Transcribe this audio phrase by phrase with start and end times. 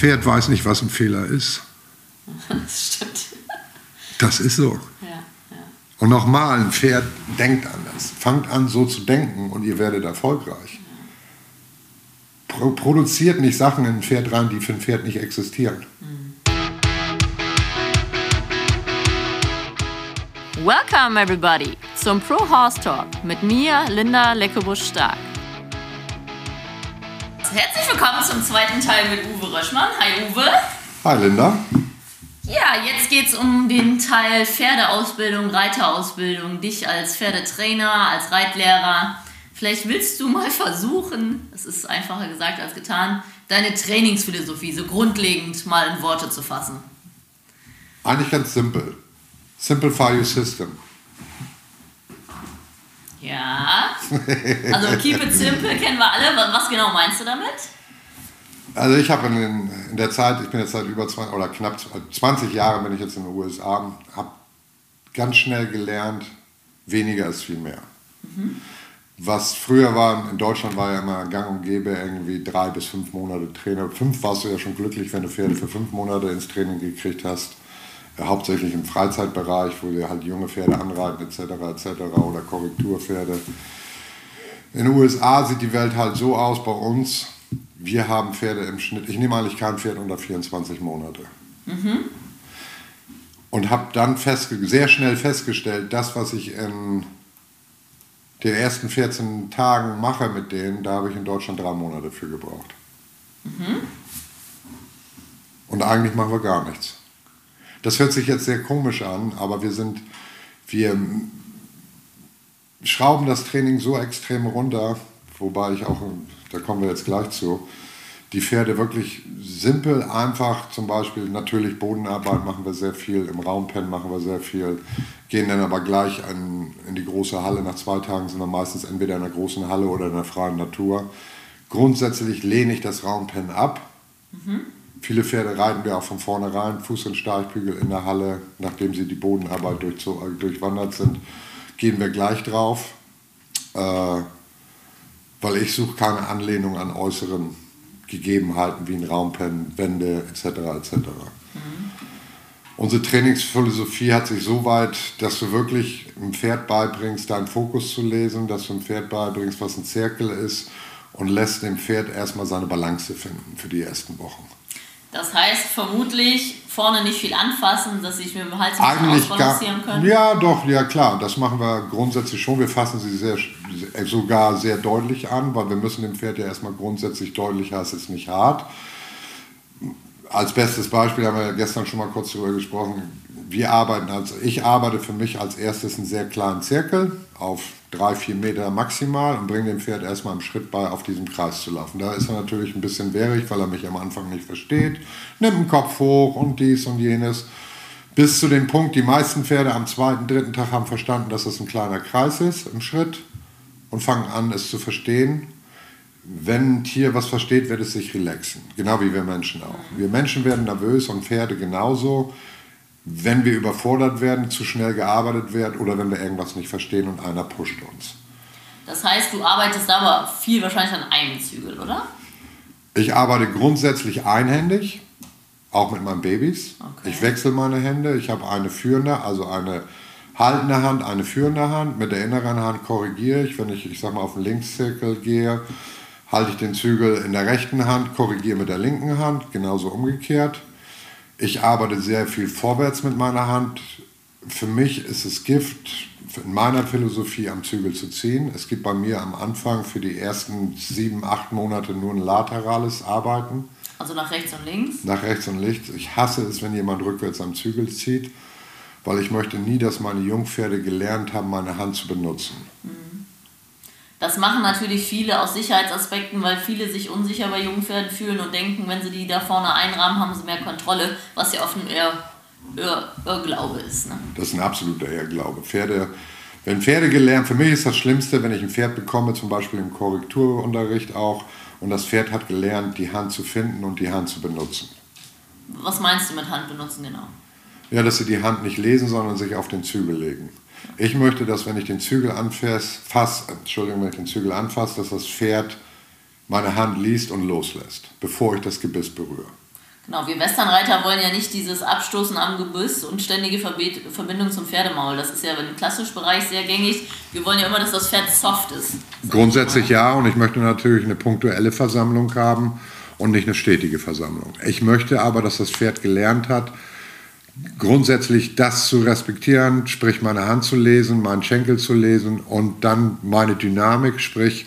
[0.00, 1.60] Pferd weiß nicht, was ein Fehler ist.
[2.48, 3.20] Das stimmt.
[4.18, 4.80] Das ist so.
[5.02, 5.56] Ja, ja.
[5.98, 7.04] Und nochmal, ein Pferd
[7.38, 8.10] denkt anders.
[8.18, 10.80] Fangt an, so zu denken und ihr werdet erfolgreich.
[12.48, 15.84] Pro produziert nicht Sachen in ein Pferd rein, die für ein Pferd nicht existieren.
[20.64, 25.29] Welcome everybody zum Pro Horse Talk mit mir, Linda Leckebusch-Stark.
[27.52, 29.88] Herzlich willkommen zum zweiten Teil mit Uwe Röschmann.
[29.98, 30.48] Hi Uwe.
[31.02, 31.58] Hi Linda.
[32.44, 39.16] Ja, jetzt geht es um den Teil Pferdeausbildung, Reiterausbildung, dich als Pferdetrainer, als Reitlehrer.
[39.52, 45.66] Vielleicht willst du mal versuchen, das ist einfacher gesagt als getan, deine Trainingsphilosophie so grundlegend
[45.66, 46.76] mal in Worte zu fassen.
[48.04, 48.96] Eigentlich ganz simpel.
[49.58, 50.78] Simplify your system.
[53.20, 53.96] Ja.
[54.72, 56.52] Also keep it simple kennen wir alle.
[56.52, 57.48] Was genau meinst du damit?
[58.74, 61.76] Also ich habe in, in, der Zeit, ich bin jetzt seit über 20 oder knapp
[62.12, 64.30] 20 Jahren bin ich jetzt in den USA, habe
[65.12, 66.24] ganz schnell gelernt,
[66.86, 67.82] weniger ist viel mehr.
[68.22, 68.60] Mhm.
[69.18, 73.12] Was früher war, in Deutschland war ja immer gang und gäbe irgendwie drei bis fünf
[73.12, 73.90] Monate Trainer.
[73.90, 77.24] Fünf warst du ja schon glücklich, wenn du Pferde für fünf Monate ins Training gekriegt
[77.24, 77.56] hast.
[78.20, 81.40] Hauptsächlich im Freizeitbereich, wo wir halt junge Pferde anreiten etc.
[81.40, 82.00] etc.
[82.16, 83.38] oder Korrekturpferde.
[84.72, 87.26] In den USA sieht die Welt halt so aus bei uns.
[87.76, 91.22] Wir haben Pferde im Schnitt, ich nehme eigentlich kein Pferd unter 24 Monate.
[91.66, 92.04] Mhm.
[93.50, 97.04] Und habe dann sehr schnell festgestellt, das, was ich in
[98.44, 102.28] den ersten 14 Tagen mache mit denen, da habe ich in Deutschland drei Monate für
[102.28, 102.74] gebraucht.
[103.44, 103.80] Mhm.
[105.68, 106.99] Und eigentlich machen wir gar nichts.
[107.82, 110.00] Das hört sich jetzt sehr komisch an, aber wir sind,
[110.66, 110.96] wir
[112.82, 114.98] schrauben das Training so extrem runter,
[115.38, 116.00] wobei ich auch,
[116.52, 117.66] da kommen wir jetzt gleich zu,
[118.32, 123.90] die Pferde wirklich simpel, einfach, zum Beispiel natürlich Bodenarbeit machen wir sehr viel, im Raumpen
[123.90, 124.80] machen wir sehr viel,
[125.28, 127.62] gehen dann aber gleich an, in die große Halle.
[127.62, 130.56] Nach zwei Tagen sind wir meistens entweder in der großen Halle oder in der freien
[130.56, 131.10] Natur.
[131.70, 133.80] Grundsätzlich lehne ich das Raumpen ab.
[134.30, 134.60] Mhm.
[135.00, 139.06] Viele Pferde reiten wir auch von vornherein, Fuß- und Steigbügel in der Halle, nachdem sie
[139.06, 140.04] die Bodenarbeit durch,
[140.38, 141.18] durchwandert sind,
[141.78, 142.92] gehen wir gleich drauf,
[143.74, 143.80] äh,
[145.40, 147.54] weil ich suche keine Anlehnung an äußeren
[148.06, 150.44] Gegebenheiten wie ein Raumpen, Wände etc.
[150.44, 150.92] etc.
[150.94, 151.90] Mhm.
[152.76, 158.02] Unsere Trainingsphilosophie hat sich so weit, dass du wirklich einem Pferd beibringst, deinen Fokus zu
[158.02, 160.70] lesen, dass du einem Pferd beibringst, was ein Zirkel ist
[161.12, 164.44] und lässt dem Pferd erstmal seine Balance finden für die ersten Wochen.
[165.12, 170.04] Das heißt vermutlich vorne nicht viel anfassen, dass sich mit dem Hals bisschen ausbalancieren können?
[170.04, 171.18] Ja, doch, ja klar.
[171.18, 172.60] Das machen wir grundsätzlich schon.
[172.60, 173.36] Wir fassen sie sehr,
[174.06, 178.08] sogar sehr deutlich an, weil wir müssen dem Pferd ja erstmal grundsätzlich deutlich heißt es
[178.08, 178.64] nicht hart.
[180.28, 183.02] Als bestes Beispiel haben wir ja gestern schon mal kurz darüber gesprochen.
[183.48, 188.14] Wir arbeiten also, ich arbeite für mich als erstes einen sehr kleinen Zirkel auf drei,
[188.14, 191.72] vier Meter maximal und bringe dem Pferd erstmal im Schritt bei, auf diesem Kreis zu
[191.72, 191.98] laufen.
[191.98, 195.00] Da ist er natürlich ein bisschen wehrig, weil er mich am Anfang nicht versteht.
[195.40, 197.46] Nimmt den Kopf hoch und dies und jenes.
[198.14, 201.60] Bis zu dem Punkt, die meisten Pferde am zweiten, dritten Tag haben verstanden, dass das
[201.60, 203.20] ein kleiner Kreis ist im Schritt
[203.90, 205.48] und fangen an, es zu verstehen.
[206.22, 208.60] Wenn ein Tier was versteht, wird es sich relaxen.
[208.76, 209.78] Genau wie wir Menschen auch.
[209.96, 212.34] Wir Menschen werden nervös und Pferde genauso
[213.04, 217.24] wenn wir überfordert werden, zu schnell gearbeitet wird oder wenn wir irgendwas nicht verstehen und
[217.24, 218.14] einer pusht uns.
[218.86, 222.06] Das heißt, du arbeitest aber viel wahrscheinlich an einem Zügel, oder?
[222.94, 225.00] Ich arbeite grundsätzlich einhändig,
[225.70, 226.74] auch mit meinen Babys.
[226.80, 227.10] Okay.
[227.10, 228.16] Ich wechsle meine Hände.
[228.16, 229.84] Ich habe eine führende, also eine
[230.34, 231.98] haltende Hand, eine führende Hand.
[231.98, 233.58] Mit der inneren Hand korrigiere ich.
[233.58, 235.60] Wenn ich, ich sag mal, auf den Linkszirkel gehe,
[236.32, 240.60] halte ich den Zügel in der rechten Hand, korrigiere mit der linken Hand, genauso umgekehrt.
[241.42, 243.80] Ich arbeite sehr viel vorwärts mit meiner Hand.
[244.46, 245.88] Für mich ist es Gift,
[246.36, 248.52] in meiner Philosophie am Zügel zu ziehen.
[248.54, 253.02] Es gibt bei mir am Anfang für die ersten sieben, acht Monate nur ein laterales
[253.02, 253.70] Arbeiten.
[253.98, 255.04] Also nach rechts und links?
[255.04, 255.88] Nach rechts und links.
[255.88, 258.30] Ich hasse es, wenn jemand rückwärts am Zügel zieht,
[259.04, 262.54] weil ich möchte nie, dass meine Jungpferde gelernt haben, meine Hand zu benutzen.
[264.20, 268.52] Das machen natürlich viele aus Sicherheitsaspekten, weil viele sich unsicher bei jungen Pferden fühlen und
[268.52, 271.88] denken, wenn sie die da vorne einrahmen, haben sie mehr Kontrolle, was ja oft ein
[271.88, 272.12] eher
[273.24, 274.08] Irrglaube ist.
[274.08, 274.18] Ne?
[274.36, 275.62] Das ist ein absoluter Irrglaube.
[275.62, 276.08] Pferde,
[276.66, 279.80] wenn Pferde gelernt, für mich ist das Schlimmste, wenn ich ein Pferd bekomme, zum Beispiel
[279.80, 281.44] im Korrekturunterricht auch,
[281.80, 284.90] und das Pferd hat gelernt, die Hand zu finden und die Hand zu benutzen.
[285.68, 287.26] Was meinst du mit Hand benutzen genau?
[287.90, 290.50] Ja, dass sie die Hand nicht lesen, sondern sich auf den Zügel legen.
[290.96, 292.98] Ich möchte, dass wenn ich den Zügel anfasse,
[293.48, 295.76] Entschuldigung, wenn ich den Zügel anfasse, dass das Pferd
[296.48, 299.46] meine Hand liest und loslässt, bevor ich das Gebiss berühre.
[300.06, 305.16] Genau, wir Westernreiter wollen ja nicht dieses Abstoßen am Gebiss und ständige Verbindung zum Pferdemaul.
[305.16, 307.08] Das ist ja im klassischen Bereich sehr gängig.
[307.32, 308.94] Wir wollen ja immer, dass das Pferd soft ist.
[309.28, 312.80] Grundsätzlich ja, und ich möchte natürlich eine punktuelle Versammlung haben
[313.18, 314.54] und nicht eine stetige Versammlung.
[314.66, 316.72] Ich möchte aber, dass das Pferd gelernt hat,
[317.78, 323.18] grundsätzlich das zu respektieren, sprich meine Hand zu lesen, meinen Schenkel zu lesen und dann
[323.22, 324.66] meine Dynamik, sprich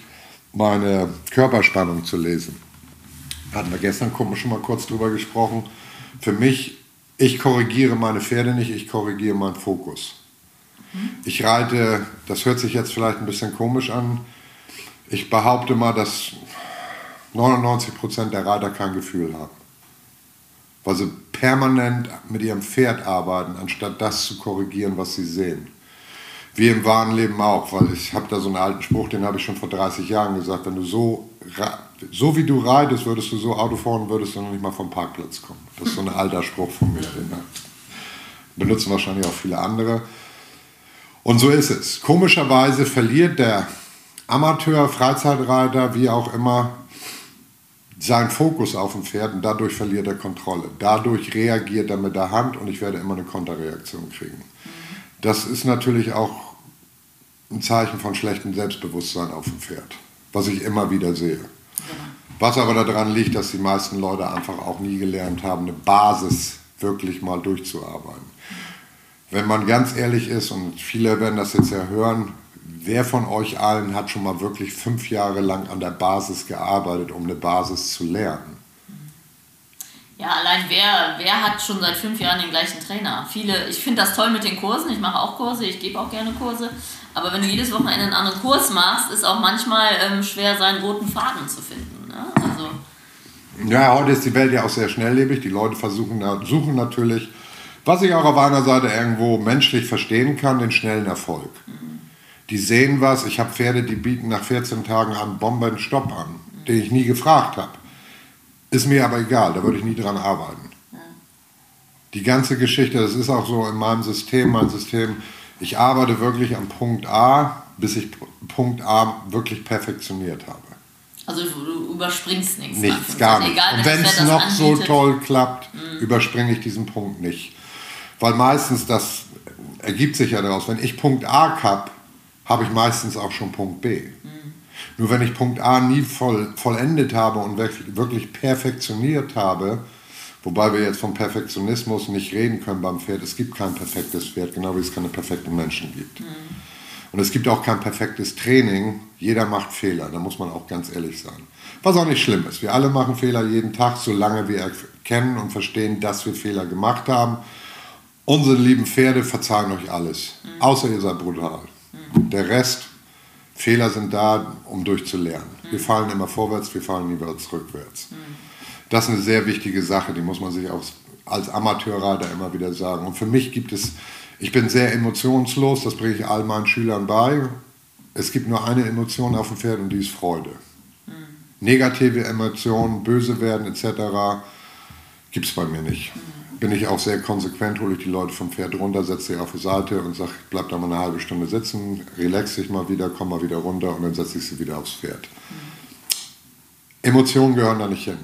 [0.53, 2.55] meine Körperspannung zu lesen
[3.53, 5.63] hatten wir gestern schon mal kurz drüber gesprochen.
[6.19, 6.77] Für mich,
[7.17, 10.15] ich korrigiere meine Pferde nicht, ich korrigiere meinen Fokus.
[11.25, 14.19] Ich reite, das hört sich jetzt vielleicht ein bisschen komisch an,
[15.09, 16.31] ich behaupte mal, dass
[17.33, 19.62] 99% der Reiter kein Gefühl haben.
[20.83, 25.68] Weil sie permanent mit ihrem Pferd arbeiten, anstatt das zu korrigieren, was sie sehen.
[26.56, 29.38] Wie im wahren Leben auch, weil ich habe da so einen alten Spruch, den habe
[29.38, 31.30] ich schon vor 30 Jahren gesagt, wenn du so
[32.12, 34.89] so wie du reitest, würdest du so Auto fahren, würdest du noch nicht mal vom
[34.89, 35.59] Parkplatz kommen.
[35.77, 37.01] Das ist so ein alter Spruch von mir.
[37.01, 37.31] Den
[38.56, 40.01] benutzen wahrscheinlich auch viele andere.
[41.24, 42.01] Und so ist es.
[42.01, 43.68] Komischerweise verliert der
[44.27, 46.71] Amateur, Freizeitreiter, wie auch immer,
[48.05, 50.69] seinen Fokus auf dem Pferd und dadurch verliert er Kontrolle.
[50.79, 54.41] Dadurch reagiert er mit der Hand und ich werde immer eine Konterreaktion kriegen.
[55.21, 56.53] Das ist natürlich auch
[57.51, 59.95] ein Zeichen von schlechtem Selbstbewusstsein auf dem Pferd
[60.33, 61.39] was ich immer wieder sehe.
[62.39, 66.57] Was aber daran liegt, dass die meisten Leute einfach auch nie gelernt haben, eine Basis
[66.79, 68.33] wirklich mal durchzuarbeiten.
[69.31, 72.33] Wenn man ganz ehrlich ist, und viele werden das jetzt ja hören,
[72.85, 77.12] wer von euch allen hat schon mal wirklich fünf Jahre lang an der Basis gearbeitet,
[77.12, 78.57] um eine Basis zu lernen?
[80.18, 83.27] Ja, allein wer, wer hat schon seit fünf Jahren den gleichen Trainer?
[83.30, 86.09] Viele, ich finde das toll mit den Kursen, ich mache auch Kurse, ich gebe auch
[86.09, 86.69] gerne Kurse,
[87.13, 90.81] aber wenn du jedes Wochenende einen anderen Kurs machst, ist auch manchmal ähm, schwer, seinen
[90.81, 92.07] roten Faden zu finden.
[92.07, 92.25] Ne?
[92.36, 92.69] Also
[93.68, 95.41] ja, heute ist die Welt ja auch sehr schnelllebig.
[95.41, 97.29] Die Leute versuchen, suchen natürlich,
[97.86, 101.51] was ich auch auf einer Seite irgendwo menschlich verstehen kann, den schnellen Erfolg.
[101.68, 101.92] Mhm.
[102.53, 103.25] Die sehen was.
[103.25, 106.35] Ich habe Pferde, die bieten nach 14 Tagen einen Bombenstopp an,
[106.67, 107.71] den ich nie gefragt habe.
[108.69, 110.69] Ist mir aber egal, da würde ich nie dran arbeiten.
[112.13, 115.15] Die ganze Geschichte, das ist auch so in meinem System, mein System
[115.59, 118.09] ich arbeite wirklich am Punkt A, bis ich
[118.50, 120.61] Punkt A wirklich perfektioniert habe.
[121.25, 122.77] Also du überspringst nichts.
[122.77, 123.53] Nichts, gar nicht.
[123.53, 125.97] Egal, Und wenn es noch so toll klappt, mhm.
[126.01, 127.55] überspringe ich diesen Punkt nicht.
[128.19, 129.23] Weil meistens das
[129.79, 131.89] ergibt sich ja daraus, wenn ich Punkt A habe,
[132.45, 134.01] habe ich meistens auch schon Punkt B.
[134.01, 134.53] Mhm.
[134.97, 139.79] Nur wenn ich Punkt A nie voll, vollendet habe und wirklich, wirklich perfektioniert habe,
[140.43, 143.23] Wobei wir jetzt vom Perfektionismus nicht reden können beim Pferd.
[143.23, 146.19] Es gibt kein perfektes Pferd, genau wie es keine perfekten Menschen gibt.
[146.19, 146.25] Mhm.
[147.13, 148.99] Und es gibt auch kein perfektes Training.
[149.19, 151.47] Jeder macht Fehler, da muss man auch ganz ehrlich sein.
[151.81, 152.61] Was auch nicht schlimm ist.
[152.61, 157.07] Wir alle machen Fehler jeden Tag, solange wir erkennen und verstehen, dass wir Fehler gemacht
[157.07, 157.37] haben.
[158.25, 160.61] Unsere lieben Pferde verzeihen euch alles, mhm.
[160.61, 161.61] außer ihr seid brutal.
[162.15, 162.86] Der Rest,
[163.56, 165.48] Fehler sind da, um durchzulernen.
[165.63, 165.83] Wir mhm.
[165.83, 168.10] fallen immer vorwärts, wir fallen niemals rückwärts.
[168.12, 168.54] Mhm
[168.94, 170.83] das ist eine sehr wichtige Sache, die muss man sich auch
[171.25, 173.07] als Amateurreiter immer wieder sagen.
[173.07, 173.94] Und für mich gibt es,
[174.38, 177.50] ich bin sehr emotionslos, das bringe ich all meinen Schülern bei.
[178.13, 180.51] Es gibt nur eine Emotion auf dem Pferd und die ist Freude.
[181.08, 181.13] Mhm.
[181.60, 184.43] Negative Emotionen, böse werden etc.
[185.32, 186.12] gibt es bei mir nicht.
[186.60, 189.51] Bin ich auch sehr konsequent, hole ich die Leute vom Pferd runter, setze sie auf
[189.51, 193.10] die Seite und sage, bleib da mal eine halbe Stunde sitzen, relax dich mal wieder,
[193.10, 195.22] komm mal wieder runter und dann setze ich sie wieder aufs Pferd.
[195.50, 195.74] Mhm.
[197.03, 198.17] Emotionen gehören da nicht hin.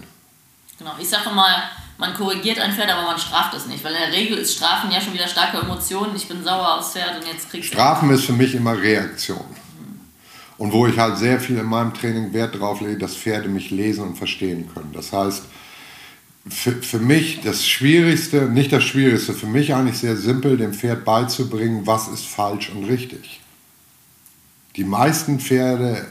[0.78, 1.64] Genau, ich sage mal,
[1.98, 4.90] man korrigiert ein Pferd, aber man straft es nicht, weil in der Regel ist Strafen
[4.90, 6.16] ja schon wieder starke Emotionen.
[6.16, 7.74] Ich bin sauer aufs Pferd und jetzt kriegst du.
[7.74, 9.44] Strafen ist für mich immer Reaktion.
[10.58, 13.70] Und wo ich halt sehr viel in meinem Training Wert drauf lege, dass Pferde mich
[13.72, 14.92] lesen und verstehen können.
[14.94, 15.44] Das heißt,
[16.48, 21.06] für, für mich das Schwierigste, nicht das Schwierigste, für mich eigentlich sehr simpel, dem Pferd
[21.06, 23.42] beizubringen, was ist falsch und richtig.
[24.76, 26.08] Die meisten Pferde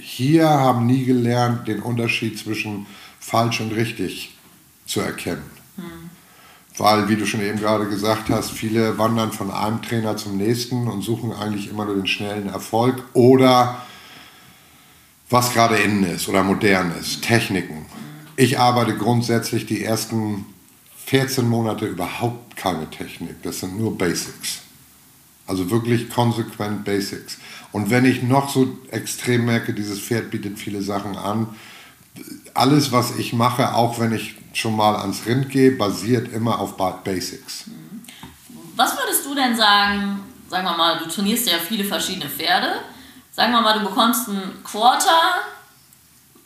[0.00, 2.86] hier haben nie gelernt, den Unterschied zwischen
[3.20, 4.36] falsch und richtig
[4.86, 5.44] zu erkennen.
[5.76, 6.10] Hm.
[6.76, 10.86] Weil, wie du schon eben gerade gesagt hast, viele wandern von einem Trainer zum nächsten
[10.86, 13.82] und suchen eigentlich immer nur den schnellen Erfolg oder
[15.28, 17.86] was gerade innen ist oder modern ist, Techniken.
[18.40, 20.46] Ich arbeite grundsätzlich die ersten
[21.06, 23.42] 14 Monate überhaupt keine Technik.
[23.42, 24.60] Das sind nur Basics.
[25.48, 27.38] Also wirklich konsequent Basics.
[27.72, 31.48] Und wenn ich noch so extrem merke, dieses Pferd bietet viele Sachen an,
[32.54, 36.76] alles, was ich mache, auch wenn ich schon mal ans Rind gehe, basiert immer auf
[37.02, 37.64] Basics.
[38.76, 42.82] Was würdest du denn sagen, sagen wir mal, du trainierst ja viele verschiedene Pferde.
[43.32, 45.42] Sagen wir mal, du bekommst ein Quarter,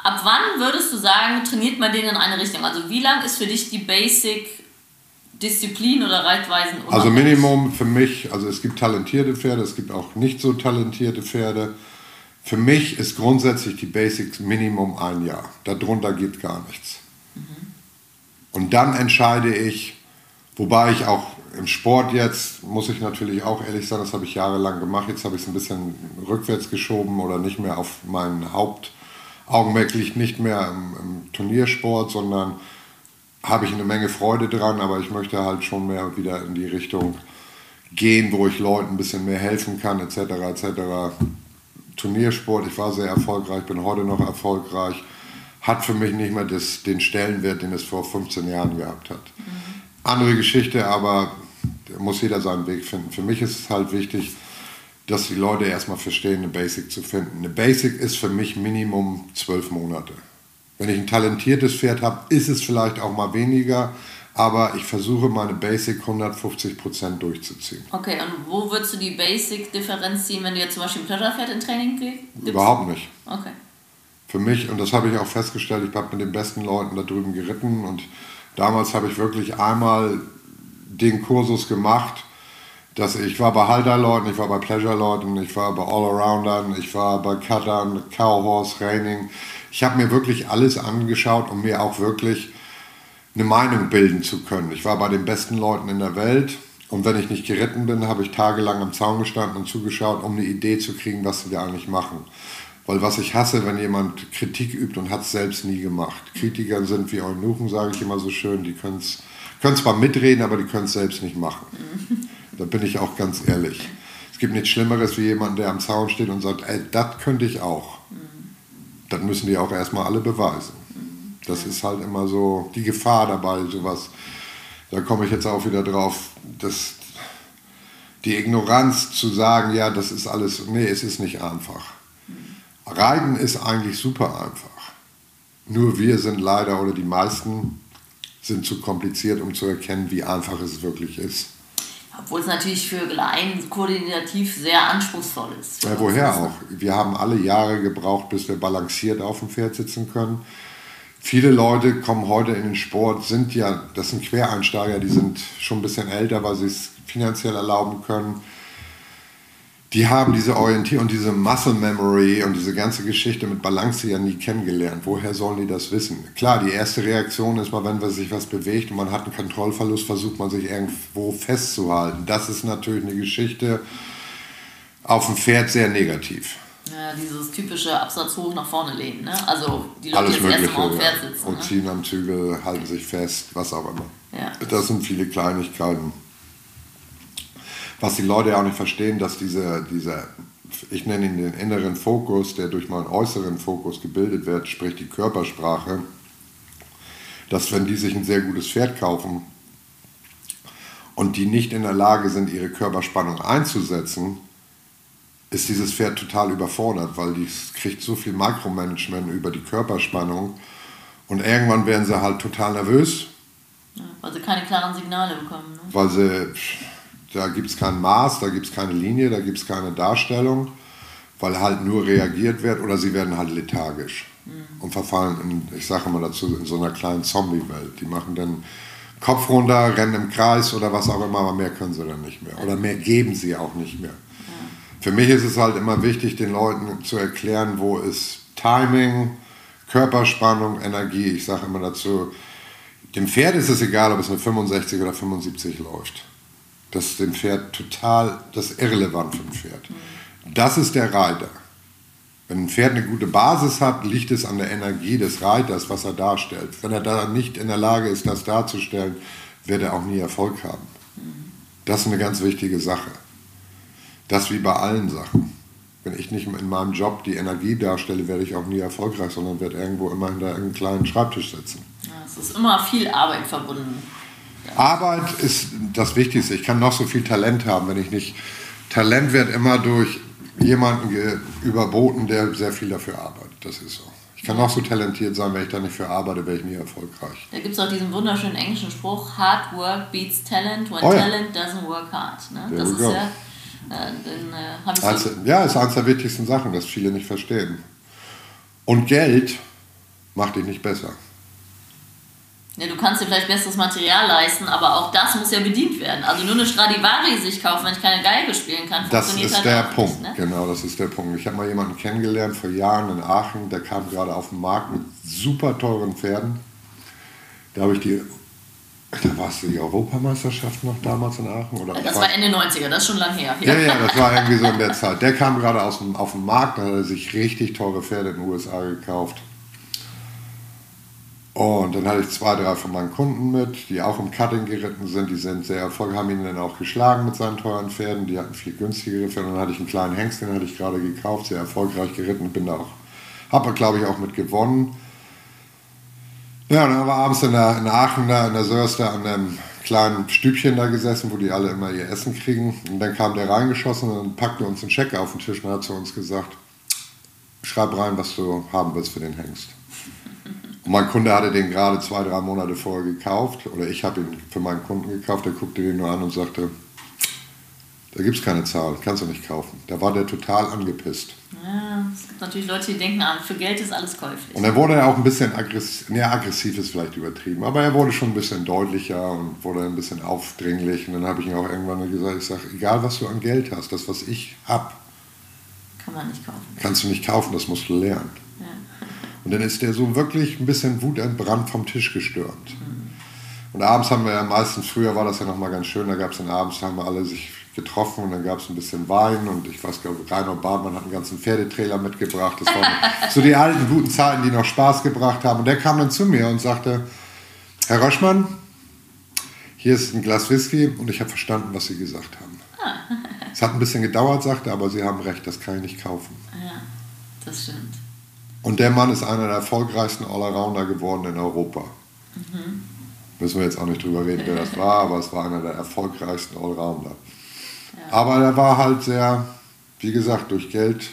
[0.03, 2.65] Ab wann würdest du sagen, trainiert man den in eine Richtung?
[2.65, 4.49] Also wie lang ist für dich die Basic
[5.35, 6.79] Disziplin oder Reitweisen?
[6.89, 11.23] Also Minimum für mich, also es gibt talentierte Pferde, es gibt auch nicht so talentierte
[11.23, 11.75] Pferde.
[12.45, 15.49] Für mich ist grundsätzlich die Basics Minimum ein Jahr.
[15.65, 16.99] Darunter geht gar nichts.
[17.35, 17.73] Mhm.
[18.53, 19.95] Und dann entscheide ich,
[20.57, 24.35] wobei ich auch im Sport jetzt, muss ich natürlich auch ehrlich sein, das habe ich
[24.35, 25.95] jahrelang gemacht, jetzt habe ich es ein bisschen
[26.27, 28.53] rückwärts geschoben oder nicht mehr auf mein
[29.95, 32.55] Liegt nicht mehr im, im Turniersport, sondern
[33.43, 36.67] habe ich eine Menge Freude dran, aber ich möchte halt schon mehr wieder in die
[36.67, 37.19] Richtung
[37.95, 40.17] gehen, wo ich Leuten ein bisschen mehr helfen kann, etc.
[40.17, 41.15] etc.
[41.97, 45.03] Turniersport, ich war sehr erfolgreich, bin heute noch erfolgreich,
[45.61, 49.23] hat für mich nicht mehr das, den Stellenwert, den es vor 15 Jahren gehabt hat.
[49.37, 49.83] Mhm.
[50.05, 51.33] Andere Geschichte, aber
[51.87, 53.11] da muss jeder seinen Weg finden.
[53.11, 54.33] Für mich ist es halt wichtig,
[55.13, 57.39] dass die Leute erstmal verstehen, eine Basic zu finden.
[57.39, 60.15] Eine Basic ist für mich Minimum zwölf Monate.
[60.79, 63.93] Wenn ich ein talentiertes Pferd habe, ist es vielleicht auch mal weniger,
[64.33, 67.85] aber ich versuche meine Basic 150% durchzuziehen.
[67.91, 71.51] Okay, und wo würdest du die Basic-Differenz ziehen, wenn du jetzt zum Beispiel ein Pleasure-Pferd
[71.51, 72.49] in Training gibst?
[72.49, 73.09] Überhaupt nicht.
[73.27, 73.53] Okay.
[74.29, 77.03] Für mich, und das habe ich auch festgestellt, ich habe mit den besten Leuten da
[77.03, 78.03] drüben geritten und
[78.57, 80.23] damals habe ich wirklich einmal
[80.87, 82.25] den Kursus gemacht,
[82.95, 87.23] dass ich war bei Halterleuten, ich war bei Pleasure-Leuten, ich war bei All-Aroundern, ich war
[87.23, 89.31] bei Cuttern, Cowhorse, Raining.
[89.71, 92.51] Ich habe mir wirklich alles angeschaut, um mir auch wirklich
[93.35, 94.73] eine Meinung bilden zu können.
[94.73, 96.59] Ich war bei den besten Leuten in der Welt
[96.89, 100.33] und wenn ich nicht geritten bin, habe ich tagelang am Zaun gestanden und zugeschaut, um
[100.33, 102.19] eine Idee zu kriegen, was sie da eigentlich machen.
[102.85, 106.23] Weil was ich hasse, wenn jemand Kritik übt und hat es selbst nie gemacht.
[106.35, 110.65] Kritiker sind wie Eunuchen, sage ich immer so schön, die können zwar mitreden, aber die
[110.65, 111.65] können es selbst nicht machen.
[112.59, 113.89] Da bin ich auch ganz ehrlich.
[114.33, 117.45] Es gibt nichts Schlimmeres wie jemand, der am Zaun steht und sagt, ey, das könnte
[117.45, 117.99] ich auch
[119.13, 120.73] das müssen die auch erstmal alle beweisen.
[121.47, 124.09] Das ist halt immer so die Gefahr dabei, sowas.
[124.91, 126.95] Da komme ich jetzt auch wieder drauf, dass
[128.25, 131.93] die Ignoranz zu sagen, ja, das ist alles, nee, es ist nicht einfach.
[132.87, 134.71] Reiten ist eigentlich super einfach.
[135.67, 137.81] Nur wir sind leider, oder die meisten
[138.41, 141.49] sind zu kompliziert, um zu erkennen, wie einfach es wirklich ist.
[142.19, 145.83] Obwohl es natürlich für Laien koordinativ sehr anspruchsvoll ist.
[145.85, 146.51] Ja, woher auch?
[146.69, 150.45] Wir haben alle Jahre gebraucht, bis wir balanciert auf dem Pferd sitzen können.
[151.21, 155.79] Viele Leute kommen heute in den Sport, sind ja, das sind Quereinsteiger, die sind schon
[155.79, 158.43] ein bisschen älter, weil sie es finanziell erlauben können
[159.93, 164.19] die haben diese Orientierung und diese Muscle Memory und diese ganze Geschichte mit Balance ja
[164.19, 165.03] nie kennengelernt.
[165.05, 166.25] Woher sollen die das wissen?
[166.35, 170.07] Klar, die erste Reaktion ist mal, wenn sich was bewegt und man hat einen Kontrollverlust,
[170.07, 172.25] versucht man sich irgendwo festzuhalten.
[172.25, 173.81] Das ist natürlich eine Geschichte
[175.05, 176.57] auf dem Pferd sehr negativ.
[176.91, 179.25] Ja, dieses typische Absatz hoch nach vorne lehnen.
[179.25, 179.49] Ne?
[179.49, 181.47] Also die Leute, Alles die jetzt erst Mal auf Pferd sitzen.
[181.47, 181.61] Und ne?
[181.61, 184.07] ziehen am Zügel, halten sich fest, was auch immer.
[184.33, 184.53] Ja.
[184.69, 186.13] Das sind viele Kleinigkeiten
[188.03, 190.27] was die Leute ja auch nicht verstehen, dass dieser, dieser,
[190.91, 195.07] ich nenne ihn den inneren Fokus, der durch meinen äußeren Fokus gebildet wird, sprich die
[195.07, 196.01] Körpersprache,
[197.49, 199.43] dass wenn die sich ein sehr gutes Pferd kaufen
[201.15, 204.39] und die nicht in der Lage sind, ihre Körperspannung einzusetzen,
[205.51, 210.59] ist dieses Pferd total überfordert, weil die kriegt so viel Makromanagement über die Körperspannung
[211.29, 213.27] und irgendwann werden sie halt total nervös.
[213.95, 215.75] Ja, weil sie keine klaren Signale bekommen.
[215.75, 215.81] Ne?
[215.93, 216.53] Weil sie
[217.33, 220.69] da gibt es kein Maß, da gibt es keine Linie, da gibt es keine Darstellung,
[221.41, 224.81] weil halt nur reagiert wird oder sie werden halt lethargisch mhm.
[224.81, 228.01] und verfallen, in, ich sage mal dazu, in so einer kleinen Zombie-Welt.
[228.01, 228.65] Die machen dann
[229.21, 232.43] Kopf runter, rennen im Kreis oder was auch immer, aber mehr können sie dann nicht
[232.43, 232.59] mehr.
[232.63, 234.15] Oder mehr geben sie auch nicht mehr.
[235.01, 239.31] Für mich ist es halt immer wichtig, den Leuten zu erklären, wo ist Timing,
[239.91, 241.27] Körperspannung, Energie.
[241.27, 242.33] Ich sage immer dazu,
[243.17, 246.25] dem Pferd ist es egal, ob es mit 65 oder 75 läuft.
[246.93, 249.89] Das ist dem Pferd total, das irrelevant ein Pferd.
[250.55, 251.49] Das ist der Reiter.
[252.49, 256.05] Wenn ein Pferd eine gute Basis hat, liegt es an der Energie des Reiters, was
[256.05, 256.71] er darstellt.
[256.83, 259.17] Wenn er da nicht in der Lage ist, das darzustellen,
[259.65, 260.87] wird er auch nie Erfolg haben.
[261.87, 263.11] Das ist eine ganz wichtige Sache.
[264.29, 265.53] Das wie bei allen Sachen.
[266.05, 269.61] Wenn ich nicht in meinem Job die Energie darstelle, werde ich auch nie erfolgreich, sondern
[269.61, 271.83] werde irgendwo immer hinter einem kleinen Schreibtisch sitzen.
[272.03, 274.03] Ja, es ist immer viel Arbeit verbunden.
[274.77, 276.55] Arbeit ist das Wichtigste.
[276.55, 278.35] Ich kann noch so viel Talent haben, wenn ich nicht.
[278.91, 280.19] Talent wird immer durch
[280.59, 283.53] jemanden überboten, der sehr viel dafür arbeitet.
[283.61, 284.05] Das ist so.
[284.37, 286.75] Ich kann noch so talentiert sein, wenn ich da nicht für arbeite, wäre ich nie
[286.75, 287.47] erfolgreich.
[287.53, 291.21] Da gibt es auch diesen wunderschönen englischen Spruch: Hard work beats talent when oh ja.
[291.21, 292.51] talent doesn't work hard.
[292.51, 292.77] Ne?
[292.77, 293.13] Das ist go.
[293.13, 293.31] ja.
[293.89, 297.79] Äh, den, äh, also, ja, ist eines der wichtigsten Sachen, das viele nicht verstehen.
[298.85, 299.55] Und Geld
[300.35, 301.11] macht dich nicht besser.
[302.79, 306.25] Ja, du kannst dir vielleicht besseres Material leisten, aber auch das muss ja bedient werden.
[306.25, 309.65] Also nur eine Stradivari sich kaufen, wenn ich keine Geige spielen kann, das ist halt
[309.67, 310.23] der Punkt.
[310.23, 310.47] Nicht, ne?
[310.47, 311.39] Genau, das ist der Punkt.
[311.39, 314.91] Ich habe mal jemanden kennengelernt vor Jahren in Aachen, der kam gerade auf den Markt
[314.91, 316.61] mit super teuren Pferden.
[317.75, 318.23] Da habe ich die,
[319.11, 321.79] da war es die Europameisterschaft noch damals in Aachen?
[321.79, 323.55] Oder das war Ende 90er, das ist schon lange her.
[323.61, 323.75] Ja.
[323.75, 325.21] ja, ja, das war irgendwie so in der Zeit.
[325.21, 328.31] Der kam gerade aus dem, auf den Markt, da hat er sich richtig teure Pferde
[328.31, 329.43] in den USA gekauft
[331.55, 335.07] und dann hatte ich zwei, drei von meinen Kunden mit, die auch im Cutting geritten
[335.07, 335.29] sind.
[335.29, 338.27] Die sind sehr erfolgreich, haben ihn dann auch geschlagen mit seinen teuren Pferden.
[338.27, 339.49] Die hatten viel günstigere Pferde.
[339.49, 342.51] Und dann hatte ich einen kleinen Hengst, den hatte ich gerade gekauft, sehr erfolgreich geritten.
[342.51, 342.89] Bin da auch,
[343.51, 344.97] habe glaube ich auch mit gewonnen.
[346.71, 349.59] Ja, und dann war abends in, der, in Aachen, da in der Sörster, an einem
[349.85, 352.81] kleinen Stübchen da gesessen, wo die alle immer ihr Essen kriegen.
[352.91, 355.85] Und dann kam der reingeschossen und packte uns einen Scheck auf den Tisch und hat
[355.85, 356.57] zu uns gesagt,
[357.63, 359.69] schreib rein, was du haben willst für den Hengst.
[360.85, 364.37] Und mein Kunde hatte den gerade zwei, drei Monate vorher gekauft oder ich habe ihn
[364.51, 365.45] für meinen Kunden gekauft.
[365.45, 366.71] Der guckte den nur an und sagte,
[368.15, 369.81] da gibt es keine Zahl, kannst du nicht kaufen.
[369.87, 371.35] Da war der total angepisst.
[371.65, 374.55] Ja, es gibt natürlich Leute, die denken, ah, für Geld ist alles käuflich.
[374.55, 377.95] Und er wurde ja auch ein bisschen aggressiv, ja, aggressiv ist vielleicht übertrieben, aber er
[377.95, 381.09] wurde schon ein bisschen deutlicher und wurde ein bisschen aufdringlich.
[381.09, 383.71] Und dann habe ich ihm auch irgendwann gesagt, ich sage, egal was du an Geld
[383.71, 384.91] hast, das, was ich habe,
[386.05, 386.61] kann man nicht kaufen.
[386.81, 388.42] Kannst du nicht kaufen, das musst du lernen.
[389.45, 392.71] Und dann ist der so wirklich ein bisschen wutentbrannt vom Tisch gestürmt.
[392.71, 393.11] Mhm.
[393.73, 396.33] Und abends haben wir ja meistens, früher war das ja nochmal ganz schön, da gab
[396.33, 399.49] es dann abends, haben wir alle sich getroffen und dann gab es ein bisschen Wein
[399.49, 402.59] und ich weiß gar nicht, Rainer Bartmann hat einen ganzen Pferdetrailer mitgebracht.
[402.61, 402.87] Das waren
[403.31, 405.61] so die alten guten Zeiten, die noch Spaß gebracht haben.
[405.61, 407.07] Und der kam dann zu mir und sagte,
[407.87, 408.47] Herr Röschmann,
[409.79, 412.61] hier ist ein Glas Whisky und ich habe verstanden, was Sie gesagt haben.
[412.79, 413.17] Ah.
[413.53, 416.03] Es hat ein bisschen gedauert, sagte er, aber Sie haben recht, das kann ich nicht
[416.03, 416.37] kaufen.
[416.53, 416.83] Ja,
[417.45, 418.02] das stimmt.
[418.63, 421.85] Und der Mann ist einer der erfolgreichsten Allrounder geworden in Europa.
[422.35, 422.83] Mhm.
[423.41, 425.73] Müssen wir jetzt auch nicht drüber reden, wer das war, aber es war einer der
[425.73, 427.11] erfolgreichsten Allrounder.
[427.93, 428.13] Ja.
[428.13, 429.47] Aber er war halt sehr,
[429.99, 431.11] wie gesagt, durch Geld.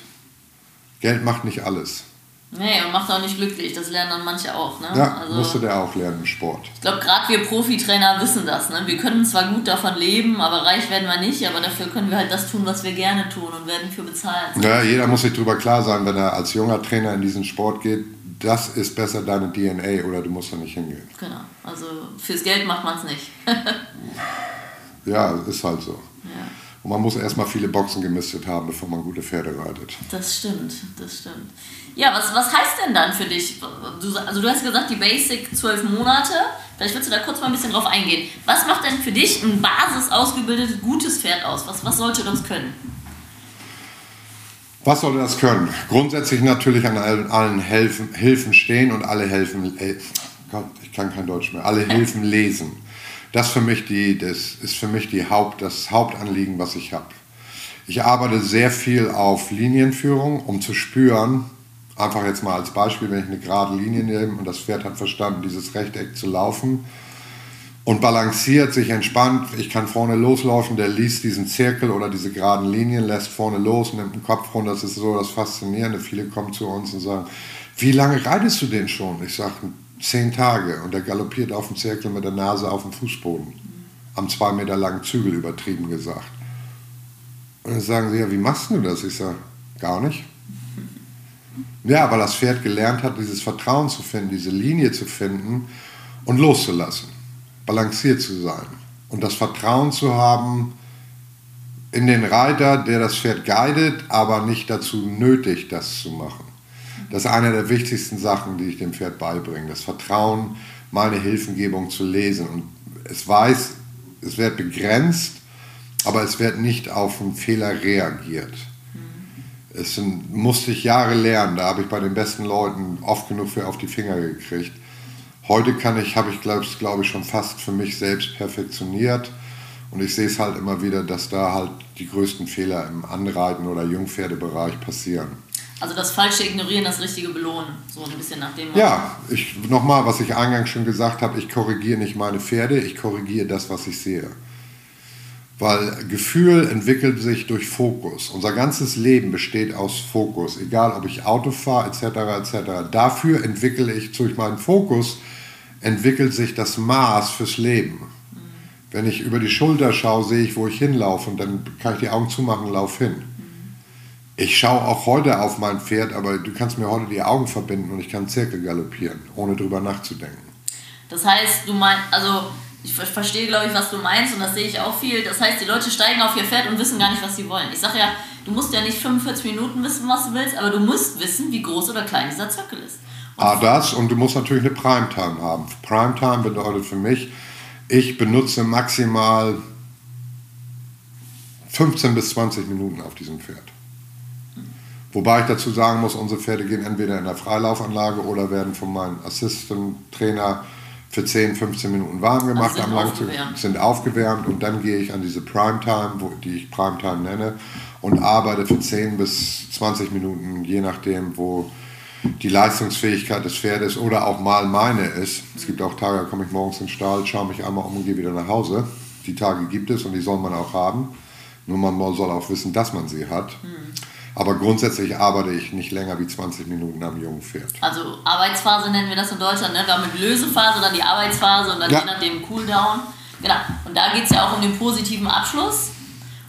[0.99, 2.03] Geld macht nicht alles.
[2.51, 3.73] Nee, und macht auch nicht glücklich.
[3.73, 4.79] Das lernen dann manche auch.
[4.79, 4.87] Ne?
[4.95, 6.65] Ja, also, musste der auch lernen im Sport.
[6.73, 8.71] Ich glaube, gerade wir Profitrainer wissen das.
[8.71, 8.81] Ne?
[8.87, 11.47] Wir können zwar gut davon leben, aber reich werden wir nicht.
[11.47, 14.55] Aber dafür können wir halt das tun, was wir gerne tun und werden für bezahlt.
[14.61, 17.83] Ja, jeder muss sich darüber klar sein, wenn er als junger Trainer in diesen Sport
[17.83, 18.05] geht,
[18.39, 21.07] das ist besser deine DNA oder du musst da nicht hingehen.
[21.19, 21.85] Genau, also
[22.17, 23.31] fürs Geld macht man es nicht.
[25.05, 25.99] ja, ist halt so.
[26.81, 29.97] Und man muss erstmal viele Boxen gemistet haben, bevor man gute Pferde reitet.
[30.11, 31.51] Das stimmt, das stimmt.
[31.95, 33.59] Ja, was, was heißt denn dann für dich?
[33.59, 36.33] Du, also du hast gesagt, die Basic zwölf Monate.
[36.77, 38.29] Vielleicht willst du da kurz mal ein bisschen drauf eingehen.
[38.45, 41.67] Was macht denn für dich ein basis ausgebildetes, gutes Pferd aus?
[41.67, 42.73] Was, was sollte das können?
[44.85, 45.67] Was sollte das können?
[45.89, 49.77] Grundsätzlich natürlich an allen, allen Hilfen, Hilfen stehen und alle helfen.
[49.77, 49.95] Äh,
[50.49, 51.65] Gott, ich kann kein Deutsch mehr.
[51.65, 52.77] Alle Hilfen lesen.
[53.31, 57.05] Das, für mich die, das ist für mich die Haupt, das Hauptanliegen, was ich habe.
[57.87, 61.45] Ich arbeite sehr viel auf Linienführung, um zu spüren,
[61.95, 64.97] einfach jetzt mal als Beispiel, wenn ich eine gerade Linie nehme und das Pferd hat
[64.97, 66.85] verstanden, dieses Rechteck zu laufen
[67.83, 69.49] und balanciert sich entspannt.
[69.57, 73.93] Ich kann vorne loslaufen, der liest diesen Zirkel oder diese geraden Linien, lässt vorne los,
[73.93, 74.71] nimmt den Kopf runter.
[74.71, 75.99] Das ist so das Faszinierende.
[75.99, 77.25] Viele kommen zu uns und sagen,
[77.77, 79.17] wie lange reitest du denn schon?
[79.25, 79.53] Ich sage,
[79.99, 80.81] zehn Tage.
[80.83, 83.53] Und der galoppiert auf dem Zirkel mit der Nase auf dem Fußboden.
[84.15, 86.31] Am zwei Meter langen Zügel übertrieben gesagt.
[87.63, 89.03] Und dann sagen sie, ja, wie machst du das?
[89.03, 89.37] Ich sage,
[89.79, 90.23] gar nicht.
[91.83, 95.67] Ja, weil das Pferd gelernt hat, dieses Vertrauen zu finden, diese Linie zu finden
[96.25, 97.09] und loszulassen,
[97.65, 98.67] balanciert zu sein
[99.09, 100.73] und das Vertrauen zu haben
[101.91, 106.45] in den Reiter, der das Pferd guidet, aber nicht dazu nötig, das zu machen.
[107.09, 109.67] Das ist eine der wichtigsten Sachen, die ich dem Pferd beibringe.
[109.67, 110.57] Das Vertrauen,
[110.91, 112.47] meine Hilfengebung zu lesen.
[112.47, 112.63] Und
[113.05, 113.71] es weiß,
[114.21, 115.33] es wird begrenzt,
[116.05, 118.53] aber es wird nicht auf einen Fehler reagiert.
[119.73, 121.55] Es sind, musste ich Jahre lernen.
[121.57, 124.71] Da habe ich bei den besten Leuten oft genug für auf die Finger gekriegt.
[125.47, 129.31] Heute kann ich, habe ich glaube glaub ich schon fast für mich selbst perfektioniert.
[129.91, 133.65] Und ich sehe es halt immer wieder, dass da halt die größten Fehler im Anreiten-
[133.65, 135.29] oder Jungpferdebereich passieren.
[135.79, 138.75] Also das falsche Ignorieren, das richtige Belohnen, so ein bisschen nach dem.
[138.75, 142.97] Ja, ich, nochmal, was ich eingangs schon gesagt habe, ich korrigiere nicht meine Pferde, ich
[142.97, 144.29] korrigiere das, was ich sehe.
[145.57, 148.29] Weil Gefühl entwickelt sich durch Fokus.
[148.29, 150.57] Unser ganzes Leben besteht aus Fokus.
[150.57, 152.03] Egal, ob ich Auto fahre, etc.,
[152.39, 152.89] etc.
[152.91, 155.17] Dafür entwickle ich, durch meinen Fokus,
[155.81, 157.99] entwickelt sich das Maß fürs Leben.
[158.31, 158.39] Mhm.
[158.91, 162.01] Wenn ich über die Schulter schaue, sehe ich, wo ich hinlaufe und dann kann ich
[162.01, 163.28] die Augen zumachen und laufe hin.
[164.39, 167.91] Ich schaue auch heute auf mein Pferd, aber du kannst mir heute die Augen verbinden
[167.91, 170.37] und ich kann Zirkel galoppieren, ohne drüber nachzudenken.
[171.09, 172.49] Das heißt, du meinst, also
[172.81, 175.25] ich verstehe, glaube ich, was du meinst und das sehe ich auch viel.
[175.25, 177.67] Das heißt, die Leute steigen auf ihr Pferd und wissen gar nicht, was sie wollen.
[177.73, 178.13] Ich sage ja,
[178.45, 181.61] du musst ja nicht 45 Minuten wissen, was du willst, aber du musst wissen, wie
[181.61, 182.99] groß oder klein dieser Zirkel ist.
[183.35, 185.65] Und ah, das und du musst natürlich eine Primetime haben.
[185.81, 187.29] Primetime bedeutet für mich,
[187.89, 189.57] ich benutze maximal
[191.67, 193.68] 15 bis 20 Minuten auf diesem Pferd.
[195.11, 198.93] Wobei ich dazu sagen muss, unsere Pferde gehen entweder in der Freilaufanlage oder werden von
[198.93, 200.63] meinem Assistant-Trainer
[201.09, 205.11] für 10, 15 Minuten warm gemacht also am Langzug, sind aufgewärmt und dann gehe ich
[205.11, 207.55] an diese Primetime, wo, die ich Primetime nenne,
[208.01, 211.71] und arbeite für 10 bis 20 Minuten, je nachdem, wo
[212.23, 215.41] die Leistungsfähigkeit des Pferdes oder auch mal meine ist.
[215.55, 217.97] Es gibt auch Tage, da komme ich morgens in den Stall, schaue mich einmal um
[217.97, 218.87] und gehe wieder nach Hause.
[219.25, 221.09] Die Tage gibt es und die soll man auch haben.
[221.65, 223.51] Nur man soll auch wissen, dass man sie hat.
[223.63, 223.93] Mhm.
[224.35, 227.71] Aber grundsätzlich arbeite ich nicht länger wie 20 Minuten am jungen Pferd.
[227.81, 229.83] Also Arbeitsphase nennen wir das in Deutschland, ne?
[229.85, 231.99] Wir mit Lösephase, dann die Arbeitsphase und dann ja.
[231.99, 232.99] je nachdem Cooldown.
[233.41, 233.55] Genau.
[233.85, 235.91] Und da geht es ja auch um den positiven Abschluss.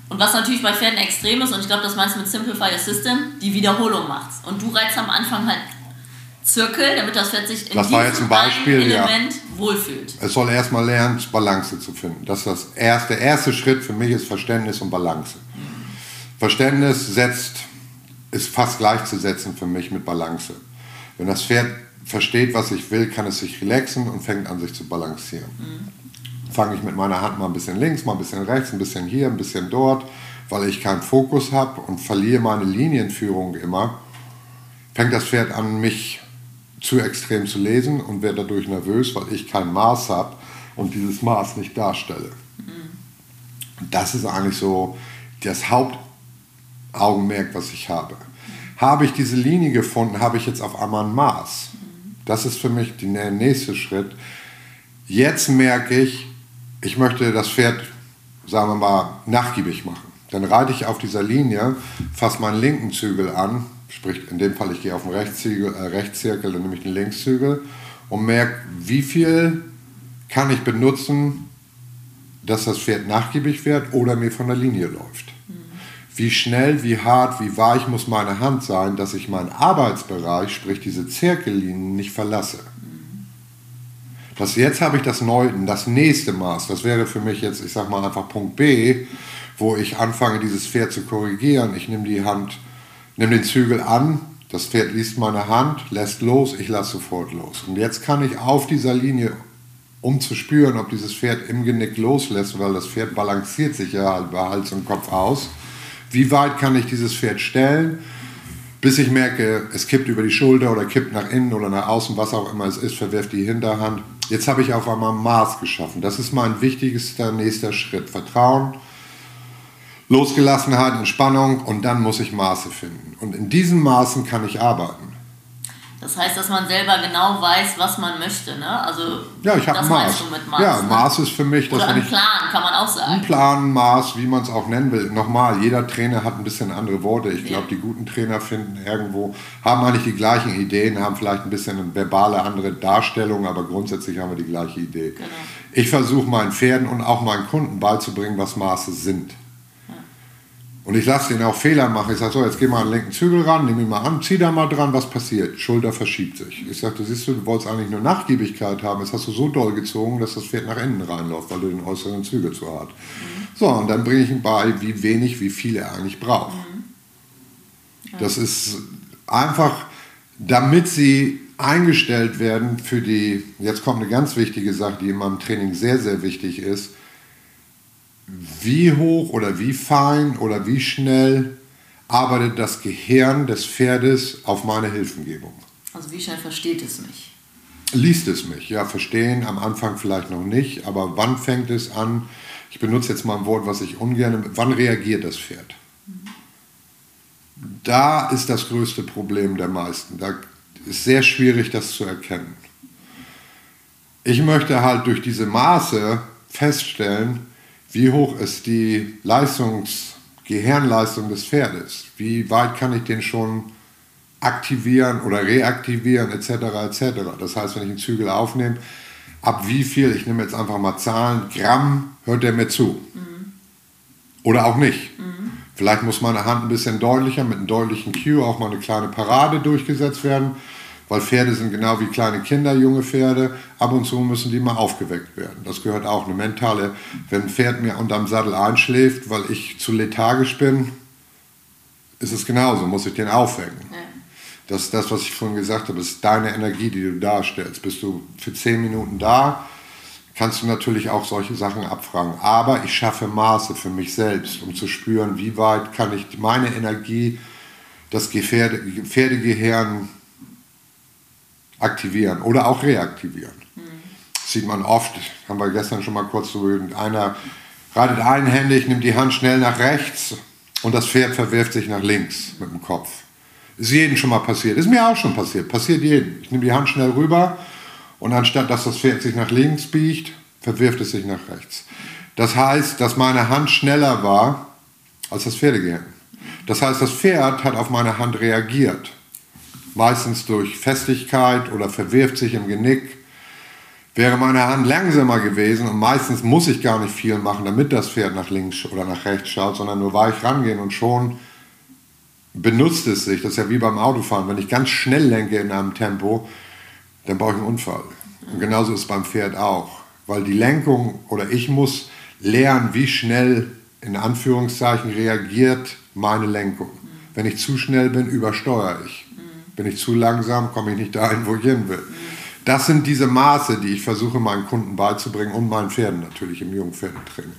[0.08, 2.76] Und was natürlich bei Pferden extrem ist, und ich glaube, das meinst du mit Simplify
[2.76, 4.44] System, die Wiederholung macht.
[4.44, 5.60] Und du reizt am Anfang halt
[6.42, 9.40] Zirkel, damit das Pferd sich in das war jetzt ein Beispiel, Element ja.
[9.56, 10.14] wohlfühlt.
[10.20, 12.24] Es soll erstmal lernen, Balance zu finden.
[12.24, 15.34] Das ist das erste, der erste Schritt für mich ist Verständnis und Balance.
[15.36, 15.60] Mhm.
[16.38, 17.58] Verständnis setzt,
[18.30, 20.54] ist fast gleichzusetzen für mich mit Balance.
[21.18, 21.68] Wenn das Pferd
[22.04, 25.50] versteht, was ich will, kann es sich relaxen und fängt an, sich zu balancieren.
[25.58, 26.00] Mhm
[26.50, 29.06] fange ich mit meiner Hand mal ein bisschen links, mal ein bisschen rechts, ein bisschen
[29.06, 30.04] hier, ein bisschen dort,
[30.48, 34.00] weil ich keinen Fokus habe und verliere meine Linienführung immer,
[34.94, 36.20] fängt das Pferd an, mich
[36.80, 40.36] zu extrem zu lesen und werde dadurch nervös, weil ich kein Maß habe
[40.76, 42.32] und dieses Maß nicht darstelle.
[42.58, 43.88] Mhm.
[43.90, 44.96] Das ist eigentlich so
[45.42, 45.70] das
[46.94, 48.16] Hauptaugenmerk, was ich habe.
[48.76, 51.70] Habe ich diese Linie gefunden, habe ich jetzt auf einmal ein Maß.
[52.24, 54.14] Das ist für mich der nächste Schritt.
[55.06, 56.26] Jetzt merke ich,
[56.82, 57.82] ich möchte das Pferd,
[58.46, 60.10] sagen wir mal, nachgiebig machen.
[60.30, 61.76] Dann reite ich auf dieser Linie,
[62.14, 65.88] fasse meinen linken Zügel an, sprich in dem Fall, ich gehe auf den Rechtszirkel, äh,
[65.88, 67.62] Rechtszirkel dann nehme ich den Linkszügel
[68.08, 69.64] und merke, wie viel
[70.28, 71.48] kann ich benutzen,
[72.44, 75.26] dass das Pferd nachgiebig wird oder mir von der Linie läuft.
[75.48, 75.59] Mhm.
[76.20, 80.78] Wie schnell, wie hart, wie weich muss meine Hand sein, dass ich meinen Arbeitsbereich, sprich
[80.78, 82.58] diese Zirkellinien, nicht verlasse.
[84.36, 86.66] Das, jetzt habe ich das neue, das nächste Maß.
[86.66, 89.06] Das wäre für mich jetzt, ich sage mal einfach Punkt B,
[89.56, 91.74] wo ich anfange, dieses Pferd zu korrigieren.
[91.74, 92.58] Ich nehme die Hand,
[93.16, 97.64] nehme den Zügel an, das Pferd liest meine Hand, lässt los, ich lasse sofort los.
[97.66, 99.32] Und jetzt kann ich auf dieser Linie,
[100.02, 104.12] um zu spüren, ob dieses Pferd im Genick loslässt, weil das Pferd balanciert sich ja
[104.12, 105.48] halt bei Hals und Kopf aus,
[106.10, 108.00] wie weit kann ich dieses Pferd stellen,
[108.80, 112.16] bis ich merke, es kippt über die Schulter oder kippt nach innen oder nach außen,
[112.16, 114.02] was auch immer es ist, verwirft die Hinterhand.
[114.28, 116.00] Jetzt habe ich auf einmal Maß geschaffen.
[116.00, 118.08] Das ist mein wichtigster nächster Schritt.
[118.08, 118.74] Vertrauen,
[120.08, 123.16] Losgelassenheit, Entspannung und dann muss ich Maße finden.
[123.20, 125.09] Und in diesen Maßen kann ich arbeiten.
[126.00, 128.82] Das heißt, dass man selber genau weiß, was man möchte, ne?
[128.82, 129.02] Also
[129.42, 130.22] ja, ich habe Maß.
[130.48, 130.60] Maß.
[130.60, 130.88] Ja, ne?
[130.88, 133.12] Maß ist für mich, dass Oder ein Plan kann man auch sagen.
[133.12, 135.10] Ein Plan, Maß, wie man es auch nennen will.
[135.10, 137.28] Nochmal, jeder Trainer hat ein bisschen andere Worte.
[137.28, 141.50] Ich glaube, die guten Trainer finden irgendwo haben eigentlich die gleichen Ideen, haben vielleicht ein
[141.50, 145.10] bisschen eine verbale andere Darstellung, aber grundsätzlich haben wir die gleiche Idee.
[145.10, 145.28] Genau.
[145.72, 149.32] Ich versuche meinen Pferden und auch meinen Kunden beizubringen, was Maße sind.
[150.84, 152.12] Und ich lasse den auch Fehler machen.
[152.12, 154.22] Ich sage so, jetzt geh mal an den linken Zügel ran, nimm ihn mal an,
[154.22, 155.60] zieh da mal dran, was passiert?
[155.60, 156.64] Schulter verschiebt sich.
[156.70, 159.74] Ich sage, siehst du, du wolltest eigentlich nur Nachgiebigkeit haben, jetzt hast du so doll
[159.74, 162.88] gezogen, dass das Pferd nach innen reinläuft, weil du den äußeren Zügel zu hart.
[162.88, 163.48] Mhm.
[163.54, 166.56] So, und dann bringe ich ihm bei, wie wenig, wie viel er eigentlich braucht.
[166.56, 166.84] Mhm.
[168.12, 168.18] Ja.
[168.20, 168.78] Das ist
[169.26, 169.84] einfach,
[170.38, 175.38] damit sie eingestellt werden für die, jetzt kommt eine ganz wichtige Sache, die in meinem
[175.38, 176.92] Training sehr, sehr wichtig ist,
[178.62, 181.56] wie hoch oder wie fein oder wie schnell
[182.08, 185.52] arbeitet das Gehirn des Pferdes auf meine Hilfengebung.
[185.92, 187.32] Also wie schnell versteht es mich?
[187.92, 192.28] Liest es mich, ja, verstehen am Anfang vielleicht noch nicht, aber wann fängt es an?
[192.70, 195.74] Ich benutze jetzt mal ein Wort, was ich ungern, wann reagiert das Pferd?
[197.82, 200.18] Da ist das größte Problem der meisten.
[200.18, 200.34] Da
[200.86, 202.54] ist sehr schwierig, das zu erkennen.
[204.22, 207.49] Ich möchte halt durch diese Maße feststellen,
[207.92, 212.06] wie hoch ist die Leistungs, Gehirnleistung des Pferdes?
[212.16, 213.64] Wie weit kann ich den schon
[214.40, 216.50] aktivieren oder reaktivieren etc.
[216.50, 217.20] etc.
[217.38, 218.76] Das heißt, wenn ich einen Zügel aufnehme,
[219.42, 223.00] ab wie viel, ich nehme jetzt einfach mal Zahlen, Gramm, hört er mir zu.
[223.14, 223.52] Mhm.
[224.42, 225.18] Oder auch nicht.
[225.18, 225.52] Mhm.
[225.74, 229.08] Vielleicht muss meine Hand ein bisschen deutlicher, mit einem deutlichen Cue auch mal eine kleine
[229.08, 230.52] Parade durchgesetzt werden,
[231.10, 233.56] weil Pferde sind genau wie kleine Kinder, junge Pferde.
[233.80, 235.56] Ab und zu müssen die mal aufgeweckt werden.
[235.64, 236.94] Das gehört auch eine mentale,
[237.28, 240.92] wenn ein Pferd mir unterm Sattel einschläft, weil ich zu lethargisch bin,
[242.20, 243.76] ist es genauso, muss ich den aufwecken.
[243.90, 243.98] Ja.
[244.68, 247.82] Das ist das, was ich vorhin gesagt habe, ist deine Energie, die du darstellst.
[247.82, 249.66] Bist du für zehn Minuten da,
[250.36, 252.34] kannst du natürlich auch solche Sachen abfragen.
[252.40, 256.72] Aber ich schaffe Maße für mich selbst, um zu spüren, wie weit kann ich meine
[256.72, 257.40] Energie,
[258.10, 260.08] das Pferde, Pferdegehirn
[261.80, 263.54] aktivieren oder auch reaktivieren.
[263.74, 263.82] Mhm.
[264.46, 265.12] Sieht man oft,
[265.48, 267.34] haben wir gestern schon mal kurz so, einer
[267.94, 270.36] reitet einhändig, nimmt die Hand schnell nach rechts
[270.82, 273.08] und das Pferd verwirft sich nach links mit dem Kopf.
[273.76, 274.76] Ist jedem schon mal passiert.
[274.76, 275.68] Ist mir auch schon passiert.
[275.68, 276.42] Passiert jedem.
[276.42, 277.58] Ich nehme die Hand schnell rüber
[278.18, 281.84] und anstatt dass das Pferd sich nach links biegt, verwirft es sich nach rechts.
[282.36, 284.68] Das heißt, dass meine Hand schneller war
[285.30, 286.04] als das Pferdegehirn.
[286.66, 289.10] Das heißt, das Pferd hat auf meine Hand reagiert.
[290.00, 293.18] Meistens durch Festigkeit oder verwirft sich im Genick.
[294.14, 298.08] Wäre meine Hand langsamer gewesen und meistens muss ich gar nicht viel machen, damit das
[298.08, 301.36] Pferd nach links oder nach rechts schaut, sondern nur weich rangehen und schon
[302.54, 303.42] benutzt es sich.
[303.42, 304.48] Das ist ja wie beim Autofahren.
[304.48, 306.48] Wenn ich ganz schnell lenke in einem Tempo,
[307.26, 308.04] dann brauche ich einen Unfall.
[308.50, 310.00] Und genauso ist es beim Pferd auch.
[310.26, 312.08] Weil die Lenkung oder ich muss
[312.40, 316.88] lernen, wie schnell in Anführungszeichen reagiert meine Lenkung.
[317.34, 319.26] Wenn ich zu schnell bin, übersteuere ich.
[319.76, 322.02] Bin ich zu langsam, komme ich nicht dahin, wo ich hin will.
[322.64, 326.74] Das sind diese Maße, die ich versuche meinen Kunden beizubringen und meinen Pferden natürlich im
[326.74, 327.52] Jungpferdetraining.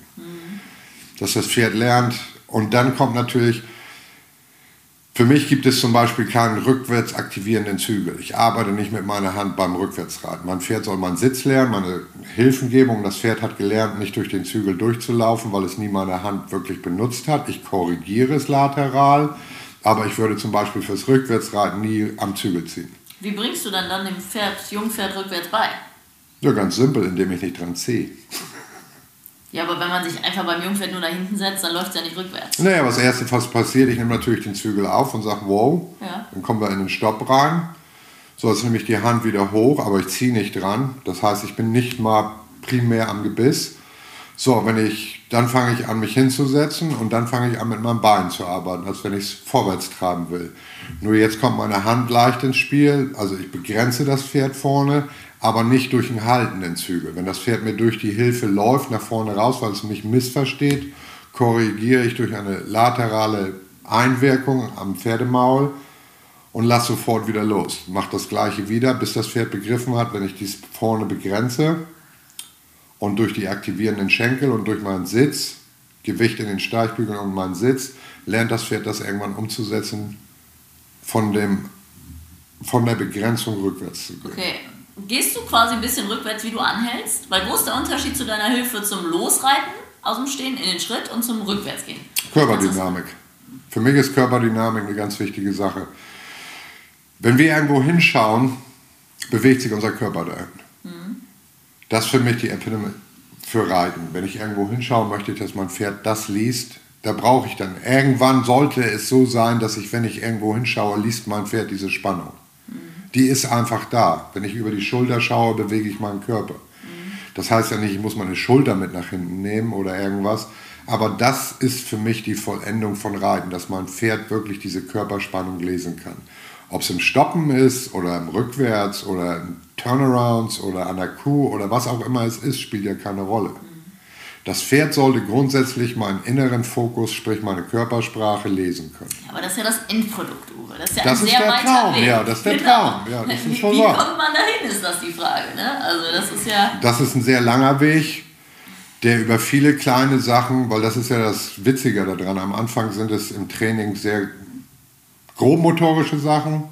[1.19, 2.15] Dass das Pferd lernt
[2.47, 3.63] und dann kommt natürlich
[5.13, 8.15] für mich gibt es zum Beispiel keinen rückwärts aktivierenden Zügel.
[8.19, 10.45] Ich arbeite nicht mit meiner Hand beim Rückwärtsreiten.
[10.45, 11.99] Mein Pferd soll meinen Sitz lernen, meine
[12.35, 12.91] Hilfen geben.
[12.91, 16.53] Und das Pferd hat gelernt, nicht durch den Zügel durchzulaufen, weil es nie meine Hand
[16.53, 17.49] wirklich benutzt hat.
[17.49, 19.35] Ich korrigiere es lateral,
[19.83, 22.93] aber ich würde zum Beispiel fürs Rückwärtsreiten nie am Zügel ziehen.
[23.19, 25.69] Wie bringst du dann dann dem Pferd, Jungpferd rückwärts bei?
[26.41, 28.09] Ja, ganz simpel, indem ich nicht dran ziehe.
[29.51, 31.95] Ja, aber wenn man sich einfach beim Jungpferd nur da hinten setzt, dann läuft es
[31.95, 32.57] ja nicht rückwärts.
[32.59, 36.25] Naja, was erste was passiert, ich nehme natürlich den Zügel auf und sage, wow, ja.
[36.31, 37.69] dann kommen wir in den Stopp rein.
[38.37, 40.95] So, jetzt nehme ich die Hand wieder hoch, aber ich ziehe nicht dran.
[41.03, 43.75] Das heißt, ich bin nicht mal primär am Gebiss.
[44.43, 47.79] So, wenn ich, dann fange ich an, mich hinzusetzen und dann fange ich an, mit
[47.79, 50.51] meinem Bein zu arbeiten, als wenn ich es vorwärts treiben will.
[50.99, 55.07] Nur jetzt kommt meine Hand leicht ins Spiel, also ich begrenze das Pferd vorne,
[55.41, 57.15] aber nicht durch einen haltenden Zügel.
[57.15, 60.91] Wenn das Pferd mir durch die Hilfe läuft, nach vorne raus, weil es mich missversteht,
[61.33, 65.69] korrigiere ich durch eine laterale Einwirkung am Pferdemaul
[66.51, 67.81] und lasse sofort wieder los.
[67.89, 71.85] Mache das gleiche wieder, bis das Pferd begriffen hat, wenn ich dies vorne begrenze
[73.01, 75.55] und durch die aktivierenden Schenkel und durch meinen Sitz,
[76.03, 77.93] Gewicht in den Steigbügeln und meinen Sitz,
[78.25, 80.17] lernt das Pferd das irgendwann umzusetzen,
[81.03, 81.65] von, dem,
[82.61, 84.31] von der Begrenzung rückwärts zu gehen.
[84.31, 84.55] Okay
[85.07, 87.29] gehst du quasi ein bisschen rückwärts, wie du anhältst?
[87.29, 89.71] Weil wo ist der Unterschied zu deiner Hilfe zum Losreiten
[90.03, 91.99] aus dem Stehen in den Schritt und zum Rückwärtsgehen?
[92.33, 93.05] Körperdynamik.
[93.69, 95.87] Für mich ist Körperdynamik eine ganz wichtige Sache.
[97.19, 98.57] Wenn wir irgendwo hinschauen,
[99.31, 100.47] bewegt sich unser Körper dahin.
[101.91, 102.93] Das ist für mich die Epidemie
[103.45, 104.01] für Reiten.
[104.13, 106.79] Wenn ich irgendwo hinschaue, möchte ich, dass mein Pferd das liest.
[107.03, 107.75] Da brauche ich dann.
[107.85, 111.91] Irgendwann sollte es so sein, dass ich, wenn ich irgendwo hinschaue, liest mein Pferd diese
[111.91, 112.31] Spannung
[113.13, 114.29] die ist einfach da.
[114.33, 116.55] Wenn ich über die Schulter schaue, bewege ich meinen Körper.
[117.33, 120.47] Das heißt ja nicht, ich muss meine Schulter mit nach hinten nehmen oder irgendwas.
[120.85, 125.59] Aber das ist für mich die Vollendung von Reiten, dass mein Pferd wirklich diese Körperspannung
[125.59, 126.15] lesen kann.
[126.71, 131.49] Ob es im Stoppen ist oder im Rückwärts oder im Turnarounds oder an der Kuh
[131.49, 133.51] oder was auch immer es ist, spielt ja keine Rolle.
[134.45, 139.11] Das Pferd sollte grundsätzlich meinen inneren Fokus, sprich meine Körpersprache, lesen können.
[139.25, 140.73] Ja, aber das ist ja das Endprodukt, Uwe.
[140.79, 141.95] Das ist ja das ein ist sehr der Traum.
[141.95, 142.05] Weg.
[142.05, 142.71] Ja, das ist der genau.
[142.71, 143.11] Traum.
[143.11, 145.55] Ja, das ist wie, wie kommt man dahin, ist das die Frage.
[145.55, 145.83] Ne?
[145.83, 146.71] Also das ist ja...
[146.81, 148.23] Das ist ein sehr langer Weg,
[149.03, 153.11] der über viele kleine Sachen, weil das ist ja das Witzige daran, am Anfang sind
[153.11, 154.29] es im Training sehr
[155.37, 156.63] grobmotorische Sachen,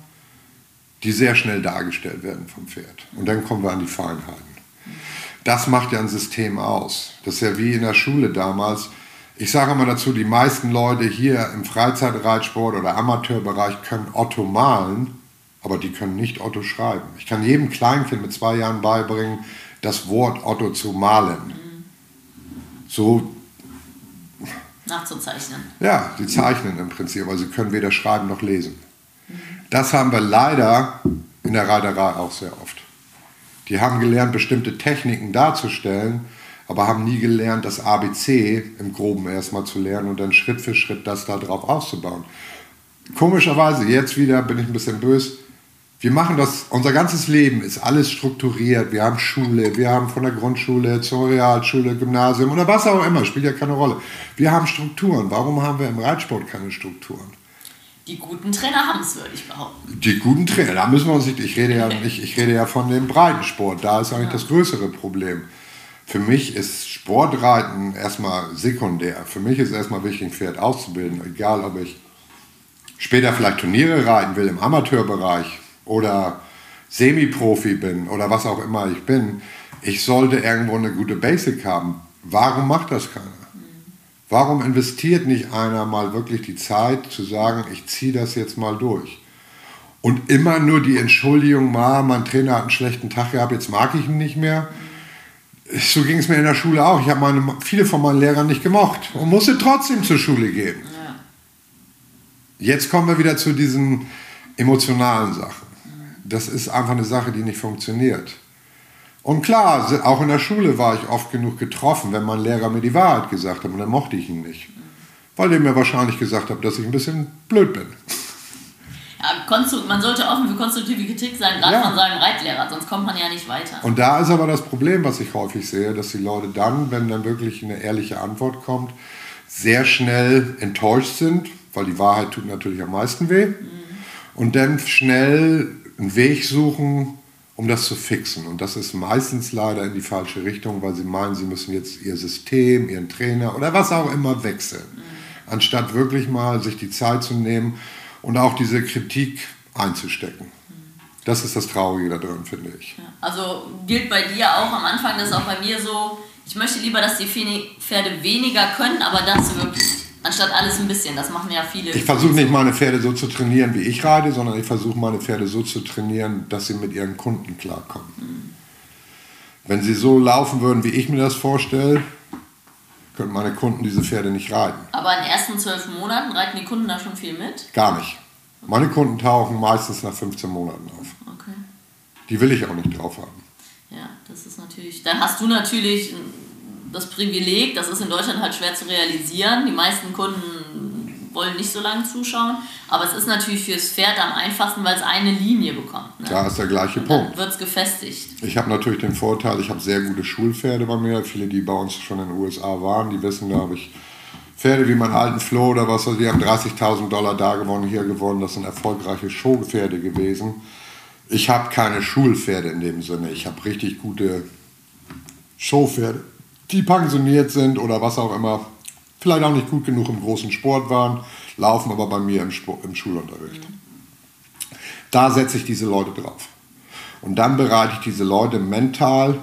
[1.03, 3.07] die sehr schnell dargestellt werden vom Pferd.
[3.15, 4.49] Und dann kommen wir an die Feinheiten
[5.43, 7.13] das macht ja ein System aus.
[7.25, 8.89] Das ist ja wie in der Schule damals.
[9.35, 15.17] Ich sage immer dazu, die meisten Leute hier im Freizeitreitsport oder Amateurbereich können Otto malen,
[15.63, 17.07] aber die können nicht Otto schreiben.
[17.17, 19.39] Ich kann jedem Kleinkind mit zwei Jahren beibringen,
[19.81, 21.53] das Wort Otto zu malen.
[22.87, 23.33] So
[24.89, 25.61] nachzuzeichnen.
[25.79, 28.75] Ja, sie zeichnen im Prinzip, aber sie können weder schreiben noch lesen.
[29.69, 30.99] Das haben wir leider
[31.43, 32.77] in der Reiterei auch sehr oft.
[33.67, 36.21] Die haben gelernt, bestimmte Techniken darzustellen,
[36.67, 40.75] aber haben nie gelernt, das ABC im Groben erstmal zu lernen und dann Schritt für
[40.75, 42.23] Schritt das da drauf auszubauen.
[43.15, 45.37] Komischerweise, jetzt wieder bin ich ein bisschen böse,
[46.01, 48.93] wir machen das, unser ganzes Leben ist alles strukturiert.
[48.93, 53.25] Wir haben Schule, wir haben von der Grundschule zur Realschule, Gymnasium oder was auch immer,
[53.25, 53.97] spielt ja keine Rolle.
[54.37, 55.29] Wir haben Strukturen.
[55.29, 57.33] Warum haben wir im Reitsport keine Strukturen?
[58.07, 59.99] Die guten Trainer haben es, würde ich behaupten.
[59.99, 62.65] Die guten Trainer, da müssen wir uns nicht, ich rede ja, nicht, ich rede ja
[62.65, 64.33] von dem Breitensport, da ist eigentlich ja.
[64.33, 65.43] das größere Problem.
[66.05, 69.17] Für mich ist Sportreiten erstmal sekundär.
[69.25, 71.97] Für mich ist erstmal wichtig, ein Pferd auszubilden, egal ob ich
[72.97, 75.58] später vielleicht Turniere reiten will im Amateurbereich
[75.89, 76.39] oder
[76.89, 79.41] Semi-Profi bin oder was auch immer ich bin.
[79.81, 82.01] Ich sollte irgendwo eine gute Basic haben.
[82.23, 83.25] Warum macht das keiner?
[84.29, 88.77] Warum investiert nicht einer mal wirklich die Zeit zu sagen, ich ziehe das jetzt mal
[88.77, 89.19] durch?
[90.01, 93.95] Und immer nur die Entschuldigung, mal, mein Trainer hat einen schlechten Tag gehabt, jetzt mag
[93.95, 94.69] ich ihn nicht mehr.
[95.73, 97.01] So ging es mir in der Schule auch.
[97.01, 100.77] Ich habe viele von meinen Lehrern nicht gemocht und musste trotzdem zur Schule gehen.
[102.59, 104.05] Jetzt kommen wir wieder zu diesen
[104.57, 105.68] emotionalen Sachen.
[106.29, 108.31] Das ist einfach eine Sache, die nicht funktioniert.
[109.23, 112.81] Und klar, auch in der Schule war ich oft genug getroffen, wenn mein Lehrer mir
[112.81, 114.69] die Wahrheit gesagt hat und dann mochte ich ihn nicht.
[115.35, 117.87] Weil er mir wahrscheinlich gesagt hat, dass ich ein bisschen blöd bin.
[119.21, 121.81] Ja, man sollte offen für konstruktive Kritik sein, gerade ja.
[121.81, 123.83] von seinem Reitlehrer, sonst kommt man ja nicht weiter.
[123.83, 127.09] Und da ist aber das Problem, was ich häufig sehe, dass die Leute dann, wenn
[127.09, 128.91] dann wirklich eine ehrliche Antwort kommt,
[129.47, 133.47] sehr schnell enttäuscht sind, weil die Wahrheit tut natürlich am meisten weh.
[133.47, 133.55] Mhm.
[134.35, 137.19] Und dann schnell einen Weg suchen,
[137.55, 138.47] um das zu fixen.
[138.47, 142.01] Und das ist meistens leider in die falsche Richtung, weil sie meinen, sie müssen jetzt
[142.01, 144.85] ihr System, ihren Trainer oder was auch immer wechseln.
[144.95, 145.51] Mhm.
[145.51, 147.77] Anstatt wirklich mal sich die Zeit zu nehmen
[148.21, 149.39] und auch diese Kritik
[149.73, 150.47] einzustecken.
[151.25, 152.95] Das ist das Traurige da drin, finde ich.
[153.19, 156.79] Also gilt bei dir auch am Anfang, das ist auch bei mir so, ich möchte
[156.79, 161.49] lieber, dass die Pferde weniger können, aber das wirklich Anstatt alles ein bisschen, das machen
[161.51, 161.91] ja viele.
[161.91, 165.19] Ich versuche nicht meine Pferde so zu trainieren, wie ich reite, sondern ich versuche meine
[165.19, 168.09] Pferde so zu trainieren, dass sie mit ihren Kunden klarkommen.
[168.17, 168.53] Mhm.
[169.63, 172.03] Wenn sie so laufen würden, wie ich mir das vorstelle,
[173.15, 174.79] könnten meine Kunden diese Pferde nicht reiten.
[174.91, 177.71] Aber in den ersten zwölf Monaten reiten die Kunden da schon viel mit?
[177.73, 178.17] Gar nicht.
[178.65, 181.07] Meine Kunden tauchen meistens nach 15 Monaten auf.
[181.25, 181.53] Okay.
[182.29, 183.43] Die will ich auch nicht drauf haben.
[183.89, 185.03] Ja, das ist natürlich.
[185.03, 186.13] Dann hast du natürlich
[186.91, 189.65] das Privileg, das ist in Deutschland halt schwer zu realisieren.
[189.65, 194.33] Die meisten Kunden wollen nicht so lange zuschauen, aber es ist natürlich fürs Pferd am
[194.33, 196.19] einfachsten, weil es eine Linie bekommt.
[196.19, 196.27] Ne?
[196.29, 197.37] Da ist der gleiche Punkt.
[197.37, 198.41] wird es gefestigt.
[198.41, 201.23] Ich habe natürlich den Vorteil, ich habe sehr gute Schulpferde bei mir.
[201.23, 203.91] Viele, die bei uns schon in den USA waren, die wissen, da habe ich
[204.57, 208.41] Pferde wie meinen alten Flo oder was, die haben 30.000 Dollar da gewonnen, hier gewonnen.
[208.41, 210.55] Das sind erfolgreiche Showpferde gewesen.
[211.29, 213.31] Ich habe keine Schulpferde in dem Sinne.
[213.31, 214.43] Ich habe richtig gute
[215.57, 216.23] Showpferde
[216.71, 218.65] die pensioniert sind oder was auch immer,
[219.19, 221.23] vielleicht auch nicht gut genug im großen Sport waren,
[221.57, 223.61] laufen aber bei mir im, Sport, im Schulunterricht.
[225.11, 226.47] Da setze ich diese Leute drauf.
[227.21, 229.39] Und dann bereite ich diese Leute mental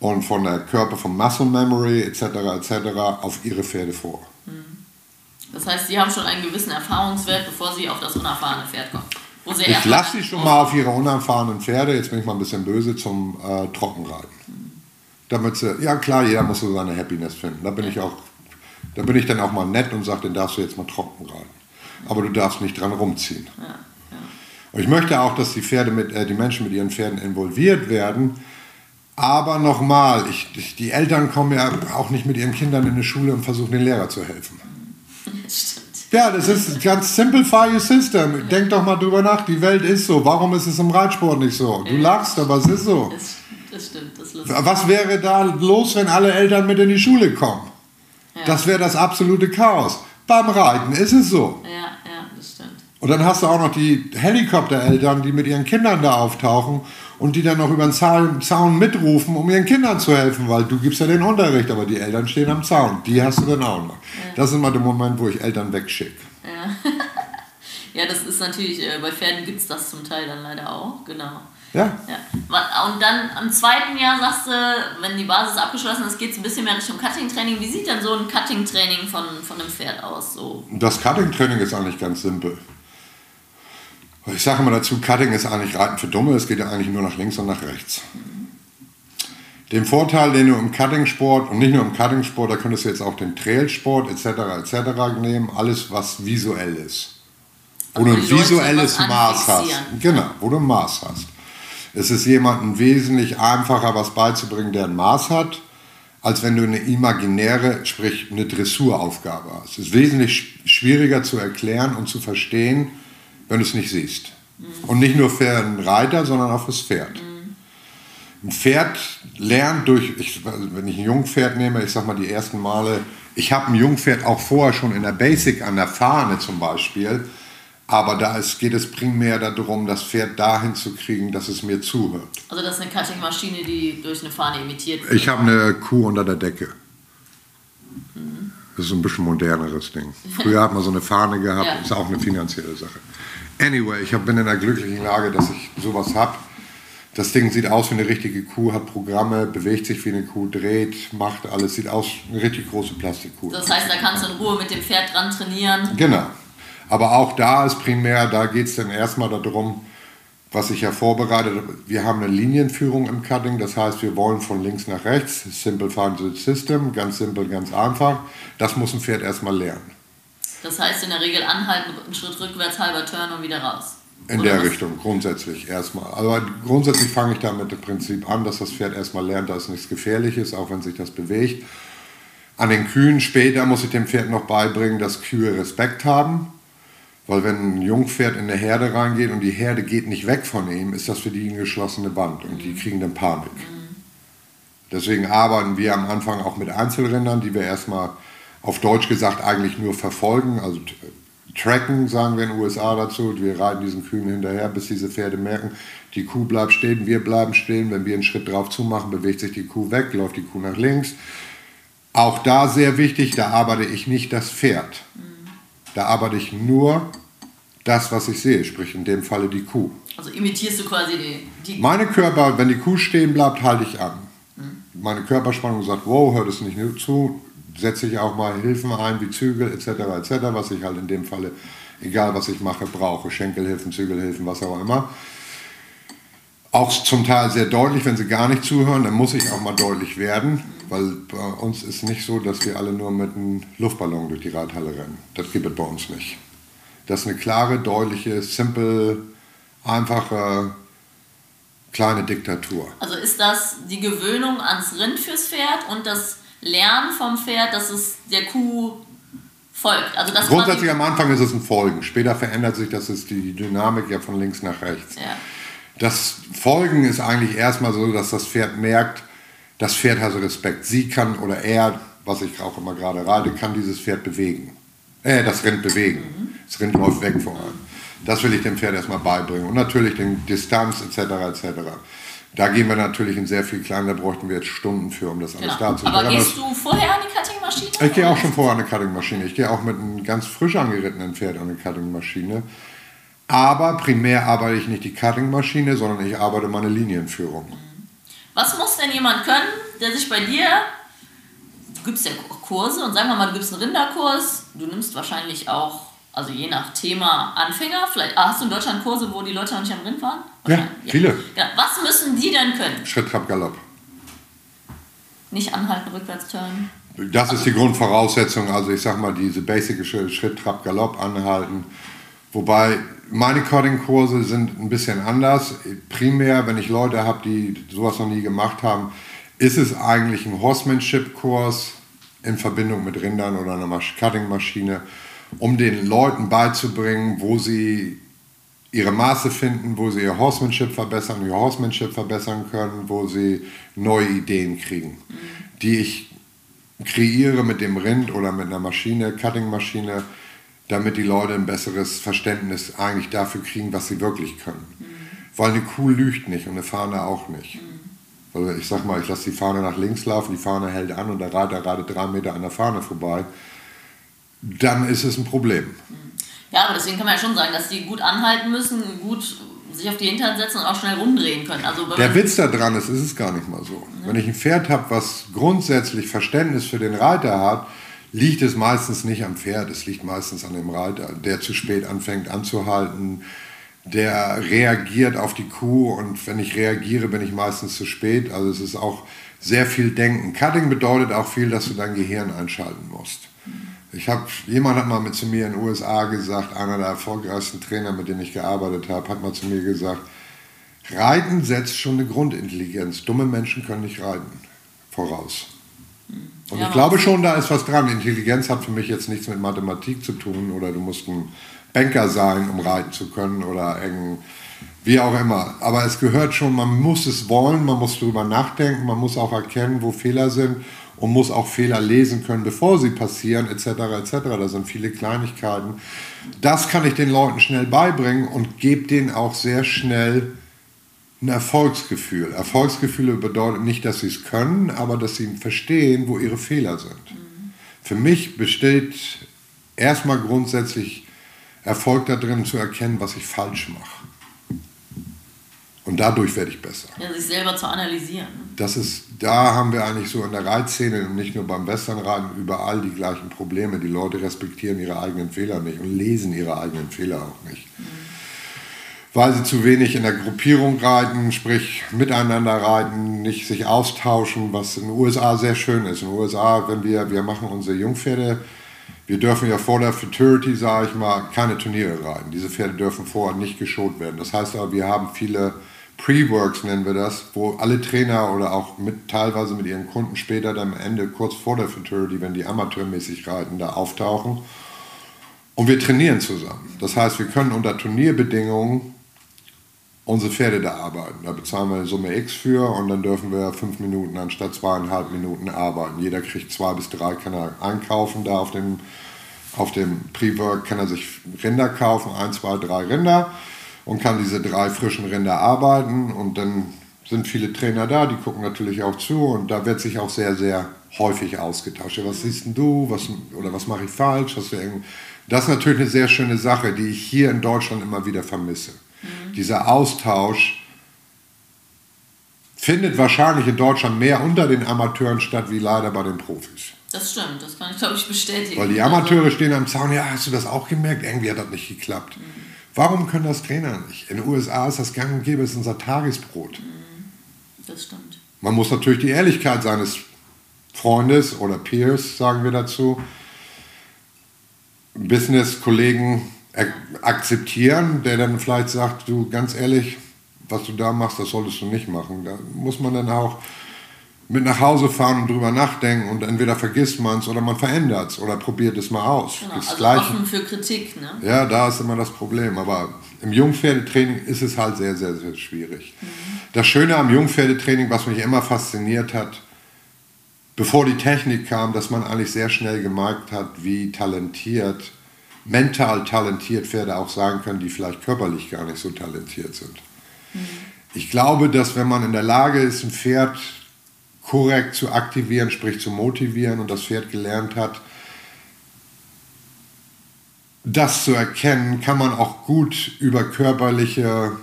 [0.00, 2.22] und von der Körper, vom Muscle Memory etc.
[2.22, 2.72] etc.
[3.22, 4.20] auf ihre Pferde vor.
[5.52, 9.04] Das heißt, sie haben schon einen gewissen Erfahrungswert, bevor sie auf das unerfahrene Pferd kommen.
[9.58, 12.64] ich lasse sie schon mal auf ihre unerfahrenen Pferde, jetzt bin ich mal ein bisschen
[12.64, 14.61] böse, zum äh, Trockenreiten
[15.32, 17.64] damit sie, ja klar, jeder muss so seine Happiness finden.
[17.64, 18.12] Da bin ich auch,
[18.94, 21.24] da bin ich dann auch mal nett und sage, den darfst du jetzt mal trocken
[21.24, 21.48] reiten.
[22.06, 23.48] Aber du darfst nicht dran rumziehen.
[23.56, 23.74] Ja, ja.
[24.72, 27.88] Und ich möchte auch, dass die Pferde mit, äh, die Menschen mit ihren Pferden involviert
[27.88, 28.34] werden.
[29.16, 30.24] Aber nochmal,
[30.78, 33.82] die Eltern kommen ja auch nicht mit ihren Kindern in die Schule und versuchen den
[33.82, 34.60] Lehrer zu helfen.
[36.12, 38.46] Ja, das ist ganz simplify your system.
[38.50, 40.22] Denk doch mal drüber nach, die Welt ist so.
[40.22, 41.82] Warum ist es im Reitsport nicht so?
[41.88, 43.10] Du lachst, aber es ist so.
[43.72, 44.54] Das stimmt, das lustig.
[44.58, 47.70] Was wäre da los, wenn alle Eltern mit in die Schule kommen?
[48.34, 48.42] Ja.
[48.44, 50.00] Das wäre das absolute Chaos.
[50.26, 51.62] Beim Reiten ist es so.
[51.64, 52.70] Ja, ja, das stimmt.
[53.00, 56.82] Und dann hast du auch noch die Helikoptereltern, die mit ihren Kindern da auftauchen
[57.18, 60.78] und die dann noch über den Zaun mitrufen, um ihren Kindern zu helfen, weil du
[60.78, 63.02] gibst ja den Unterricht, aber die Eltern stehen am Zaun.
[63.06, 63.94] Die hast du dann auch noch.
[63.94, 64.34] Ja.
[64.36, 66.20] Das ist immer der Moment, wo ich Eltern wegschicke.
[66.44, 66.90] Ja.
[68.02, 71.04] ja, das ist natürlich, äh, bei Pferden gibt es das zum Teil dann leider auch,
[71.04, 71.40] genau.
[71.72, 71.98] Ja.
[72.06, 72.84] ja.
[72.84, 74.52] Und dann am zweiten Jahr sagst du,
[75.00, 77.60] wenn die Basis abgeschlossen ist, geht es ein bisschen mehr Richtung Cutting-Training.
[77.60, 80.34] Wie sieht denn so ein Cutting-Training von, von einem Pferd aus?
[80.34, 80.66] So?
[80.70, 82.58] Das Cutting-Training ist eigentlich ganz simpel.
[84.26, 87.02] Ich sage immer dazu, Cutting ist eigentlich Reiten für Dumme, es geht ja eigentlich nur
[87.02, 88.02] nach links und nach rechts.
[88.12, 88.42] Mhm.
[89.72, 93.00] Den Vorteil, den du im Cutting-Sport und nicht nur im Cutting-Sport, da könntest du jetzt
[93.00, 94.26] auch den Trail-Sport etc.
[94.58, 95.18] etc.
[95.18, 97.14] nehmen, alles was visuell ist.
[97.94, 99.70] Wo du ein visuelles Maß hast.
[99.98, 101.26] Genau, wo du ein Maß hast.
[101.94, 105.60] Es ist jemandem wesentlich einfacher, was beizubringen, der ein Maß hat,
[106.22, 109.78] als wenn du eine imaginäre, sprich eine Dressuraufgabe hast.
[109.78, 112.88] Es ist wesentlich schwieriger zu erklären und zu verstehen,
[113.48, 114.32] wenn du es nicht siehst.
[114.58, 114.88] Mhm.
[114.88, 117.14] Und nicht nur für einen Reiter, sondern auch fürs Pferd.
[117.14, 117.56] Mhm.
[118.44, 118.98] Ein Pferd
[119.36, 123.00] lernt durch, ich, wenn ich ein Jungpferd nehme, ich sag mal die ersten Male,
[123.34, 127.28] ich habe ein Jungpferd auch vorher schon in der Basic an der Fahne zum Beispiel,
[127.92, 131.80] aber da ist, geht es primär darum, das Pferd dahin zu kriegen, dass es mir
[131.80, 132.28] zuhört.
[132.48, 135.12] Also das ist eine Cutting-Maschine, die durch eine Fahne imitiert wird?
[135.12, 136.68] Ich habe eine Kuh unter der Decke.
[138.14, 138.52] Mhm.
[138.76, 140.14] Das ist ein bisschen moderneres Ding.
[140.36, 141.74] Früher hat man so eine Fahne gehabt, ja.
[141.74, 142.98] ist auch eine finanzielle Sache.
[143.60, 146.34] Anyway, ich bin in der glücklichen Lage, dass ich sowas habe.
[147.14, 150.48] Das Ding sieht aus wie eine richtige Kuh, hat Programme, bewegt sich wie eine Kuh,
[150.48, 153.50] dreht, macht alles, sieht aus wie eine richtig große Plastikkuh.
[153.52, 155.90] Das heißt, da kannst du in Ruhe mit dem Pferd dran trainieren.
[155.98, 156.26] Genau.
[156.92, 159.82] Aber auch da ist primär, da geht es dann erstmal darum,
[160.50, 161.78] was ich ja vorbereitet habe.
[161.86, 165.88] Wir haben eine Linienführung im Cutting, das heißt, wir wollen von links nach rechts, Simple
[165.88, 168.18] Final System, ganz simpel, ganz einfach.
[168.58, 169.90] Das muss ein Pferd erstmal lernen.
[170.62, 173.96] Das heißt in der Regel anhalten, einen Schritt rückwärts, halber Turn und wieder raus.
[174.28, 174.70] In Oder der was?
[174.72, 176.12] Richtung, grundsätzlich erstmal.
[176.12, 179.88] Aber grundsätzlich fange ich damit im Prinzip an, dass das Pferd erstmal lernt, dass nichts
[179.88, 181.64] Gefährliches, auch wenn sich das bewegt.
[182.58, 186.52] An den Kühen später muss ich dem Pferd noch beibringen, dass Kühe Respekt haben
[187.32, 190.70] weil wenn ein Jungpferd in eine Herde reingeht und die Herde geht nicht weg von
[190.70, 193.48] ihm, ist das für die ein geschlossene Band und die kriegen dann Panik.
[194.90, 198.10] Deswegen arbeiten wir am Anfang auch mit Einzelrindern, die wir erstmal
[198.60, 200.78] auf Deutsch gesagt eigentlich nur verfolgen, also
[201.56, 203.34] tracken, sagen wir in den USA dazu.
[203.40, 205.70] Wir reiten diesen Kühen hinterher, bis diese Pferde merken,
[206.14, 207.90] die Kuh bleibt stehen, wir bleiben stehen.
[207.90, 210.76] Wenn wir einen Schritt drauf zumachen, bewegt sich die Kuh weg, läuft die Kuh nach
[210.76, 211.14] links.
[212.12, 215.02] Auch da sehr wichtig, da arbeite ich nicht das Pferd.
[215.94, 217.10] Da arbeite ich nur
[217.84, 219.90] das, was ich sehe, sprich in dem Falle die Kuh.
[220.16, 224.00] Also imitierst du quasi die, die Meine Körper, wenn die Kuh stehen bleibt, halte ich
[224.00, 224.18] an.
[224.56, 225.02] Mhm.
[225.02, 227.40] Meine Körperspannung sagt, wow, hört es nicht zu,
[227.76, 229.88] setze ich auch mal Hilfen ein, wie Zügel etc.
[229.88, 231.52] etc., was ich halt in dem Falle,
[232.00, 235.08] egal was ich mache, brauche, Schenkelhilfen, Zügelhilfen, was auch immer.
[236.70, 239.74] Auch zum Teil sehr deutlich, wenn sie gar nicht zuhören, dann muss ich auch mal
[239.74, 244.28] deutlich werden, weil bei uns ist nicht so, dass wir alle nur mit einem Luftballon
[244.28, 245.18] durch die Reithalle rennen.
[245.34, 246.38] Das gibt es bei uns nicht.
[247.06, 249.18] Das ist eine klare, deutliche, simple,
[249.84, 250.74] einfache,
[251.92, 252.88] kleine Diktatur.
[253.00, 257.90] Also ist das die Gewöhnung ans Rind fürs Pferd und das Lernen vom Pferd, dass
[257.90, 258.98] es der Kuh
[259.72, 260.16] folgt?
[260.16, 262.02] Also Grundsätzlich am Anfang ist es ein Folgen.
[262.02, 265.16] Später verändert sich das ist die Dynamik ja von links nach rechts.
[265.16, 265.36] Ja.
[265.98, 269.22] Das Folgen ist eigentlich erstmal so, dass das Pferd merkt,
[269.78, 270.86] das Pferd hat Respekt.
[270.86, 274.76] Sie kann oder er, was ich auch immer gerade reite, kann dieses Pferd bewegen.
[275.22, 276.20] Äh, das Rind bewegen.
[276.20, 276.54] Mhm.
[276.66, 277.78] Das Rind läuft weg vor allem.
[278.24, 279.66] Das will ich dem Pferd erstmal beibringen.
[279.66, 281.18] Und natürlich den Distanz etc.
[281.18, 281.80] etc.
[282.54, 285.40] Da gehen wir natürlich in sehr viel kleiner, da bräuchten wir jetzt Stunden für, um
[285.40, 285.78] das alles genau.
[285.78, 286.14] darzustellen.
[286.14, 288.06] Aber gehst du vorher an die Cutting-Maschine?
[288.06, 289.44] Ich gehe auch schon vorher an eine Cutting-Maschine.
[289.44, 292.62] Ich gehe auch mit einem ganz frisch angerittenen Pferd an eine Cutting-Maschine.
[293.48, 297.72] Aber primär arbeite ich nicht die Cutting-Maschine, sondern ich arbeite meine Linienführung.
[298.54, 299.68] Was muss denn jemand können,
[300.00, 300.66] der sich bei dir,
[301.96, 302.32] du gibst ja
[302.72, 306.70] Kurse und sagen wir mal, du gibst einen Rinderkurs, du nimmst wahrscheinlich auch, also je
[306.70, 309.92] nach Thema Anfänger, vielleicht ah, hast du in Deutschland Kurse, wo die Leute noch nicht
[309.92, 310.38] am Rind waren?
[310.66, 311.38] Ja, ja, viele.
[311.54, 311.66] Ja.
[311.76, 313.04] Was müssen die denn können?
[313.04, 313.76] Schritt, Trab, Galopp.
[315.50, 316.88] Nicht anhalten, rückwärts turnen.
[317.30, 318.70] Das ist die Grundvoraussetzung.
[318.70, 321.84] Also ich sag mal, diese basic Schritt, Trab, Galopp anhalten.
[322.52, 322.98] Wobei
[323.30, 325.74] meine Coding-Kurse sind ein bisschen anders.
[326.08, 329.12] Primär, wenn ich Leute habe, die sowas noch nie gemacht haben,
[329.58, 331.96] ist es eigentlich ein Horsemanship-Kurs
[332.42, 335.02] in Verbindung mit Rindern oder einer Cutting-Maschine,
[335.58, 338.18] um den Leuten beizubringen, wo sie
[338.90, 343.62] ihre Maße finden, wo sie ihr Horsemanship verbessern, ihr Horsemanship verbessern können, wo sie
[343.96, 345.18] neue Ideen kriegen,
[345.80, 346.30] die ich
[347.04, 350.22] kreiere mit dem Rind oder mit einer Maschine, Cutting-Maschine,
[350.88, 354.84] damit die Leute ein besseres Verständnis eigentlich dafür kriegen, was sie wirklich können.
[355.56, 357.80] Weil eine Kuh lügt nicht und eine Fahne auch nicht.
[358.54, 361.30] Also ich sag mal, ich lasse die Fahne nach links laufen, die Fahne hält an
[361.30, 363.44] und der Reiter gerade drei Meter an der Fahne vorbei.
[364.60, 365.94] Dann ist es ein Problem.
[366.70, 369.56] Ja, aber deswegen kann man ja schon sagen, dass die gut anhalten müssen, gut
[369.92, 371.84] sich auf die Hintern setzen und auch schnell rumdrehen können.
[371.84, 374.06] Also der Witz daran ist, ist es gar nicht mal so.
[374.06, 374.26] Mhm.
[374.26, 377.86] Wenn ich ein Pferd habe, was grundsätzlich Verständnis für den Reiter hat,
[378.32, 382.06] liegt es meistens nicht am Pferd, es liegt meistens an dem Reiter, der zu spät
[382.06, 383.42] anfängt anzuhalten,
[384.04, 388.52] der reagiert auf die Kuh und wenn ich reagiere, bin ich meistens zu spät.
[388.52, 389.24] Also es ist auch
[389.60, 390.52] sehr viel Denken.
[390.52, 393.48] Cutting bedeutet auch viel, dass du dein Gehirn einschalten musst.
[394.12, 397.80] Ich habe, jemand hat mal mit zu mir in den USA gesagt, einer der erfolgreichsten
[397.80, 400.20] Trainer, mit denen ich gearbeitet habe, hat mal zu mir gesagt,
[401.10, 403.24] Reiten setzt schon eine Grundintelligenz.
[403.24, 404.50] Dumme Menschen können nicht reiten.
[405.10, 405.68] Voraus.
[406.70, 408.08] Und ja, ich glaube schon, da ist was dran.
[408.08, 411.48] Intelligenz hat für mich jetzt nichts mit Mathematik zu tun oder du musst ein
[411.92, 414.38] Banker sein, um reiten zu können oder eng,
[415.04, 415.74] wie auch immer.
[415.80, 419.52] Aber es gehört schon, man muss es wollen, man muss darüber nachdenken, man muss auch
[419.52, 420.84] erkennen, wo Fehler sind
[421.16, 423.86] und muss auch Fehler lesen können, bevor sie passieren, etc.
[423.86, 424.32] etc.
[424.44, 425.94] Da sind viele Kleinigkeiten.
[426.60, 430.52] Das kann ich den Leuten schnell beibringen und gebe denen auch sehr schnell
[431.42, 432.52] ein Erfolgsgefühl.
[432.52, 437.32] Erfolgsgefühle bedeutet nicht, dass sie es können, aber dass sie verstehen, wo ihre Fehler sind.
[437.32, 437.72] Mhm.
[438.02, 439.14] Für mich besteht
[439.96, 441.26] erstmal grundsätzlich
[441.84, 444.22] Erfolg darin zu erkennen, was ich falsch mache.
[446.04, 447.08] Und dadurch werde ich besser.
[447.18, 448.48] Ja, sich selber zu analysieren.
[448.76, 452.56] Das ist, da haben wir eigentlich so in der Reitszene und nicht nur beim Westernreiten
[452.56, 454.00] überall die gleichen Probleme.
[454.00, 457.86] Die Leute respektieren ihre eigenen Fehler nicht und lesen ihre eigenen Fehler auch nicht.
[457.98, 458.06] Mhm.
[459.34, 464.96] Weil sie zu wenig in der Gruppierung reiten, sprich miteinander reiten, nicht sich austauschen, was
[464.96, 466.22] in den USA sehr schön ist.
[466.22, 468.58] In den USA, wenn wir, wir machen unsere Jungpferde,
[469.26, 472.50] wir dürfen ja vor der Futurity, sage ich mal, keine Turniere reiten.
[472.50, 474.36] Diese Pferde dürfen vorher nicht geschont werden.
[474.36, 475.74] Das heißt aber, wir haben viele
[476.18, 480.72] Pre-Works nennen wir das, wo alle Trainer oder auch mit, teilweise mit ihren Kunden später
[480.72, 484.58] dann am Ende, kurz vor der Futurity, wenn die amateurmäßig reiten, da auftauchen.
[485.74, 486.96] Und wir trainieren zusammen.
[487.00, 489.11] Das heißt, wir können unter Turnierbedingungen
[490.24, 491.44] unsere Pferde da arbeiten.
[491.44, 495.32] Da bezahlen wir eine Summe X für und dann dürfen wir fünf Minuten anstatt zweieinhalb
[495.32, 496.20] Minuten arbeiten.
[496.20, 499.00] Jeder kriegt zwei bis drei, kann er einkaufen da auf dem,
[499.76, 503.50] auf dem Pre-Work, kann er sich Rinder kaufen, ein, zwei, drei Rinder
[504.04, 506.32] und kann diese drei frischen Rinder arbeiten.
[506.32, 506.92] Und dann
[507.28, 510.54] sind viele Trainer da, die gucken natürlich auch zu und da wird sich auch sehr,
[510.54, 512.20] sehr häufig ausgetauscht.
[512.24, 513.06] Was siehst denn du?
[513.10, 514.56] Was, oder was mache ich falsch?
[514.56, 514.76] Hast du
[515.48, 518.92] das ist natürlich eine sehr schöne Sache, die ich hier in Deutschland immer wieder vermisse.
[519.22, 519.52] Mhm.
[519.54, 520.82] Dieser Austausch
[522.76, 526.92] findet wahrscheinlich in Deutschland mehr unter den Amateuren statt, wie leider bei den Profis.
[527.12, 528.80] Das stimmt, das kann ich glaube ich bestätigen.
[528.80, 531.22] Weil die Amateure stehen am Zaun, ja, hast du das auch gemerkt?
[531.22, 532.38] Irgendwie hat das nicht geklappt.
[532.38, 532.42] Mhm.
[532.94, 534.30] Warum können das Trainer nicht?
[534.30, 536.80] In den USA ist das gang und gäbe, ist unser Tagesbrot.
[536.80, 537.24] Mhm.
[537.86, 538.38] Das stimmt.
[538.60, 540.18] Man muss natürlich die Ehrlichkeit seines
[540.94, 543.20] Freundes oder Peers, sagen wir dazu,
[545.14, 546.50] Business-Kollegen
[547.20, 550.18] akzeptieren, der dann vielleicht sagt, du ganz ehrlich,
[550.68, 552.44] was du da machst, das solltest du nicht machen.
[552.44, 553.58] Da muss man dann auch
[554.48, 558.32] mit nach Hause fahren und drüber nachdenken und entweder vergisst man es oder man verändert
[558.32, 559.60] es oder probiert es mal aus.
[559.60, 560.20] Genau, das also Gleiche.
[560.20, 561.20] offen für Kritik.
[561.20, 561.30] Ne?
[561.42, 562.76] Ja, da ist immer das Problem.
[562.76, 566.14] Aber im Jungpferdetraining ist es halt sehr, sehr, sehr schwierig.
[566.20, 566.26] Mhm.
[566.72, 569.60] Das Schöne am Jungpferdetraining, was mich immer fasziniert hat,
[570.76, 575.12] bevor die Technik kam, dass man eigentlich sehr schnell gemerkt hat, wie talentiert,
[575.64, 579.94] mental talentiert Pferde auch sein können, die vielleicht körperlich gar nicht so talentiert sind.
[580.54, 580.66] Mhm.
[581.14, 583.58] Ich glaube, dass wenn man in der Lage ist, ein Pferd
[584.42, 588.00] korrekt zu aktivieren, sprich zu motivieren und das Pferd gelernt hat,
[590.84, 594.56] das zu erkennen, kann man auch gut über körperliche,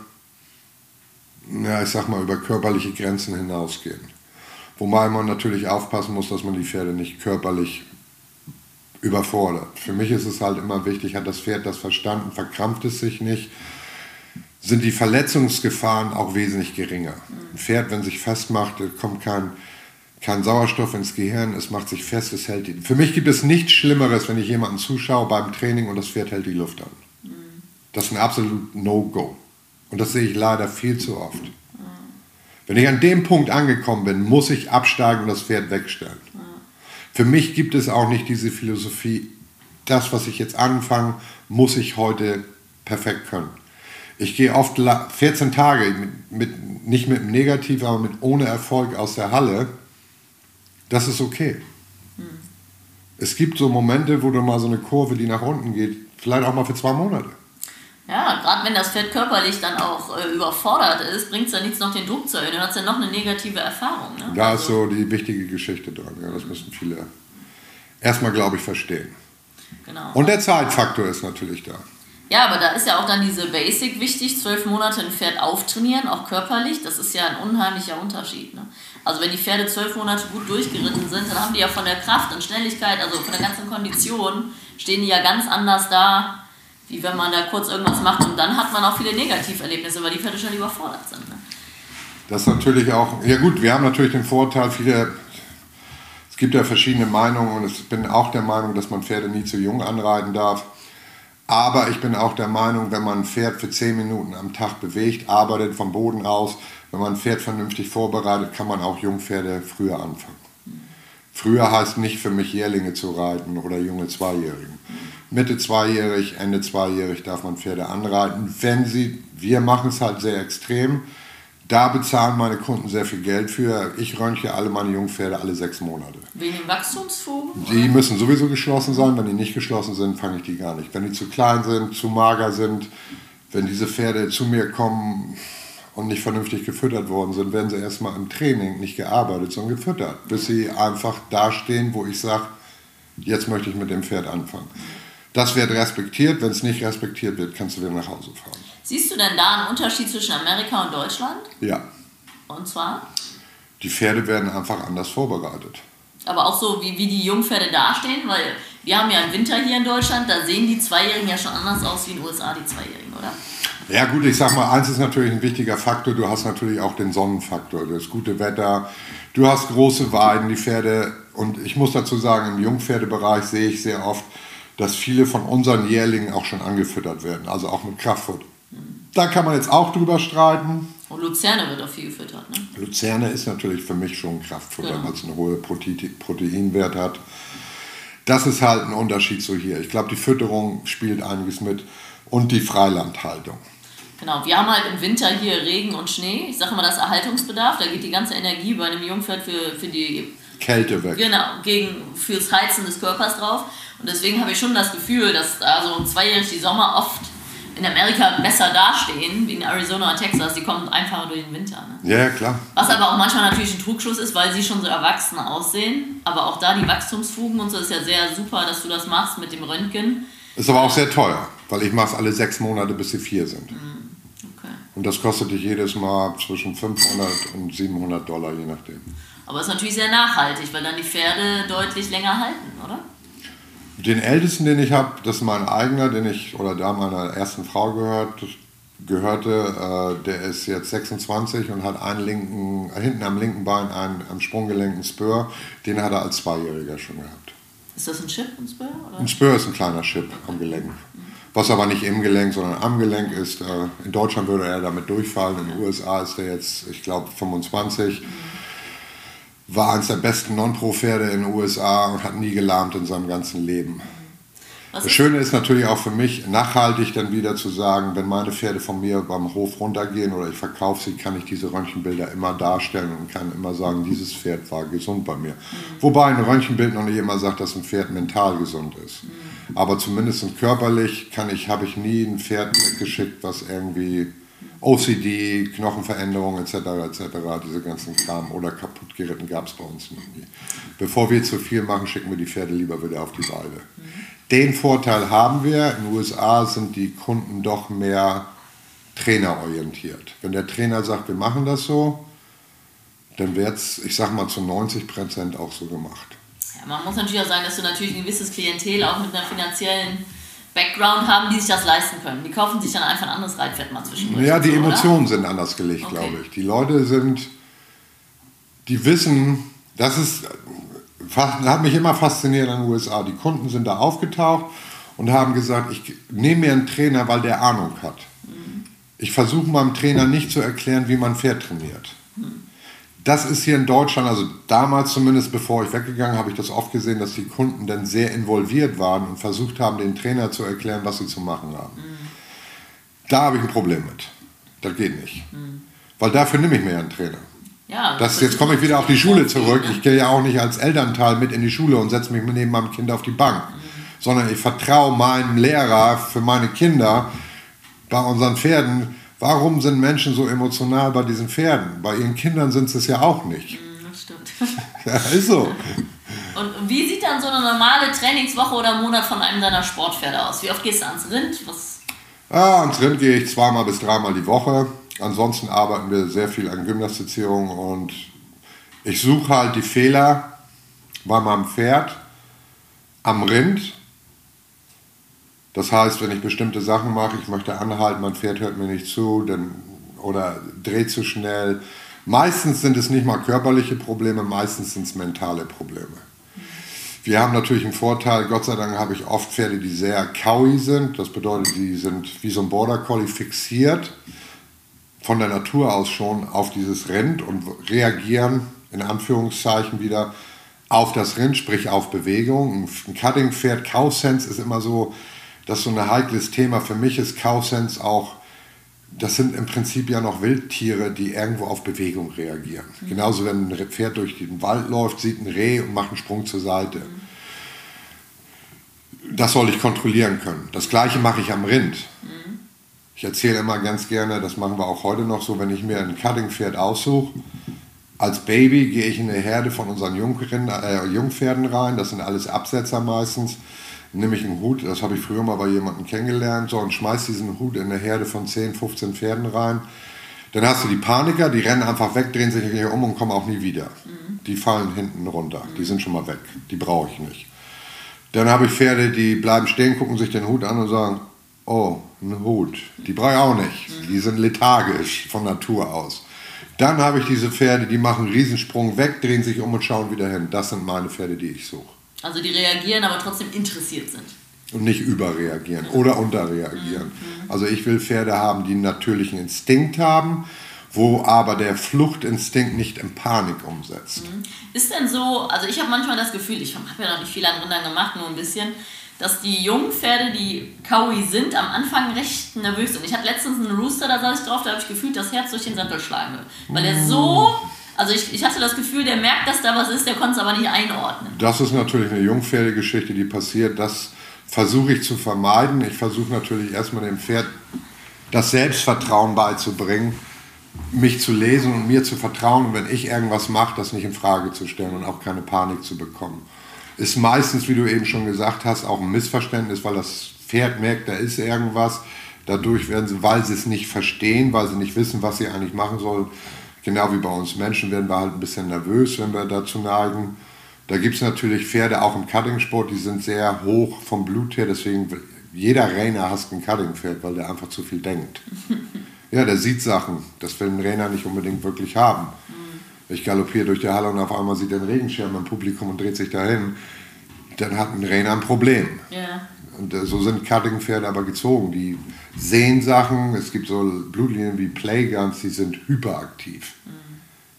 [1.64, 4.02] ja, ich sag mal, über körperliche Grenzen hinausgehen.
[4.78, 7.84] Wobei man natürlich aufpassen muss, dass man die Pferde nicht körperlich
[9.02, 9.80] überfordert.
[9.80, 13.22] Für mich ist es halt immer wichtig, hat das Pferd das verstanden, verkrampft es sich
[13.22, 13.50] nicht,
[14.62, 17.14] sind die Verletzungsgefahren auch wesentlich geringer.
[17.54, 19.52] Ein Pferd, wenn sich festmacht, kommt kein,
[20.22, 22.74] kein Sauerstoff ins Gehirn, es macht sich fest, es hält die.
[22.74, 26.32] Für mich gibt es nichts Schlimmeres, wenn ich jemanden zuschaue beim Training und das Pferd
[26.32, 26.90] hält die Luft an.
[27.94, 29.36] Das ist ein absolut No-Go.
[29.92, 31.42] Und das sehe ich leider viel zu oft.
[32.68, 36.18] Wenn ich an dem Punkt angekommen bin, muss ich absteigen und das Pferd wegstellen.
[37.20, 39.28] Für mich gibt es auch nicht diese Philosophie,
[39.84, 41.16] das, was ich jetzt anfange,
[41.50, 42.46] muss ich heute
[42.86, 43.50] perfekt können.
[44.18, 45.94] Ich gehe oft 14 Tage,
[46.30, 49.68] mit, mit, nicht mit einem Negativ, aber mit ohne Erfolg aus der Halle.
[50.88, 51.58] Das ist okay.
[52.16, 52.26] Hm.
[53.18, 56.48] Es gibt so Momente, wo du mal so eine Kurve, die nach unten geht, vielleicht
[56.48, 57.28] auch mal für zwei Monate.
[58.10, 61.78] Ja, gerade wenn das Pferd körperlich dann auch äh, überfordert ist, bringt es ja nichts,
[61.78, 62.54] noch den Druck zu erhöhen.
[62.54, 64.16] Dann hat es ja noch eine negative Erfahrung.
[64.18, 64.32] Ne?
[64.34, 66.16] Da also, ist so die wichtige Geschichte dran.
[66.20, 67.06] Ja, das müssen viele
[68.02, 69.16] erstmal, glaube ich, verstehen.
[69.86, 70.10] Genau.
[70.16, 71.76] Und der Zeitfaktor ist natürlich da.
[72.30, 76.08] Ja, aber da ist ja auch dann diese Basic wichtig, zwölf Monate ein Pferd auftrainieren,
[76.08, 78.54] auch körperlich, das ist ja ein unheimlicher Unterschied.
[78.54, 78.62] Ne?
[79.04, 81.96] Also wenn die Pferde zwölf Monate gut durchgeritten sind, dann haben die ja von der
[81.96, 86.39] Kraft und Schnelligkeit, also von der ganzen Kondition, stehen die ja ganz anders da,
[86.90, 90.12] wie wenn man da kurz irgendwas macht und dann hat man auch viele Negativerlebnisse, weil
[90.12, 91.28] die Pferde schon überfordert sind.
[91.30, 91.36] Ne?
[92.28, 95.14] Das ist natürlich auch, ja gut, wir haben natürlich den Vorteil, viele
[96.30, 99.44] es gibt ja verschiedene Meinungen und ich bin auch der Meinung, dass man Pferde nie
[99.44, 100.64] zu jung anreiten darf.
[101.48, 104.80] Aber ich bin auch der Meinung, wenn man ein Pferd für 10 Minuten am Tag
[104.80, 106.56] bewegt, arbeitet vom Boden aus,
[106.92, 110.38] wenn man ein Pferd vernünftig vorbereitet, kann man auch Jungpferde früher anfangen.
[111.34, 114.80] Früher heißt nicht für mich Jährlinge zu reiten oder junge Zweijährigen.
[115.32, 120.42] Mitte zweijährig, Ende zweijährig darf man Pferde anreiten, wenn sie, wir machen es halt sehr
[120.42, 121.02] extrem,
[121.70, 123.94] da bezahlen meine Kunden sehr viel Geld für.
[123.98, 126.18] Ich röntge alle meine Jungpferde alle sechs Monate.
[126.34, 127.64] Wegen Wachstumsfugen?
[127.72, 129.16] Die müssen sowieso geschlossen sein.
[129.16, 130.92] Wenn die nicht geschlossen sind, fange ich die gar nicht.
[130.96, 132.88] Wenn die zu klein sind, zu mager sind,
[133.52, 135.38] wenn diese Pferde zu mir kommen
[135.94, 140.28] und nicht vernünftig gefüttert worden sind, werden sie erstmal im Training nicht gearbeitet, sondern gefüttert,
[140.28, 142.48] bis sie einfach dastehen, wo ich sage,
[143.18, 144.68] jetzt möchte ich mit dem Pferd anfangen.
[145.34, 146.42] Das wird respektiert.
[146.42, 148.60] Wenn es nicht respektiert wird, kannst du wieder nach Hause fahren.
[148.84, 151.42] Siehst du denn da einen Unterschied zwischen Amerika und Deutschland?
[151.62, 151.84] Ja.
[152.48, 153.08] Und zwar?
[153.84, 155.80] Die Pferde werden einfach anders vorbereitet.
[156.26, 159.78] Aber auch so, wie, wie die Jungpferde dastehen, weil wir haben ja einen Winter hier
[159.78, 162.66] in Deutschland, da sehen die Zweijährigen ja schon anders aus wie in den USA, die
[162.66, 163.32] Zweijährigen, oder?
[163.88, 166.96] Ja gut, ich sag mal, eins ist natürlich ein wichtiger Faktor, du hast natürlich auch
[166.96, 168.90] den Sonnenfaktor, das gute Wetter,
[169.34, 173.82] du hast große Weiden, die Pferde und ich muss dazu sagen, im Jungpferdebereich sehe ich
[173.82, 174.24] sehr oft,
[174.80, 178.46] dass viele von unseren Jährlingen auch schon angefüttert werden, also auch mit Kraftfutter.
[179.14, 180.88] Da kann man jetzt auch drüber streiten.
[181.10, 182.68] Und Luzerne wird auch viel gefüttert, ne?
[182.78, 185.04] Luzerne ist natürlich für mich schon Kraftfutter, genau.
[185.04, 187.20] weil es einen hohen Proteinwert hat.
[188.24, 189.82] Das ist halt ein Unterschied zu hier.
[189.82, 191.84] Ich glaube, die Fütterung spielt einiges mit
[192.30, 193.58] und die Freilandhaltung.
[194.22, 196.46] Genau, wir haben halt im Winter hier Regen und Schnee.
[196.50, 199.88] Ich sage mal, das Erhaltungsbedarf, da geht die ganze Energie bei einem Jungpferd für, für
[199.88, 201.18] die Kälte weg.
[201.18, 203.66] Genau, gegen, fürs Heizen des Körpers drauf.
[204.00, 207.22] Und deswegen habe ich schon das Gefühl, dass also zweijährig die Sommer oft
[207.80, 210.54] in Amerika besser dastehen, wie in Arizona und Texas.
[210.54, 211.86] Die kommen einfacher durch den Winter.
[212.04, 212.10] Ne?
[212.12, 212.60] Ja, klar.
[212.76, 216.22] Was aber auch manchmal natürlich ein Trugschluss ist, weil sie schon so erwachsen aussehen.
[216.26, 219.38] Aber auch da die Wachstumsfugen und so ist ja sehr super, dass du das machst
[219.38, 220.26] mit dem Röntgen.
[220.56, 223.48] Ist aber auch sehr teuer, weil ich mache es alle sechs Monate, bis sie vier
[223.48, 223.72] sind.
[223.72, 224.10] Mhm.
[224.58, 224.74] Okay.
[224.96, 229.02] Und das kostet dich jedes Mal zwischen 500 und 700 Dollar, je nachdem.
[229.50, 233.00] Aber es ist natürlich sehr nachhaltig, weil dann die Pferde deutlich länger halten, oder?
[233.98, 237.66] Den ältesten, den ich habe, das ist mein eigener, den ich oder da meiner ersten
[237.66, 238.44] Frau gehört,
[239.08, 244.22] gehörte, äh, der ist jetzt 26 und hat einen linken, hinten am linken Bein einen
[244.30, 245.52] am Sprunggelenk einen Spur.
[245.84, 247.54] Den hat er als Zweijähriger schon gehabt.
[247.96, 248.88] Ist das ein Chip, ein Spur?
[249.10, 249.20] Oder?
[249.20, 250.94] Ein Spur ist ein kleiner Chip am Gelenk.
[251.56, 253.62] Was aber nicht im Gelenk, sondern am Gelenk ist.
[253.62, 253.66] Äh,
[254.06, 258.22] in Deutschland würde er damit durchfallen, in den USA ist er jetzt, ich glaube, 25.
[258.22, 258.49] Mhm
[259.72, 263.66] war eines der besten Non-Pro-Pferde in den USA und hat nie gelahmt in seinem ganzen
[263.66, 264.02] Leben.
[264.92, 268.52] Was das Schöne ist natürlich auch für mich, nachhaltig dann wieder zu sagen, wenn meine
[268.52, 272.54] Pferde von mir beim Hof runtergehen oder ich verkaufe sie, kann ich diese Röntgenbilder immer
[272.54, 275.52] darstellen und kann immer sagen, dieses Pferd war gesund bei mir.
[275.52, 275.56] Mhm.
[276.02, 279.26] Wobei ein Röntgenbild noch nicht immer sagt, dass ein Pferd mental gesund ist.
[279.26, 279.78] Mhm.
[279.78, 284.34] Aber zumindest körperlich kann ich, habe ich nie ein Pferd geschickt, was irgendwie
[284.82, 286.76] OCD, Knochenveränderungen etc.
[286.76, 287.38] etc.
[287.66, 290.46] Diese ganzen Kram oder kaputt geritten gab es bei uns noch nie.
[290.98, 293.82] Bevor wir zu viel machen, schicken wir die Pferde lieber wieder auf die Weide.
[294.52, 295.98] Den Vorteil haben wir.
[295.98, 298.46] In den USA sind die Kunden doch mehr
[299.16, 300.34] trainerorientiert.
[300.42, 302.26] Wenn der Trainer sagt, wir machen das so,
[303.38, 306.38] dann wird es, ich sag mal, zu 90 Prozent auch so gemacht.
[306.80, 309.46] Ja, man muss natürlich auch sagen, dass du natürlich ein gewisses Klientel auch mit einer
[309.46, 310.26] finanziellen
[310.74, 312.44] Background haben, die sich das leisten können.
[312.44, 314.46] Die kaufen sich dann einfach ein anderes Reitpferd mal zwischendurch.
[314.46, 315.28] Ja, die so, Emotionen oder?
[315.28, 316.16] sind anders gelegt, okay.
[316.16, 316.50] glaube ich.
[316.52, 317.48] Die Leute sind,
[318.88, 319.64] die wissen,
[319.98, 320.48] das ist,
[321.36, 323.24] hat mich immer fasziniert in den USA.
[323.24, 324.66] Die Kunden sind da aufgetaucht
[325.18, 328.18] und haben gesagt, ich nehme mir einen Trainer, weil der Ahnung hat.
[328.44, 328.86] Mhm.
[329.18, 332.10] Ich versuche meinem Trainer nicht zu erklären, wie man Pferd trainiert.
[332.36, 332.69] Mhm
[333.24, 336.92] das ist hier in Deutschland, also damals zumindest, bevor ich weggegangen habe ich das oft
[336.92, 341.02] gesehen, dass die Kunden dann sehr involviert waren und versucht haben, den Trainer zu erklären,
[341.04, 341.96] was sie zu machen haben.
[341.96, 342.18] Mhm.
[343.28, 344.28] Da habe ich ein Problem mit.
[344.82, 345.44] Das geht nicht.
[345.52, 345.82] Mhm.
[346.18, 347.38] Weil dafür nehme ich mir ja einen Trainer.
[347.88, 349.84] Ja, das, jetzt komme ich wieder auf die Schule zurück.
[349.90, 352.72] Ich gehe ja auch nicht als Elternteil mit in die Schule und setze mich neben
[352.72, 353.80] meinem Kind auf die Bank, mhm.
[354.20, 357.32] sondern ich vertraue meinem Lehrer für meine Kinder
[358.10, 362.02] bei unseren Pferden, Warum sind Menschen so emotional bei diesen Pferden?
[362.02, 363.80] Bei ihren Kindern sind sie es ja auch nicht.
[363.80, 364.52] Mm, das stimmt.
[365.06, 365.74] ja, ist so.
[366.56, 370.62] Und wie sieht dann so eine normale Trainingswoche oder Monat von einem deiner Sportpferde aus?
[370.62, 371.56] Wie oft gehst du ans Rind?
[371.66, 372.02] Was?
[372.50, 374.88] Ja, ans Rind gehe ich zweimal bis dreimal die Woche.
[375.22, 378.12] Ansonsten arbeiten wir sehr viel an Gymnastizierung und
[379.04, 380.58] ich suche halt die Fehler
[381.26, 382.16] bei meinem Pferd
[383.24, 383.94] am Rind
[385.74, 389.08] das heißt, wenn ich bestimmte Sachen mache, ich möchte anhalten, mein Pferd hört mir nicht
[389.08, 389.72] zu dann,
[390.22, 391.82] oder dreht zu schnell.
[392.26, 396.18] Meistens sind es nicht mal körperliche Probleme, meistens sind es mentale Probleme.
[397.24, 400.80] Wir haben natürlich einen Vorteil, Gott sei Dank habe ich oft Pferde, die sehr cowy
[400.80, 401.20] sind.
[401.20, 404.14] Das bedeutet, die sind wie so ein Border Collie fixiert,
[405.22, 408.62] von der Natur aus schon auf dieses Rind und reagieren
[408.92, 410.34] in Anführungszeichen wieder
[410.88, 412.90] auf das Rind, sprich auf Bewegung.
[413.08, 415.14] Ein Cutting-Pferd, Cow-Sense ist immer so,
[415.70, 416.82] das ist so ein heikles Thema.
[416.82, 418.36] Für mich ist Cow-Sense auch,
[419.12, 422.86] das sind im Prinzip ja noch Wildtiere, die irgendwo auf Bewegung reagieren.
[423.02, 423.10] Mhm.
[423.10, 426.46] Genauso, wenn ein Pferd durch den Wald läuft, sieht ein Reh und macht einen Sprung
[426.46, 427.00] zur Seite.
[427.00, 427.30] Mhm
[429.32, 430.70] das soll ich kontrollieren können.
[430.72, 431.96] Das gleiche mache ich am Rind.
[432.22, 432.60] Mhm.
[433.16, 436.00] Ich erzähle immer ganz gerne, das machen wir auch heute noch so, wenn ich mir
[436.00, 437.34] ein Cutting-Pferd aussuche,
[438.18, 442.22] als Baby gehe ich in eine Herde von unseren Jungrind, äh, Jungpferden rein, das sind
[442.22, 443.58] alles Absetzer meistens,
[444.14, 447.28] nehme ich einen Hut, das habe ich früher mal bei jemandem kennengelernt, so, und schmeiß
[447.28, 449.82] diesen Hut in eine Herde von 10, 15 Pferden rein.
[450.52, 453.32] Dann hast du die Paniker, die rennen einfach weg, drehen sich hier um und kommen
[453.32, 453.86] auch nie wieder.
[454.06, 454.40] Mhm.
[454.48, 456.40] Die fallen hinten runter, die sind schon mal weg,
[456.72, 457.46] die brauche ich nicht.
[458.32, 461.20] Dann habe ich Pferde, die bleiben stehen, gucken sich den Hut an und sagen,
[461.66, 462.78] oh, ein Hut.
[462.98, 464.10] Die brauche ich auch nicht.
[464.10, 466.26] Die sind lethargisch von Natur aus.
[466.78, 470.12] Dann habe ich diese Pferde, die machen einen Riesensprung weg, drehen sich um und schauen
[470.12, 470.48] wieder hin.
[470.50, 471.99] Das sind meine Pferde, die ich suche.
[472.22, 474.24] Also die reagieren, aber trotzdem interessiert sind.
[474.72, 477.08] Und nicht überreagieren oder unterreagieren.
[477.08, 477.52] Mhm.
[477.52, 480.48] Also ich will Pferde haben, die einen natürlichen Instinkt haben,
[480.92, 484.24] wo aber der Fluchtinstinkt nicht in Panik umsetzt.
[484.26, 484.44] Mhm.
[484.74, 487.46] Ist denn so, also ich habe manchmal das Gefühl, ich habe ja noch nicht viel
[487.46, 488.74] an Rindern gemacht, nur ein bisschen,
[489.18, 493.06] dass die jungen Pferde, die Kaui sind, am Anfang recht nervös sind.
[493.06, 495.52] Ich hatte letztens einen Rooster, da saß ich drauf, da habe ich gefühlt das Herz
[495.52, 496.46] durch den Sattel schlagen will.
[496.70, 497.54] Weil er so,
[498.00, 500.38] also ich, ich hatte das Gefühl, der merkt, dass da was ist, der konnte es
[500.40, 501.34] aber nicht einordnen.
[501.38, 503.78] Das ist natürlich eine Jungpferdegeschichte, die passiert.
[503.78, 504.14] Das
[504.48, 505.82] versuche ich zu vermeiden.
[505.82, 507.46] Ich versuche natürlich erstmal dem Pferd
[508.32, 510.14] das Selbstvertrauen beizubringen
[510.92, 514.14] mich zu lesen und mir zu vertrauen und wenn ich irgendwas mache, das nicht in
[514.14, 516.46] Frage zu stellen und auch keine Panik zu bekommen.
[516.98, 521.08] Ist meistens, wie du eben schon gesagt hast, auch ein Missverständnis, weil das Pferd merkt,
[521.08, 522.02] da ist irgendwas.
[522.46, 525.74] Dadurch werden sie, weil sie es nicht verstehen, weil sie nicht wissen, was sie eigentlich
[525.74, 526.28] machen sollen,
[526.84, 530.38] genau wie bei uns Menschen, werden wir halt ein bisschen nervös, wenn wir dazu neigen.
[530.88, 534.66] Da gibt es natürlich Pferde auch im Cutting-Sport, die sind sehr hoch vom Blut her,
[534.66, 535.08] deswegen
[535.54, 538.42] jeder Rainer hasst ein Cutting-Pferd, weil der einfach zu viel denkt.
[539.32, 540.24] Ja, der sieht Sachen.
[540.40, 542.30] Das will ein Trainer nicht unbedingt wirklich haben.
[542.48, 543.14] Mhm.
[543.14, 546.02] Ich galoppiere durch die Halle und auf einmal sieht er einen Regenschirm im Publikum und
[546.02, 546.76] dreht sich dahin.
[547.58, 548.88] Dann hat ein Trainer ein Problem.
[549.12, 549.48] Ja.
[549.80, 551.72] Und äh, so sind Cutting-Pferde aber gezogen.
[551.72, 551.98] Die
[552.38, 553.36] sehen Sachen.
[553.36, 556.74] Es gibt so Blutlinien wie Playguns, die sind hyperaktiv.
[556.86, 556.92] Mhm.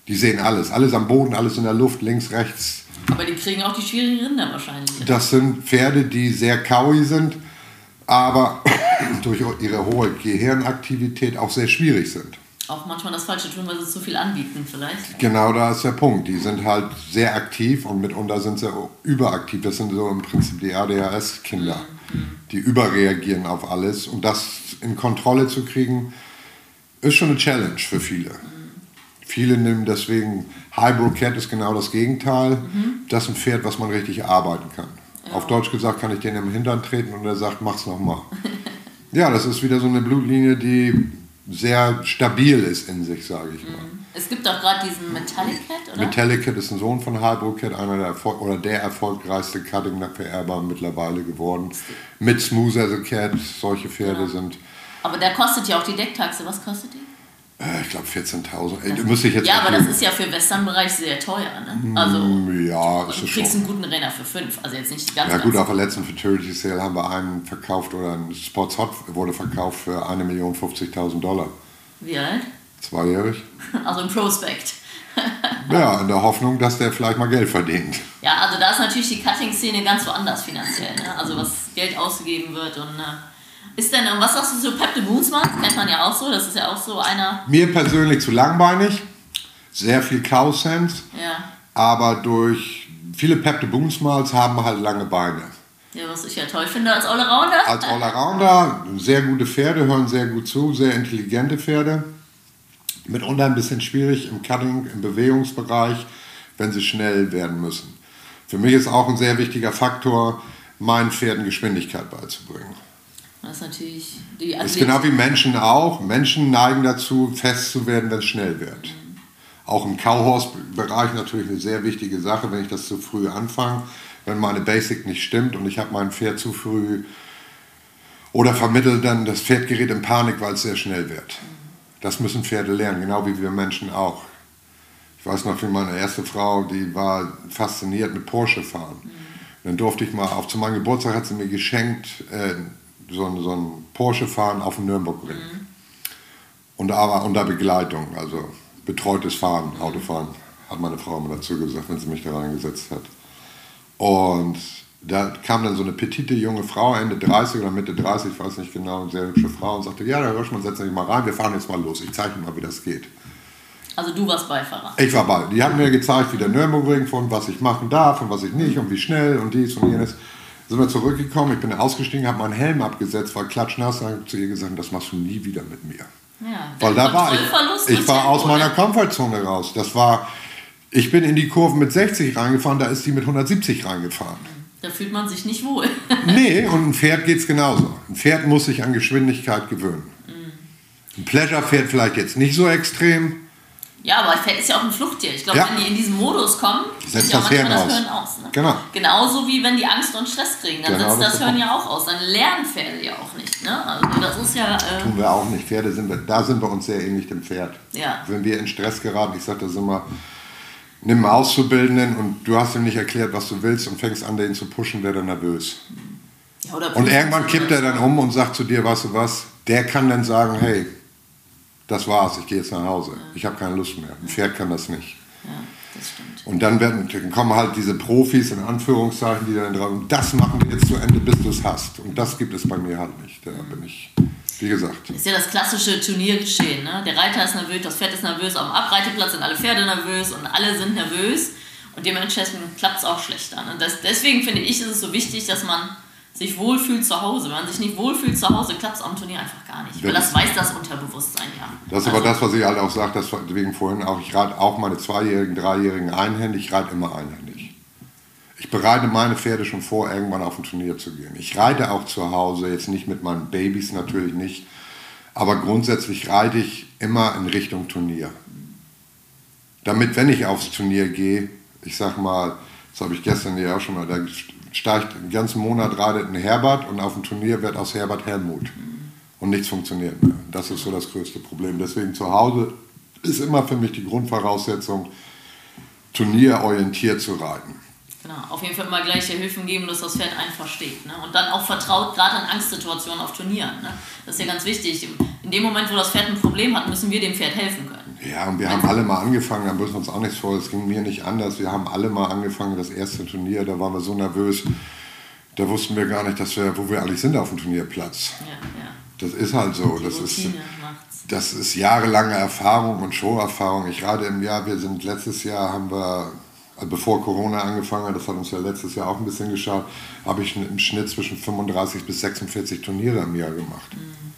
[0.07, 0.71] Die sehen alles.
[0.71, 2.85] Alles am Boden, alles in der Luft, links, rechts.
[3.11, 5.05] Aber die kriegen auch die schwierigen Rinder wahrscheinlich.
[5.07, 7.37] Das sind Pferde, die sehr kaui sind,
[8.07, 8.63] aber
[9.23, 12.40] durch ihre hohe Gehirnaktivität auch sehr schwierig sind.
[12.71, 15.19] Auch manchmal das Falsche tun, weil sie zu viel anbieten vielleicht.
[15.19, 16.29] Genau, da ist der Punkt.
[16.29, 18.71] Die sind halt sehr aktiv und mitunter sind sie
[19.03, 19.63] überaktiv.
[19.63, 21.81] Das sind so im Prinzip die ADHS-Kinder,
[22.13, 22.31] mhm.
[22.53, 24.07] die überreagieren auf alles.
[24.07, 26.15] Und das in Kontrolle zu kriegen,
[27.01, 28.31] ist schon eine Challenge für viele.
[28.31, 28.37] Mhm.
[29.21, 32.51] Viele nehmen deswegen, Hybrid Cat ist genau das Gegenteil.
[32.51, 33.01] Mhm.
[33.09, 34.87] Das ist ein Pferd, was man richtig arbeiten kann.
[35.27, 35.33] Ja.
[35.33, 38.19] Auf Deutsch gesagt kann ich den im Hintern treten und er sagt, mach's nochmal.
[39.13, 41.11] Ja, das ist wieder so eine Blutlinie, die
[41.51, 43.83] sehr stabil ist in sich, sage ich mal.
[43.83, 44.05] Mhm.
[44.15, 46.05] Es gibt auch gerade diesen Metallic Cat, oder?
[46.05, 50.63] Metallic Cat ist ein Sohn von Hybro Cat, einer der Erfolg oder der erfolgreichste Cutting-Vererber
[50.63, 51.71] mittlerweile geworden.
[52.19, 54.29] Mit Smooth as a Cat, solche Pferde ja.
[54.29, 54.59] sind.
[55.03, 56.45] Aber der kostet ja auch die Decktaxe.
[56.45, 57.00] Was kostet die?
[57.61, 59.05] Äh, ich glaube 14.000.
[59.05, 61.61] Muss ich jetzt ja, aber das ist ja für Western-Bereich sehr teuer.
[61.61, 62.01] Ne?
[62.01, 63.61] Also, mm, ja, ist du kriegst schon.
[63.61, 64.59] einen guten Renner für 5.
[64.63, 65.31] Also jetzt nicht ganz.
[65.31, 68.95] Ja, gut, auf der letzten Futurity Sale haben wir einen verkauft oder ein Sports Hot
[69.09, 71.49] wurde verkauft für 1.050.000 Dollar.
[72.01, 72.43] Wie alt?
[72.81, 73.43] Zweijährig.
[73.85, 74.75] Also im Prospect.
[75.71, 78.01] ja, in der Hoffnung, dass der vielleicht mal Geld verdient.
[78.23, 80.95] Ja, also da ist natürlich die Cutting-Szene ganz woanders finanziell.
[80.97, 81.17] Ne?
[81.17, 82.99] Also was Geld ausgegeben wird und.
[82.99, 83.30] Äh,
[83.81, 85.61] ist denn, was sagst du so, Pep de Boonsmann?
[85.61, 87.43] Kennt man ja auch so, das ist ja auch so einer.
[87.49, 89.03] Mir persönlich zu langbeinig,
[89.73, 91.45] sehr viel Cow Sense, ja.
[91.75, 95.43] aber durch viele Pep de Boonsmals haben halt lange Beine.
[95.95, 97.67] Ja, was ich ja toll finde als Allrounder.
[97.67, 102.05] Als Allrounder, sehr gute Pferde, hören sehr gut zu, sehr intelligente Pferde.
[103.07, 106.07] Mitunter ein bisschen schwierig im Cutting, im Bewegungsbereich,
[106.59, 107.99] wenn sie schnell werden müssen.
[108.47, 110.43] Für mich ist auch ein sehr wichtiger Faktor,
[110.79, 112.75] meinen Pferden Geschwindigkeit beizubringen.
[113.43, 116.01] Das ist natürlich die Das ist genau wie Menschen auch.
[116.01, 118.87] Menschen neigen dazu, fest zu werden, wenn es schnell wird.
[118.87, 119.17] Mhm.
[119.65, 123.83] Auch im Cowhorse-Bereich natürlich eine sehr wichtige Sache, wenn ich das zu früh anfange.
[124.27, 127.05] Wenn meine Basic nicht stimmt und ich habe mein Pferd zu früh
[128.33, 131.39] oder vermittle dann das Pferd gerät in Panik, weil es sehr schnell wird.
[131.41, 131.61] Mhm.
[132.03, 134.23] Das müssen Pferde lernen, genau wie wir Menschen auch.
[135.19, 138.97] Ich weiß noch, wie meine erste Frau, die war fasziniert mit Porsche fahren.
[139.03, 139.11] Mhm.
[139.65, 142.55] Dann durfte ich mal, auf zu meinem Geburtstag hat sie mir geschenkt, äh,
[143.11, 145.37] so ein, so ein Porsche fahren auf dem Nürnbergring.
[145.37, 145.67] Mhm.
[146.77, 148.49] Und aber unter Begleitung, also
[148.87, 150.29] betreutes Fahren, Autofahren,
[150.71, 153.03] hat meine Frau immer dazu gesagt, wenn sie mich da reingesetzt hat.
[153.99, 154.57] Und
[155.03, 158.59] da kam dann so eine petite junge Frau, Ende 30 oder Mitte 30, ich weiß
[158.59, 161.05] nicht genau, eine sehr hübsche Frau und sagte, ja, Herr Hirschmann, setzen Sie sich mal
[161.05, 163.05] rein, wir fahren jetzt mal los, ich zeige Ihnen mal, wie das geht.
[163.97, 164.95] Also du warst Beifahrer?
[164.97, 165.45] Ich war bei.
[165.53, 168.53] Die haben mir gezeigt, wie der Nürburgring von was ich machen darf und was ich
[168.53, 170.15] nicht und wie schnell und dies und jenes.
[170.71, 174.47] Sind wir zurückgekommen, ich bin ausgestiegen, habe meinen Helm abgesetzt, war klatschnass, habe zu ihr
[174.47, 176.05] gesagt, das machst du nie wieder mit mir.
[176.49, 179.73] Ja, Weil da war ich, ich war aus meiner Komfortzone raus.
[179.75, 180.29] Das war,
[180.93, 184.39] ich bin in die Kurven mit 60 reingefahren, da ist sie mit 170 reingefahren.
[184.81, 185.89] Da fühlt man sich nicht wohl.
[186.27, 187.99] nee, und ein Pferd geht es genauso.
[188.09, 190.05] Ein Pferd muss sich an Geschwindigkeit gewöhnen.
[191.19, 193.35] Ein Pleasure-Pferd vielleicht jetzt nicht so extrem.
[194.03, 195.35] Ja, aber Pferd ist ja auch ein Fluchttier.
[195.35, 195.69] Ich glaube, ja.
[195.69, 197.93] wenn die in diesen Modus kommen, setzt das, Hirn das aus.
[197.93, 198.39] Hören aus.
[198.43, 198.49] Ne?
[198.53, 198.75] Genau.
[198.93, 201.77] Genauso wie wenn die Angst und Stress kriegen, dann genau, setzt das, das Hören ja
[201.77, 202.07] auch aus.
[202.07, 203.63] Dann lernen Pferde ja auch nicht.
[203.63, 203.87] Ne?
[203.87, 204.77] Also das ist ja.
[204.77, 205.67] Äh Tun wir auch nicht.
[205.67, 207.75] Pferde sind wir, da sind wir uns sehr ähnlich dem Pferd.
[207.93, 208.25] Ja.
[208.27, 210.07] Wenn wir in Stress geraten, ich sage das immer,
[211.03, 214.37] nimm einen Auszubildenden und du hast ihm nicht erklärt, was du willst und fängst an,
[214.39, 215.81] den zu pushen, wird er nervös.
[216.63, 219.85] Ja, und irgendwann kippt er dann um und sagt zu dir, weißt du was, der
[219.85, 220.87] kann dann sagen, hey,
[221.91, 223.13] das war's, ich gehe jetzt nach Hause.
[223.35, 224.11] Ich habe keine Lust mehr.
[224.21, 225.17] Ein Pferd kann das nicht.
[225.45, 225.51] Ja,
[225.95, 226.47] das stimmt.
[226.47, 230.63] Und dann, werden, dann kommen halt diese Profis in Anführungszeichen, die dann und das machen
[230.65, 231.99] wir jetzt zu Ende, bis du es hast.
[231.99, 233.45] Und das gibt es bei mir halt nicht.
[233.45, 234.13] Da bin ich
[234.61, 235.09] wie gesagt.
[235.09, 236.85] Das ist ja das klassische Turniergeschehen.
[236.85, 237.03] Ne?
[237.05, 240.33] Der Reiter ist nervös, das Pferd ist nervös, auf dem Abreiteplatz sind alle Pferde nervös
[240.33, 241.53] und alle sind nervös.
[241.97, 243.65] Und dementsprechend klappt es auch schlechter.
[243.71, 245.97] Und das, deswegen finde ich, ist es so wichtig, dass man
[246.41, 247.51] sich wohlfühlt zu Hause.
[247.51, 250.03] Wenn man sich nicht wohlfühlt zu Hause, klappt es am Turnier einfach gar nicht.
[250.03, 251.69] Weil das weiß das Unterbewusstsein ja.
[251.91, 254.59] Das ist also, aber das, was ich halt auch sage, deswegen vorhin auch, ich reite
[254.59, 257.75] auch meine Zweijährigen, Dreijährigen einhändig, ich reite immer einhändig.
[258.57, 261.35] Ich bereite meine Pferde schon vor, irgendwann auf ein Turnier zu gehen.
[261.39, 264.67] Ich reite auch zu Hause, jetzt nicht mit meinen Babys natürlich nicht,
[265.35, 268.31] aber grundsätzlich reite ich immer in Richtung Turnier.
[269.85, 271.51] Damit, wenn ich aufs Turnier gehe,
[271.83, 272.57] ich sag mal,
[272.93, 274.19] das habe ich gestern ja auch schon mal, da
[274.73, 278.67] steigt den ganzen Monat reitet ein Herbert und auf dem Turnier wird aus Herbert Helmut.
[279.41, 280.35] Und nichts funktioniert mehr.
[280.51, 281.79] Das ist so das größte Problem.
[281.79, 282.73] Deswegen zu Hause
[283.23, 285.11] ist immer für mich die Grundvoraussetzung,
[286.13, 287.77] turnierorientiert zu reiten.
[288.23, 291.07] Genau, auf jeden Fall immer gleiche Hilfen geben, dass das Pferd einen versteht.
[291.07, 291.15] Ne?
[291.25, 293.81] Und dann auch vertraut, gerade in Angstsituationen auf Turnieren.
[293.81, 293.95] Ne?
[294.27, 295.09] Das ist ja ganz wichtig.
[295.43, 298.10] In dem Moment, wo das Pferd ein Problem hat, müssen wir dem Pferd helfen können.
[298.23, 300.71] Ja, und wir haben alle mal angefangen, da müssen wir uns auch nichts vor, es
[300.71, 301.59] ging mir nicht anders.
[301.59, 304.65] Wir haben alle mal angefangen, das erste Turnier, da waren wir so nervös,
[305.57, 308.33] da wussten wir gar nicht, dass wir, wo wir eigentlich sind auf dem Turnierplatz.
[308.41, 308.91] Ja, ja.
[309.19, 309.99] Das ist halt so.
[310.03, 310.49] das ist,
[311.29, 313.87] das ist jahrelange Erfahrung und Showerfahrung.
[313.89, 316.33] Ich rate im Jahr, wir sind letztes Jahr, haben wir
[316.81, 319.85] also bevor Corona angefangen hat, das hat uns ja letztes Jahr auch ein bisschen geschaut,
[320.25, 323.95] habe ich im Schnitt zwischen 35 bis 46 Turniere im Jahr gemacht.
[323.95, 324.30] Mhm.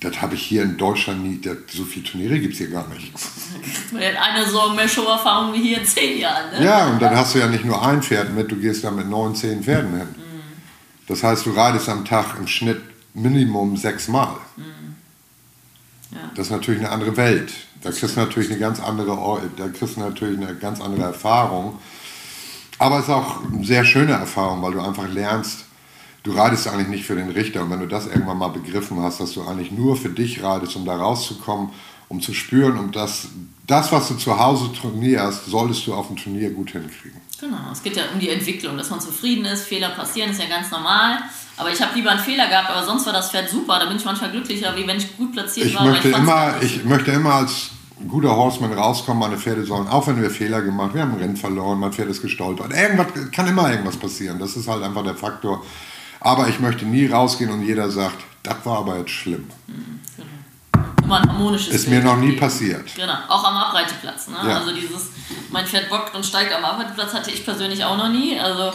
[0.00, 2.88] Das habe ich hier in Deutschland nie, das, so viele Turniere gibt es hier gar
[2.88, 3.12] nicht.
[3.94, 6.50] Eine Saison mehr Showerfahrung wie hier in zehn Jahren.
[6.52, 6.64] Ne?
[6.64, 9.08] Ja, und dann hast du ja nicht nur ein Pferd mit, du gehst da mit
[9.08, 10.08] neun, zehn Pferden hin.
[10.08, 10.40] Mhm.
[11.06, 12.80] Das heißt, du reitest am Tag im Schnitt
[13.12, 14.36] Minimum sechsmal.
[14.56, 14.96] Mhm.
[16.12, 16.30] Ja.
[16.34, 17.52] Das ist natürlich eine andere Welt.
[17.82, 21.78] Da kriegst du natürlich eine ganz andere, da kriegst du natürlich eine ganz andere Erfahrung.
[22.78, 25.66] Aber es ist auch eine sehr schöne Erfahrung, weil du einfach lernst,
[26.22, 27.62] du reitest eigentlich nicht für den Richter.
[27.62, 30.76] Und wenn du das irgendwann mal begriffen hast, dass du eigentlich nur für dich reitest,
[30.76, 31.70] um da rauszukommen,
[32.08, 33.28] um zu spüren, um das,
[33.66, 37.20] das, was du zu Hause trainierst, solltest du auf dem Turnier gut hinkriegen.
[37.40, 40.48] Genau, es geht ja um die Entwicklung, dass man zufrieden ist, Fehler passieren, ist ja
[40.48, 41.20] ganz normal.
[41.56, 43.78] Aber ich habe lieber einen Fehler gehabt, aber sonst war das Pferd super.
[43.78, 45.84] Da bin ich manchmal glücklicher, wie wenn ich gut platziert ich war.
[45.84, 47.70] Möchte ich, immer, ich möchte immer als
[48.08, 51.36] guter Horseman rauskommen, meine Pferde sollen, auch wenn wir Fehler gemacht, wir haben ein Rennen
[51.36, 52.72] verloren, mein Pferd ist gestolpert.
[52.72, 54.38] Irgendwas kann immer irgendwas passieren.
[54.38, 55.62] Das ist halt einfach der Faktor.
[56.20, 59.48] Aber ich möchte nie rausgehen und jeder sagt, das war aber jetzt schlimm.
[59.66, 61.14] Mhm, genau.
[61.14, 62.94] Ein harmonisches Ist mir noch nie passiert.
[62.94, 64.28] Genau, auch am Abreiteplatz.
[64.28, 64.36] Ne?
[64.44, 64.58] Ja.
[64.58, 65.08] Also dieses,
[65.50, 68.38] mein Pferd bockt und steigt am Abreiteplatz hatte ich persönlich auch noch nie.
[68.38, 68.72] Also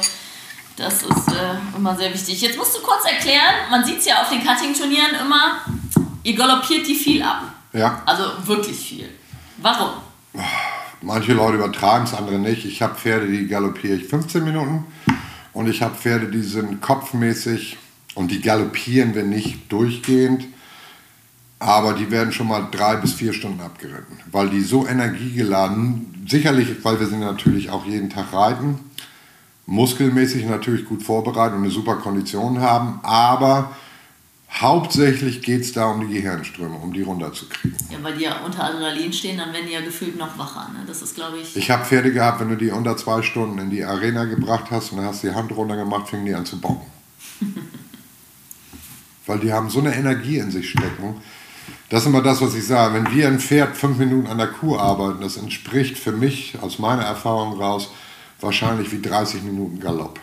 [0.76, 2.42] das ist äh, immer sehr wichtig.
[2.42, 5.62] Jetzt musst du kurz erklären, man sieht es ja auf den Cutting-Turnieren immer,
[6.24, 7.44] ihr galoppiert die viel ab.
[7.72, 8.02] Ja.
[8.06, 9.10] Also wirklich viel.
[9.58, 9.92] Warum?
[11.02, 12.66] Manche Leute übertreiben es, andere nicht.
[12.66, 14.86] Ich habe Pferde, die galoppiere ich 15 Minuten
[15.56, 17.78] und ich habe Pferde, die sind kopfmäßig
[18.14, 20.46] und die galoppieren wir nicht durchgehend,
[21.60, 26.84] aber die werden schon mal drei bis vier Stunden abgeritten, weil die so energiegeladen, sicherlich,
[26.84, 28.80] weil wir sie natürlich auch jeden Tag reiten,
[29.66, 33.72] muskelmäßig natürlich gut vorbereitet und eine super Kondition haben, aber
[34.62, 37.78] hauptsächlich geht es da um die Gehirnströme, um die runterzukriegen.
[37.92, 40.70] Ja, weil die ja unter Adrenalin stehen, dann werden die ja gefühlt noch wacher.
[40.74, 40.84] Ne?
[40.88, 41.56] Das ist, glaube ich.
[41.56, 44.92] Ich habe Pferde gehabt, wenn du die unter zwei Stunden in die Arena gebracht hast
[44.92, 46.86] und dann hast die Hand runter gemacht, fingen die an zu bocken.
[49.26, 51.16] weil die haben so eine Energie in sich stecken.
[51.90, 52.96] Das ist immer das, was ich sage.
[52.96, 56.80] Wenn wir ein Pferd fünf Minuten an der Kuh arbeiten, das entspricht für mich aus
[56.80, 57.90] meiner Erfahrung raus
[58.42, 60.20] wahrscheinlich wie 30 Minuten Galopp.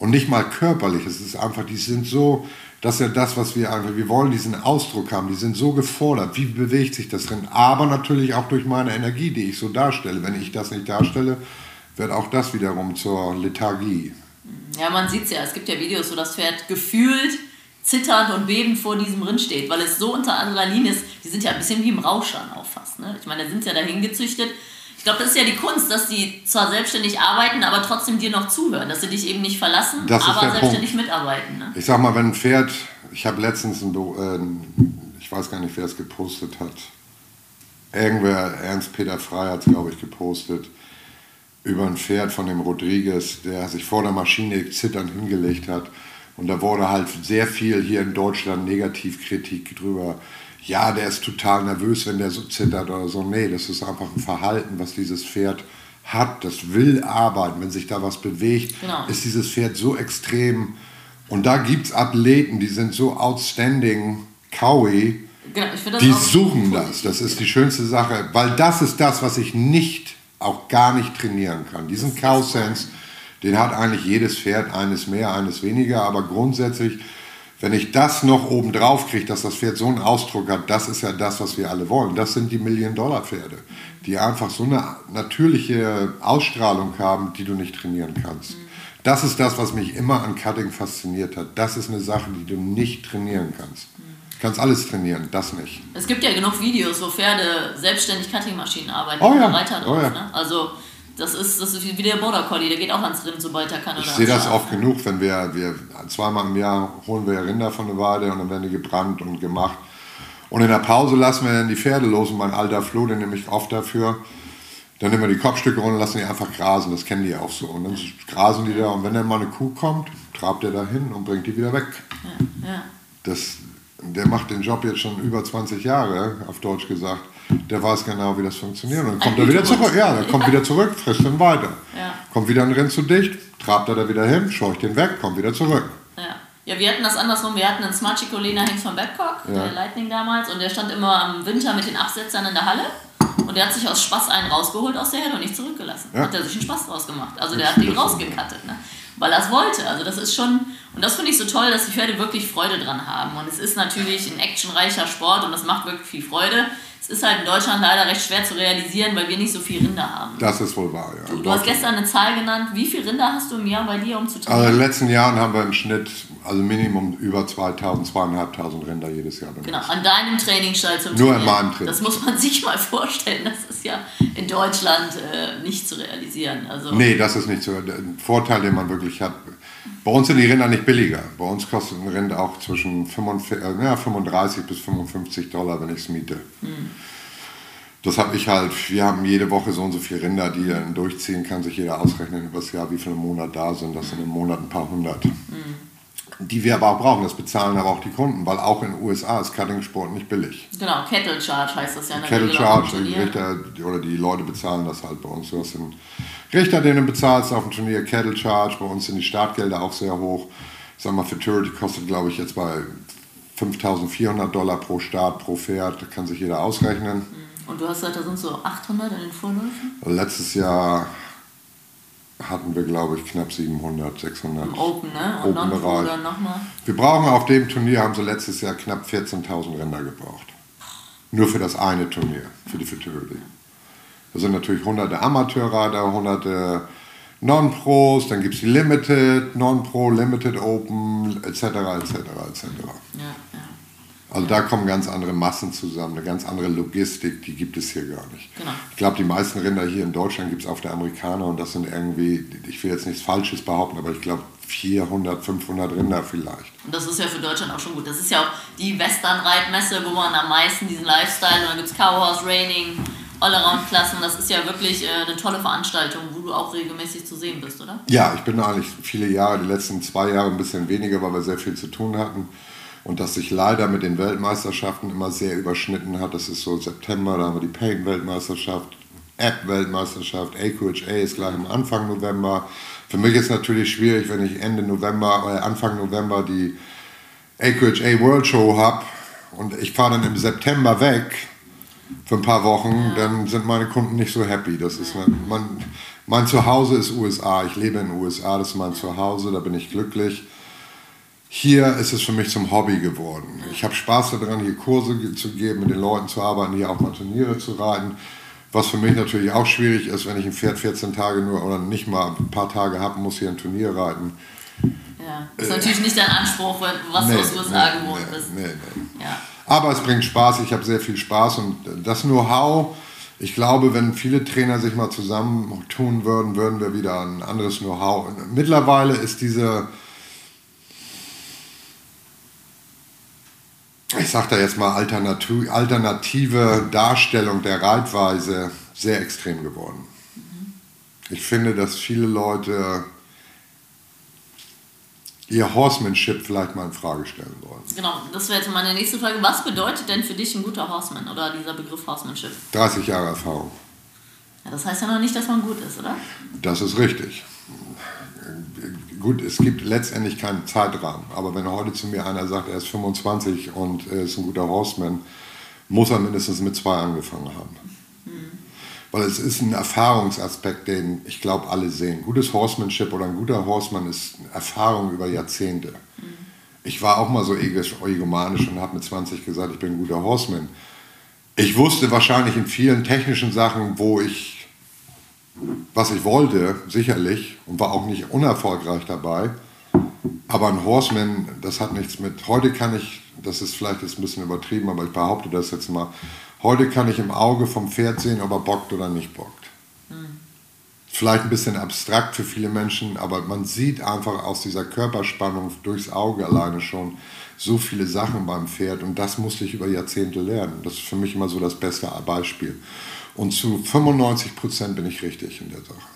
[0.00, 2.48] Und nicht mal körperlich, es ist einfach, die sind so,
[2.80, 5.72] das ist ja das, was wir einfach, wir wollen diesen Ausdruck haben, die sind so
[5.72, 9.68] gefordert, wie bewegt sich das drin, aber natürlich auch durch meine Energie, die ich so
[9.68, 10.22] darstelle.
[10.22, 11.36] Wenn ich das nicht darstelle,
[11.96, 14.14] wird auch das wiederum zur Lethargie.
[14.78, 17.38] Ja, man sieht es ja, es gibt ja Videos, wo das Pferd gefühlt
[17.82, 21.44] zitternd und bebend vor diesem Rind steht, weil es so unter Adrenalin ist, die sind
[21.44, 23.00] ja ein bisschen wie im Rauschern auch fast.
[23.00, 23.16] Ne?
[23.20, 24.48] Ich meine, da sind ja dahin gezüchtet.
[25.00, 28.28] Ich glaube, das ist ja die Kunst, dass die zwar selbstständig arbeiten, aber trotzdem dir
[28.28, 31.06] noch zuhören, dass sie dich eben nicht verlassen, Das aber selbstständig Punkt.
[31.06, 31.56] mitarbeiten.
[31.56, 31.72] Ne?
[31.74, 32.70] Ich sag mal, wenn ein Pferd,
[33.10, 36.74] ich habe letztens ein, äh, ich weiß gar nicht, wer es gepostet hat.
[37.94, 40.68] Irgendwer, Ernst-Peter Frey hat es, glaube ich, gepostet,
[41.64, 45.84] über ein Pferd von dem Rodriguez, der sich vor der Maschine zitternd hingelegt hat.
[46.36, 50.16] Und da wurde halt sehr viel hier in Deutschland Negativkritik drüber.
[50.64, 53.22] Ja, der ist total nervös, wenn der so zittert oder so.
[53.22, 55.64] Nee, das ist einfach ein Verhalten, was dieses Pferd
[56.04, 56.44] hat.
[56.44, 57.60] Das will arbeiten.
[57.60, 59.06] Wenn sich da was bewegt, Genau.
[59.08, 60.74] ist dieses Pferd so extrem.
[61.28, 64.18] Und da gibt es Athleten, die sind so outstanding,
[64.56, 67.02] Cowie, Genau, die suchen das.
[67.02, 71.16] Das ist die schönste Sache, weil das ist das, was ich nicht, auch gar nicht
[71.18, 71.88] trainieren kann.
[71.88, 72.88] Diesen Cow Sense,
[73.42, 76.98] den hat eigentlich jedes Pferd, eines mehr, eines weniger, aber grundsätzlich,
[77.60, 80.88] wenn ich das noch oben drauf kriege, dass das Pferd so einen Ausdruck hat, das
[80.88, 82.14] ist ja das, was wir alle wollen.
[82.14, 83.58] Das sind die Million-Dollar-Pferde,
[84.06, 88.56] die einfach so eine natürliche Ausstrahlung haben, die du nicht trainieren kannst.
[89.02, 91.48] Das ist das, was mich immer an Cutting fasziniert hat.
[91.54, 93.88] Das ist eine Sache, die du nicht trainieren kannst.
[93.96, 95.82] Du kannst alles trainieren, das nicht.
[95.92, 99.98] Es gibt ja genug Videos, wo Pferde selbstständig Cuttingmaschinen arbeiten, Oh ja, Reiter drauf.
[99.98, 100.10] oh ja.
[100.10, 100.30] ne?
[100.34, 100.70] Also
[101.20, 103.78] das ist, das ist wie der Border Collie, der geht auch ans Rind, sobald er
[103.78, 103.96] kann.
[103.98, 105.74] Ich sehe das oft genug, wenn wir, wir
[106.08, 109.40] zweimal im Jahr holen wir Rinder von der Weide und dann werden die gebrannt und
[109.40, 109.76] gemacht.
[110.48, 113.18] Und in der Pause lassen wir dann die Pferde los und mein alter Flo, den
[113.18, 114.16] nehme ich oft dafür.
[114.98, 116.90] Dann nehmen wir die Kopfstücke runter und lassen die einfach grasen.
[116.90, 117.66] Das kennen die auch so.
[117.66, 120.08] Und dann grasen die da und wenn dann mal eine Kuh kommt,
[120.38, 121.86] trabt er da hin und bringt die wieder weg.
[122.62, 122.82] Ja, ja.
[123.22, 123.56] Das,
[124.02, 127.22] der macht den Job jetzt schon über 20 Jahre, auf Deutsch gesagt.
[127.50, 129.00] Der weiß genau, wie das funktioniert.
[129.04, 129.92] Und dann kommt er wieder zurück.
[129.94, 130.52] Ja, dann kommt Ja.
[130.52, 131.68] wieder zurück, frisst dann weiter.
[131.96, 132.12] Ja.
[132.32, 135.36] Kommt wieder ein Rind zu dicht, trabt er da wieder hin, scheucht den weg, kommt
[135.36, 135.84] wieder zurück.
[136.16, 136.24] Ja.
[136.64, 137.54] ja, wir hatten das andersrum.
[137.56, 139.64] Wir hatten einen Smart Chicolina Hengst von Babcock, Ja.
[139.64, 142.82] der Lightning damals, und der stand immer am Winter mit den Absetzern in der Halle.
[143.46, 146.10] Und der hat sich aus Spaß einen rausgeholt aus der Herde und nicht zurückgelassen.
[146.14, 146.20] Ja.
[146.22, 147.34] Hat er sich einen Spaß draus gemacht.
[147.40, 148.76] Also der hat den rausgekattet, ne?
[149.16, 149.86] weil er es wollte.
[149.88, 150.60] Also das ist schon,
[150.94, 153.36] und das finde ich so toll, dass die Pferde wirklich Freude dran haben.
[153.36, 156.66] Und es ist natürlich ein actionreicher Sport und das macht wirklich viel Freude.
[157.02, 159.78] Es ist halt in Deutschland leider recht schwer zu realisieren, weil wir nicht so viel
[159.84, 160.32] Rinder haben.
[160.38, 161.28] Das ist wohl wahr, ja.
[161.34, 162.68] Du, du hast gestern eine Zahl genannt.
[162.74, 164.72] Wie viele Rinder hast du im Jahr bei dir, um zu Also in trainieren?
[164.74, 166.08] den letzten Jahren haben wir im Schnitt,
[166.44, 169.50] also Minimum über 2000, 2500 Rinder jedes Jahr.
[169.50, 169.66] benutzt.
[169.66, 171.46] Genau, an deinem Trainingsstall zum Nur in Trainieren.
[171.56, 171.86] meinem Training.
[171.86, 173.44] Das muss man sich mal vorstellen.
[173.44, 173.98] Das ist ja
[174.36, 176.66] in Deutschland äh, nicht zu realisieren.
[176.68, 177.80] Also, Nee, das ist nicht so.
[177.80, 179.32] Der Vorteil, den man wirklich hat.
[180.04, 181.22] Bei uns sind die Rinder nicht billiger.
[181.38, 185.90] Bei uns kostet ein Rind auch zwischen 45, äh, ja, 35 bis 55 Dollar, wenn
[185.90, 186.36] ich es miete.
[188.02, 190.94] Das habe ich halt, wir haben jede Woche so und so viele Rinder, die dann
[190.94, 193.94] durchziehen, kann sich jeder ausrechnen über das Jahr, wie viele Monate da sind.
[193.94, 195.22] Das sind im Monat ein paar hundert.
[196.38, 199.02] Die wir aber auch brauchen, das bezahlen aber auch die Kunden, weil auch in den
[199.02, 200.68] USA ist Cutting-Sport nicht billig.
[200.78, 203.14] Genau, Kettle Charge heißt das ja in der Kettle Charge, die.
[203.14, 205.50] Richter oder die Leute bezahlen das halt bei uns.
[205.50, 205.94] Du hast einen
[206.52, 208.76] Richter, den du bezahlst auf dem Turnier, Kettle Charge.
[208.78, 210.46] Bei uns sind die Startgelder auch sehr hoch.
[210.96, 212.78] Ich sag mal, Futurity kostet, glaube ich, jetzt bei
[213.56, 216.00] 5400 Dollar pro Start, pro Pferd.
[216.00, 217.22] Da kann sich jeder ausrechnen.
[217.66, 220.00] Und du hast gesagt, da sind so 800 in den Vorläufen?
[220.04, 221.06] Letztes Jahr
[222.48, 224.66] hatten wir, glaube ich, knapp 700, 600.
[224.66, 225.42] Im Open, ne?
[225.44, 226.60] Und dann nochmal.
[226.84, 230.46] Wir brauchen auf dem Turnier, haben sie letztes Jahr knapp 14.000 Rinder gebraucht.
[231.32, 233.36] Nur für das eine Turnier, für die Futurity.
[234.32, 236.88] Da sind natürlich hunderte Amateurreiter, hunderte
[237.40, 242.14] Non-Pros, dann gibt es die Limited, Non-Pro, Limited Open, etc., etc.,
[242.48, 242.64] etc.
[243.14, 243.69] Ja, ja.
[244.30, 248.06] Also da kommen ganz andere Massen zusammen, eine ganz andere Logistik, die gibt es hier
[248.06, 248.54] gar nicht.
[248.56, 248.70] Genau.
[248.90, 251.72] Ich glaube, die meisten Rinder hier in Deutschland gibt es auf der Amerikaner und das
[251.72, 256.72] sind irgendwie, ich will jetzt nichts Falsches behaupten, aber ich glaube 400, 500 Rinder vielleicht.
[256.84, 258.06] Und das ist ja für Deutschland auch schon gut.
[258.06, 261.90] Das ist ja auch die Western-Reitmesse, wo man am meisten diesen Lifestyle, und dann gibt
[261.90, 262.98] es Cowhorse, Raining,
[263.40, 264.18] Allround-Klassen.
[264.20, 267.80] Das ist ja wirklich äh, eine tolle Veranstaltung, wo du auch regelmäßig zu sehen bist,
[267.80, 267.98] oder?
[268.08, 271.42] Ja, ich bin eigentlich viele Jahre, die letzten zwei Jahre ein bisschen weniger, weil wir
[271.42, 272.48] sehr viel zu tun hatten.
[273.10, 276.32] Und dass sich leider mit den Weltmeisterschaften immer sehr überschnitten hat.
[276.32, 278.96] Das ist so September, da haben wir die Paint-Weltmeisterschaft,
[279.36, 282.68] App-Weltmeisterschaft, AQHA ist gleich am Anfang November.
[283.08, 286.76] Für mich ist natürlich schwierig, wenn ich Ende November, äh, Anfang November die
[287.58, 289.04] AQHA World Show habe
[289.56, 291.48] und ich fahre dann im September weg
[292.26, 294.78] für ein paar Wochen, dann sind meine Kunden nicht so happy.
[294.78, 295.84] Das ist man, man,
[296.28, 297.64] Mein Zuhause ist USA.
[297.64, 300.44] Ich lebe in den USA, das ist mein Zuhause, da bin ich glücklich.
[301.52, 303.60] Hier ist es für mich zum Hobby geworden.
[303.72, 307.00] Ich habe Spaß daran, hier Kurse zu geben, mit den Leuten zu arbeiten, hier auch
[307.00, 308.12] mal Turniere zu reiten.
[308.70, 311.80] Was für mich natürlich auch schwierig ist, wenn ich ein Pferd 14 Tage nur oder
[311.80, 314.32] nicht mal ein paar Tage habe, muss hier ein Turnier reiten.
[315.18, 318.36] Ja, das ist natürlich nicht dein Anspruch, was nee, du aus USA nee, gewohnt nee,
[318.36, 318.54] bist.
[318.54, 319.24] Nee, nee.
[319.24, 319.40] Ja.
[319.66, 322.94] Aber es bringt Spaß, ich habe sehr viel Spaß und das Know-how,
[323.40, 328.28] ich glaube, wenn viele Trainer sich mal zusammentun würden, würden wir wieder ein anderes Know-how.
[328.54, 329.88] Mittlerweile ist diese
[334.18, 340.06] ich sage da jetzt mal, alternative Darstellung der Reitweise sehr extrem geworden.
[340.34, 340.74] Mhm.
[341.30, 343.04] Ich finde, dass viele Leute
[345.48, 347.82] ihr Horsemanship vielleicht mal in Frage stellen wollen.
[347.94, 349.42] Genau, das wäre jetzt meine nächste Frage.
[349.42, 352.52] Was bedeutet denn für dich ein guter Horseman oder dieser Begriff Horsemanship?
[352.72, 353.70] 30 Jahre Erfahrung.
[354.64, 356.16] Ja, das heißt ja noch nicht, dass man gut ist, oder?
[356.62, 357.42] Das ist richtig
[359.20, 362.88] gut, es gibt letztendlich keinen Zeitrahmen, aber wenn heute zu mir einer sagt, er ist
[362.88, 365.20] 25 und er ist ein guter Horseman,
[365.88, 367.76] muss er mindestens mit zwei angefangen haben.
[368.24, 368.50] Mhm.
[369.12, 372.22] Weil es ist ein Erfahrungsaspekt, den ich glaube alle sehen.
[372.22, 375.88] Gutes Horsemanship oder ein guter Horseman ist Erfahrung über Jahrzehnte.
[375.88, 376.40] Mhm.
[376.82, 380.22] Ich war auch mal so egomanisch und habe mit 20 gesagt, ich bin ein guter
[380.22, 380.68] Horseman.
[381.56, 384.59] Ich wusste wahrscheinlich in vielen technischen Sachen, wo ich
[385.94, 389.50] was ich wollte, sicherlich, und war auch nicht unerfolgreich dabei.
[390.48, 392.46] Aber ein Horseman, das hat nichts mit.
[392.48, 395.88] Heute kann ich, das ist vielleicht jetzt ein bisschen übertrieben, aber ich behaupte das jetzt
[395.88, 396.08] mal.
[396.62, 399.66] Heute kann ich im Auge vom Pferd sehen, ob er bockt oder nicht bockt.
[400.08, 400.40] Mhm.
[401.06, 406.10] Vielleicht ein bisschen abstrakt für viele Menschen, aber man sieht einfach aus dieser Körperspannung durchs
[406.10, 407.16] Auge alleine schon
[407.56, 410.80] so viele Sachen beim Pferd und das musste ich über Jahrzehnte lernen.
[410.82, 412.78] Das ist für mich immer so das beste Beispiel.
[413.34, 416.08] Und zu 95 Prozent bin ich richtig in der Sache.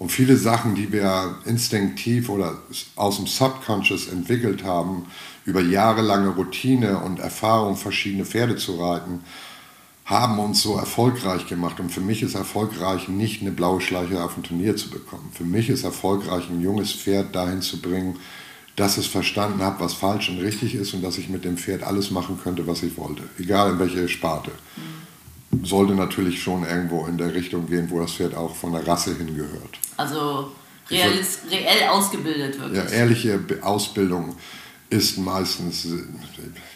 [0.00, 2.56] Und viele Sachen, die wir instinktiv oder
[2.96, 5.04] aus dem Subconscious entwickelt haben,
[5.44, 9.20] über jahrelange Routine und Erfahrung, verschiedene Pferde zu reiten,
[10.06, 11.80] haben uns so erfolgreich gemacht.
[11.80, 15.30] Und für mich ist erfolgreich, nicht eine blaue Schleiche auf ein Turnier zu bekommen.
[15.34, 18.16] Für mich ist erfolgreich, ein junges Pferd dahin zu bringen,
[18.76, 21.82] dass es verstanden hat, was falsch und richtig ist und dass ich mit dem Pferd
[21.82, 23.24] alles machen könnte, was ich wollte.
[23.38, 24.50] Egal in welche Sparte.
[24.50, 25.09] Mhm
[25.62, 29.16] sollte natürlich schon irgendwo in der Richtung gehen, wo das Pferd auch von der Rasse
[29.16, 29.78] hingehört.
[29.96, 30.52] Also
[30.88, 32.78] reell, reell ausgebildet wirklich.
[32.78, 34.36] Ja, ehrliche Ausbildung
[34.90, 35.86] ist meistens,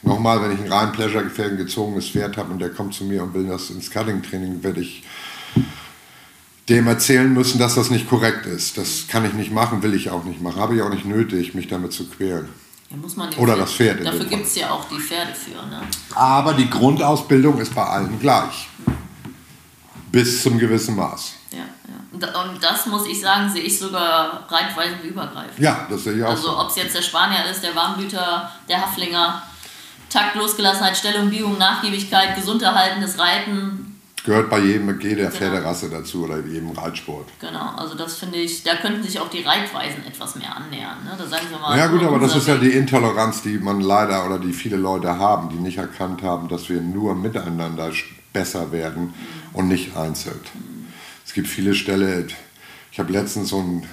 [0.03, 3.35] nochmal, wenn ich ein rein Pleasure-Gefährden gezogenes Pferd habe und der kommt zu mir und
[3.35, 5.03] will das ins Cutting-Training, werde ich
[6.69, 8.79] dem erzählen müssen, dass das nicht korrekt ist.
[8.79, 10.61] Das kann ich nicht machen, will ich auch nicht machen.
[10.61, 12.49] Habe ich auch nicht nötig, mich damit zu quälen.
[12.95, 14.05] Ja, muss man Oder das Pferd.
[14.05, 15.51] Dafür gibt es ja auch die Pferde für.
[15.67, 15.83] Ne?
[16.15, 18.69] Aber die Grundausbildung ist bei allen gleich.
[20.13, 21.33] Bis zum gewissen Maß.
[21.51, 22.43] Ja, ja.
[22.43, 25.59] Und das muss ich sagen, sehe ich sogar reitweisenübergreifend.
[25.59, 26.31] Ja, das sehe ich auch.
[26.31, 29.43] Also, ob es jetzt der Spanier ist, der Warmblüter, der Haflinger,
[30.09, 33.94] Takt, Losgelassenheit, Stellung, Biegung, Nachgiebigkeit, gesund erhaltenes Reiten,
[34.25, 35.31] gehört bei jedem, jeder genau.
[35.31, 37.29] Pferderasse dazu oder jedem Reitsport.
[37.41, 41.05] Genau, also das finde ich, da könnten sich auch die Reitweisen etwas mehr annähern.
[41.05, 41.15] Ne?
[41.17, 41.77] Da sagen wir mal.
[41.77, 45.19] Ja gut, aber das ist ja die Intoleranz, die man leider oder die viele Leute
[45.19, 47.91] haben, die nicht erkannt haben, dass wir nur miteinander
[48.33, 49.13] besser werden mhm.
[49.53, 50.41] und nicht einzeln.
[50.55, 50.87] Mhm.
[51.27, 52.29] Es gibt viele Stellen,
[52.91, 53.87] ich habe letztens so einen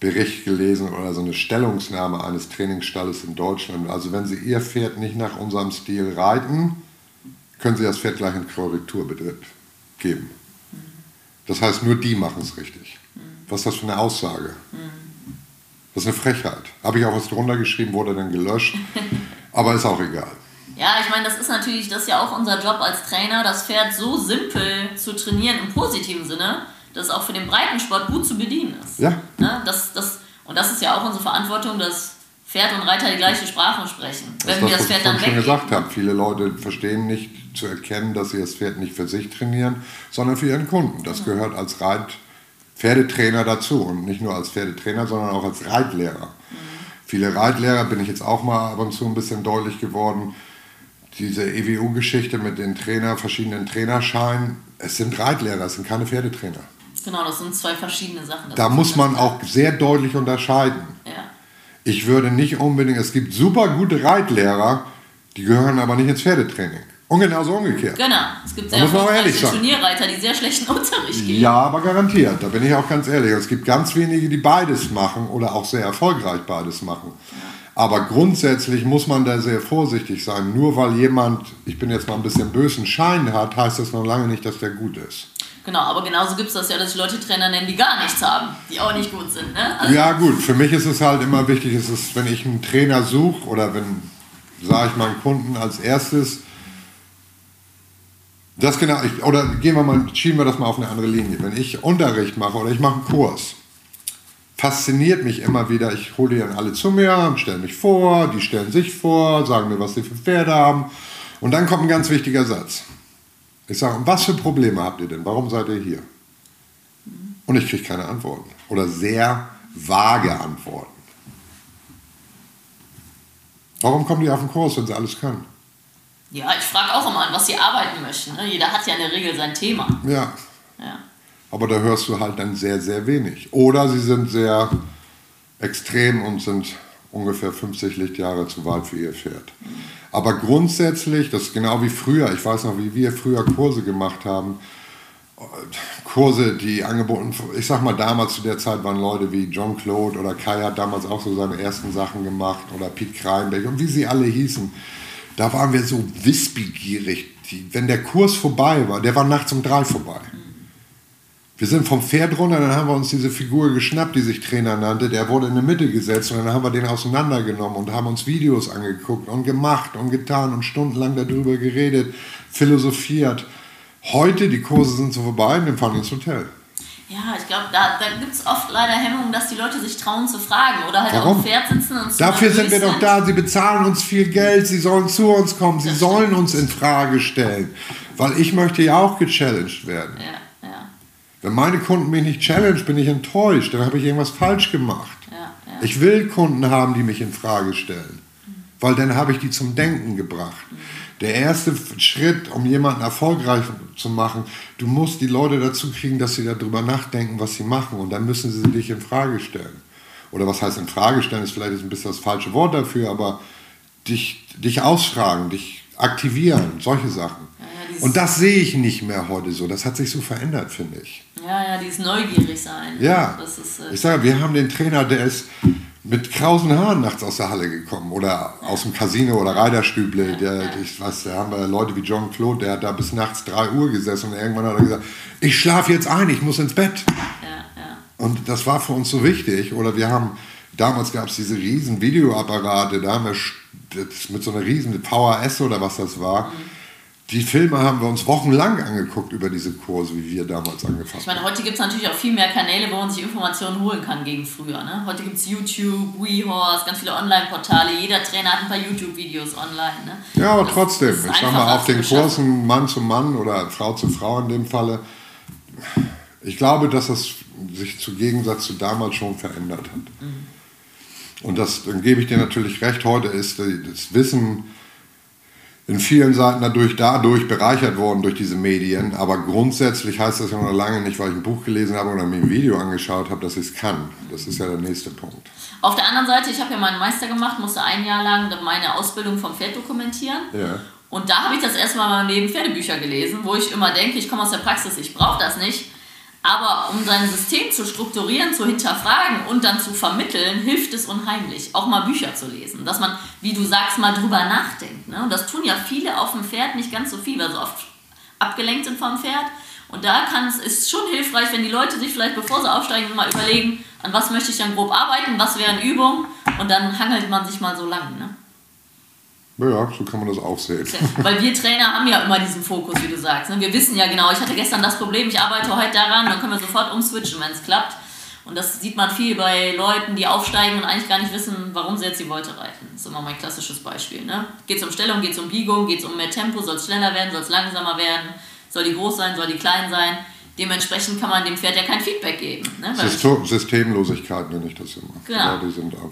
[0.00, 3.90] Bericht gelesen oder so eine Stellungnahme eines Trainingsstalles in Deutschland.
[3.90, 6.82] Also wenn Sie Ihr Pferd nicht nach unserem Stil reiten,
[7.66, 9.08] können Sie das Pferd gleich in Korrektur
[9.98, 10.30] geben.
[11.48, 12.96] Das heißt, nur die machen es richtig.
[13.48, 14.54] Was ist das für eine Aussage?
[15.92, 16.62] Das ist eine Frechheit.
[16.84, 18.76] Habe ich auch was drunter geschrieben, wurde dann gelöscht.
[19.52, 20.30] Aber ist auch egal.
[20.76, 23.64] Ja, ich meine, das ist natürlich, das ist ja auch unser Job als Trainer, das
[23.64, 28.24] Pferd so simpel zu trainieren im positiven Sinne, dass es auch für den Breitensport gut
[28.24, 29.00] zu bedienen ist.
[29.00, 29.20] Ja.
[29.38, 29.60] Ne?
[29.64, 32.15] Das, das, und das ist ja auch unsere Verantwortung, dass
[32.46, 34.36] Pferd und Reiter die gleiche Sprache sprechen.
[34.44, 38.14] Wenn das wir das Pferd dann schon gesagt habe, viele Leute verstehen nicht zu erkennen,
[38.14, 41.02] dass sie das Pferd nicht für sich trainieren, sondern für ihren Kunden.
[41.02, 42.16] Das gehört als Reit
[42.76, 46.26] Pferdetrainer dazu und nicht nur als Pferdetrainer, sondern auch als Reitlehrer.
[46.26, 46.56] Mhm.
[47.06, 50.34] Viele Reitlehrer bin ich jetzt auch mal ab und zu ein bisschen deutlich geworden.
[51.18, 56.60] Diese EWU-Geschichte mit den Trainer, verschiedenen Trainerscheinen, es sind Reitlehrer, es sind keine Pferdetrainer.
[57.02, 58.52] Genau, das sind zwei verschiedene Sachen.
[58.54, 60.82] Da muss man auch sehr deutlich unterscheiden.
[61.06, 61.30] Ja.
[61.86, 64.86] Ich würde nicht unbedingt, es gibt super gute Reitlehrer,
[65.36, 66.80] die gehören aber nicht ins Pferdetraining.
[67.06, 67.96] Und genauso umgekehrt.
[67.96, 68.16] Genau.
[68.44, 71.40] Es gibt sehr erfolgreiche Turnierreiter, die sehr schlechten Unterricht geben.
[71.40, 72.42] Ja, aber garantiert.
[72.42, 73.30] Da bin ich auch ganz ehrlich.
[73.30, 77.12] Es gibt ganz wenige, die beides machen oder auch sehr erfolgreich beides machen.
[77.76, 80.54] Aber grundsätzlich muss man da sehr vorsichtig sein.
[80.56, 84.04] Nur weil jemand, ich bin jetzt mal ein bisschen bösen Schein hat, heißt das noch
[84.04, 85.28] lange nicht, dass der gut ist.
[85.66, 88.22] Genau, aber genauso gibt es das ja, dass ich Leute Trainer nennen, die gar nichts
[88.22, 89.52] haben, die auch nicht gut sind.
[89.52, 89.80] Ne?
[89.80, 92.62] Also ja, gut, für mich ist es halt immer wichtig, ist es, wenn ich einen
[92.62, 94.00] Trainer suche oder wenn,
[94.62, 96.38] sage ich meinen Kunden als erstes,
[98.58, 101.36] das genau, ich, oder gehen wir mal, schieben wir das mal auf eine andere Linie.
[101.40, 103.56] Wenn ich Unterricht mache oder ich mache einen Kurs,
[104.56, 108.40] fasziniert mich immer wieder, ich hole die dann alle zu mir, stelle mich vor, die
[108.40, 110.84] stellen sich vor, sagen mir, was sie für Pferde haben.
[111.40, 112.84] Und dann kommt ein ganz wichtiger Satz.
[113.68, 115.24] Ich sage, was für Probleme habt ihr denn?
[115.24, 116.02] Warum seid ihr hier?
[117.46, 118.50] Und ich kriege keine Antworten.
[118.68, 120.92] Oder sehr vage Antworten.
[123.80, 125.44] Warum kommen die auf den Kurs, wenn sie alles können?
[126.30, 128.34] Ja, ich frage auch immer an, was sie arbeiten möchten.
[128.34, 128.46] Ne?
[128.50, 129.88] Jeder hat ja in der Regel sein Thema.
[130.04, 130.32] Ja.
[130.78, 130.98] ja.
[131.50, 133.52] Aber da hörst du halt dann sehr, sehr wenig.
[133.52, 134.70] Oder sie sind sehr
[135.60, 136.74] extrem und sind
[137.12, 139.52] ungefähr 50 Lichtjahre zu weit für ihr Pferd.
[140.16, 144.24] Aber grundsätzlich, das ist genau wie früher, ich weiß noch, wie wir früher Kurse gemacht
[144.24, 144.58] haben.
[146.04, 150.18] Kurse, die angeboten, ich sag mal, damals zu der Zeit waren Leute wie John Claude
[150.18, 153.86] oder Kai hat damals auch so seine ersten Sachen gemacht oder Pete Kreinbeck und wie
[153.86, 154.72] sie alle hießen.
[155.36, 157.26] Da waren wir so wissbegierig.
[157.72, 160.22] wenn der Kurs vorbei war, der war nachts um drei vorbei.
[161.58, 164.76] Wir sind vom Pferd runter, dann haben wir uns diese Figur geschnappt, die sich Trainer
[164.76, 165.08] nannte.
[165.08, 168.26] Der wurde in die Mitte gesetzt und dann haben wir den auseinandergenommen und haben uns
[168.26, 172.14] Videos angeguckt und gemacht und getan und stundenlang darüber geredet,
[172.50, 173.46] philosophiert.
[174.12, 176.46] Heute, die Kurse sind so vorbei und wir fahren ins Hotel.
[177.08, 180.28] Ja, ich glaube, da, da gibt es oft leider Hemmungen, dass die Leute sich trauen
[180.28, 181.38] zu fragen oder halt Warum?
[181.38, 183.24] auf dem Pferd sitzen und Dafür sind wir doch da.
[183.24, 186.38] Sie bezahlen uns viel Geld, sie sollen zu uns kommen, sie das sollen stimmt.
[186.38, 187.74] uns in Frage stellen.
[188.18, 190.16] Weil ich möchte ja auch gechallenged werden.
[190.18, 190.45] Ja.
[191.46, 193.72] Wenn meine Kunden mich nicht challenge, bin ich enttäuscht.
[193.72, 195.16] Dann habe ich irgendwas falsch gemacht.
[195.30, 195.78] Ja, ja.
[195.80, 198.18] Ich will Kunden haben, die mich in Frage stellen.
[198.18, 198.54] Mhm.
[198.80, 200.56] Weil dann habe ich die zum Denken gebracht.
[200.72, 200.76] Mhm.
[201.20, 203.62] Der erste Schritt, um jemanden erfolgreich
[203.94, 204.42] zu machen,
[204.78, 208.00] du musst die Leute dazu kriegen, dass sie darüber nachdenken, was sie machen.
[208.00, 209.80] Und dann müssen sie dich in Frage stellen.
[210.32, 213.38] Oder was heißt in Frage stellen, ist vielleicht ein bisschen das falsche Wort dafür, aber
[214.08, 217.46] dich, dich ausfragen, dich aktivieren, solche Sachen.
[218.00, 219.66] Und das sehe ich nicht mehr heute so.
[219.66, 221.24] Das hat sich so verändert, finde ich.
[221.44, 222.94] Ja, ja, dieses neugierig sein.
[223.00, 223.38] Ja.
[223.42, 225.46] Ist, äh ich sage, wir haben den Trainer, der ist
[226.02, 230.32] mit krausen Haaren nachts aus der Halle gekommen oder aus dem Casino oder Reiterstüble.
[230.32, 230.76] Ja, der.
[230.80, 233.70] Ich weiß, da haben wir Leute wie John Claude, der hat da bis nachts 3
[233.72, 235.04] Uhr gesessen und irgendwann hat er gesagt,
[235.40, 237.04] ich schlafe jetzt ein, ich muss ins Bett.
[237.42, 237.96] Ja, ja.
[238.18, 239.72] Und das war für uns so wichtig.
[239.72, 240.38] Oder wir haben,
[240.76, 245.80] damals gab es diese riesen Videoapparate, da haben wir mit so einer riesen VHS oder
[245.80, 246.48] was das war.
[246.48, 246.75] Mhm
[247.30, 251.20] die Filme haben wir uns wochenlang angeguckt über diese Kurse, wie wir damals angefangen haben.
[251.20, 254.00] Ich meine, heute gibt es natürlich auch viel mehr Kanäle, wo man sich Informationen holen
[254.00, 254.84] kann gegen früher.
[254.84, 255.02] Ne?
[255.06, 257.98] Heute gibt es YouTube, WeHorse, ganz viele Online-Portale.
[258.00, 260.04] Jeder Trainer hat ein paar YouTube-Videos online.
[260.04, 260.16] Ne?
[260.34, 261.10] Ja, aber das trotzdem.
[261.10, 264.66] Ich sag mal, auf den Kursen Mann zu Mann oder Frau zu Frau in dem
[264.66, 265.00] Falle,
[266.42, 267.28] ich glaube, dass das
[267.74, 269.96] sich zu Gegensatz zu damals schon verändert hat.
[270.20, 270.46] Mhm.
[271.42, 274.64] Und das, dann gebe ich dir natürlich recht, heute ist das Wissen
[275.88, 279.14] in vielen Seiten dadurch, dadurch bereichert worden durch diese Medien.
[279.14, 282.24] Aber grundsätzlich heißt das ja noch lange nicht, weil ich ein Buch gelesen habe oder
[282.24, 284.08] mir ein Video angeschaut habe, dass ich es kann.
[284.30, 285.48] Das ist ja der nächste Punkt.
[285.82, 288.96] Auf der anderen Seite, ich habe ja meinen Meister gemacht, musste ein Jahr lang meine
[288.96, 290.38] Ausbildung vom Pferd dokumentieren.
[290.52, 290.80] Ja.
[291.08, 294.28] Und da habe ich das erstmal mal neben Pferdebücher gelesen, wo ich immer denke, ich
[294.28, 295.90] komme aus der Praxis, ich brauche das nicht.
[296.46, 301.74] Aber um sein System zu strukturieren, zu hinterfragen und dann zu vermitteln, hilft es unheimlich,
[301.74, 302.84] auch mal Bücher zu lesen.
[302.84, 305.08] Dass man, wie du sagst, mal drüber nachdenkt.
[305.08, 305.20] Ne?
[305.20, 307.84] Und das tun ja viele auf dem Pferd nicht ganz so viel, weil sie oft
[308.38, 309.46] abgelenkt sind vom Pferd.
[309.88, 313.16] Und da kann es, ist schon hilfreich, wenn die Leute sich vielleicht, bevor sie aufsteigen,
[313.16, 316.26] mal überlegen, an was möchte ich dann grob arbeiten, was wären Übungen.
[316.60, 318.16] Und dann hangelt man sich mal so lang.
[318.20, 318.25] Ne?
[319.58, 320.86] Ja, so kann man das auch sehen.
[321.18, 323.50] Weil wir Trainer haben ja immer diesen Fokus, wie du sagst.
[323.50, 323.58] Ne?
[323.58, 326.52] Wir wissen ja genau, ich hatte gestern das Problem, ich arbeite heute daran, dann können
[326.52, 327.96] wir sofort umswitchen, wenn es klappt.
[328.44, 331.96] Und das sieht man viel bei Leuten, die aufsteigen und eigentlich gar nicht wissen, warum
[331.96, 332.86] sie jetzt die Wolte reiten.
[332.92, 334.24] Das ist immer mein klassisches Beispiel.
[334.24, 334.44] Ne?
[334.66, 336.84] Geht es um Stellung, geht es um Biegung, geht es um mehr Tempo, soll es
[336.84, 338.34] schneller werden, soll es langsamer werden,
[338.68, 340.18] soll die groß sein, soll die klein sein.
[340.58, 342.70] Dementsprechend kann man dem Pferd ja kein Feedback geben.
[342.80, 342.94] Ne?
[343.44, 345.12] Systemlosigkeit nenne ich das immer.
[345.26, 345.38] Genau.
[345.38, 345.60] Ja,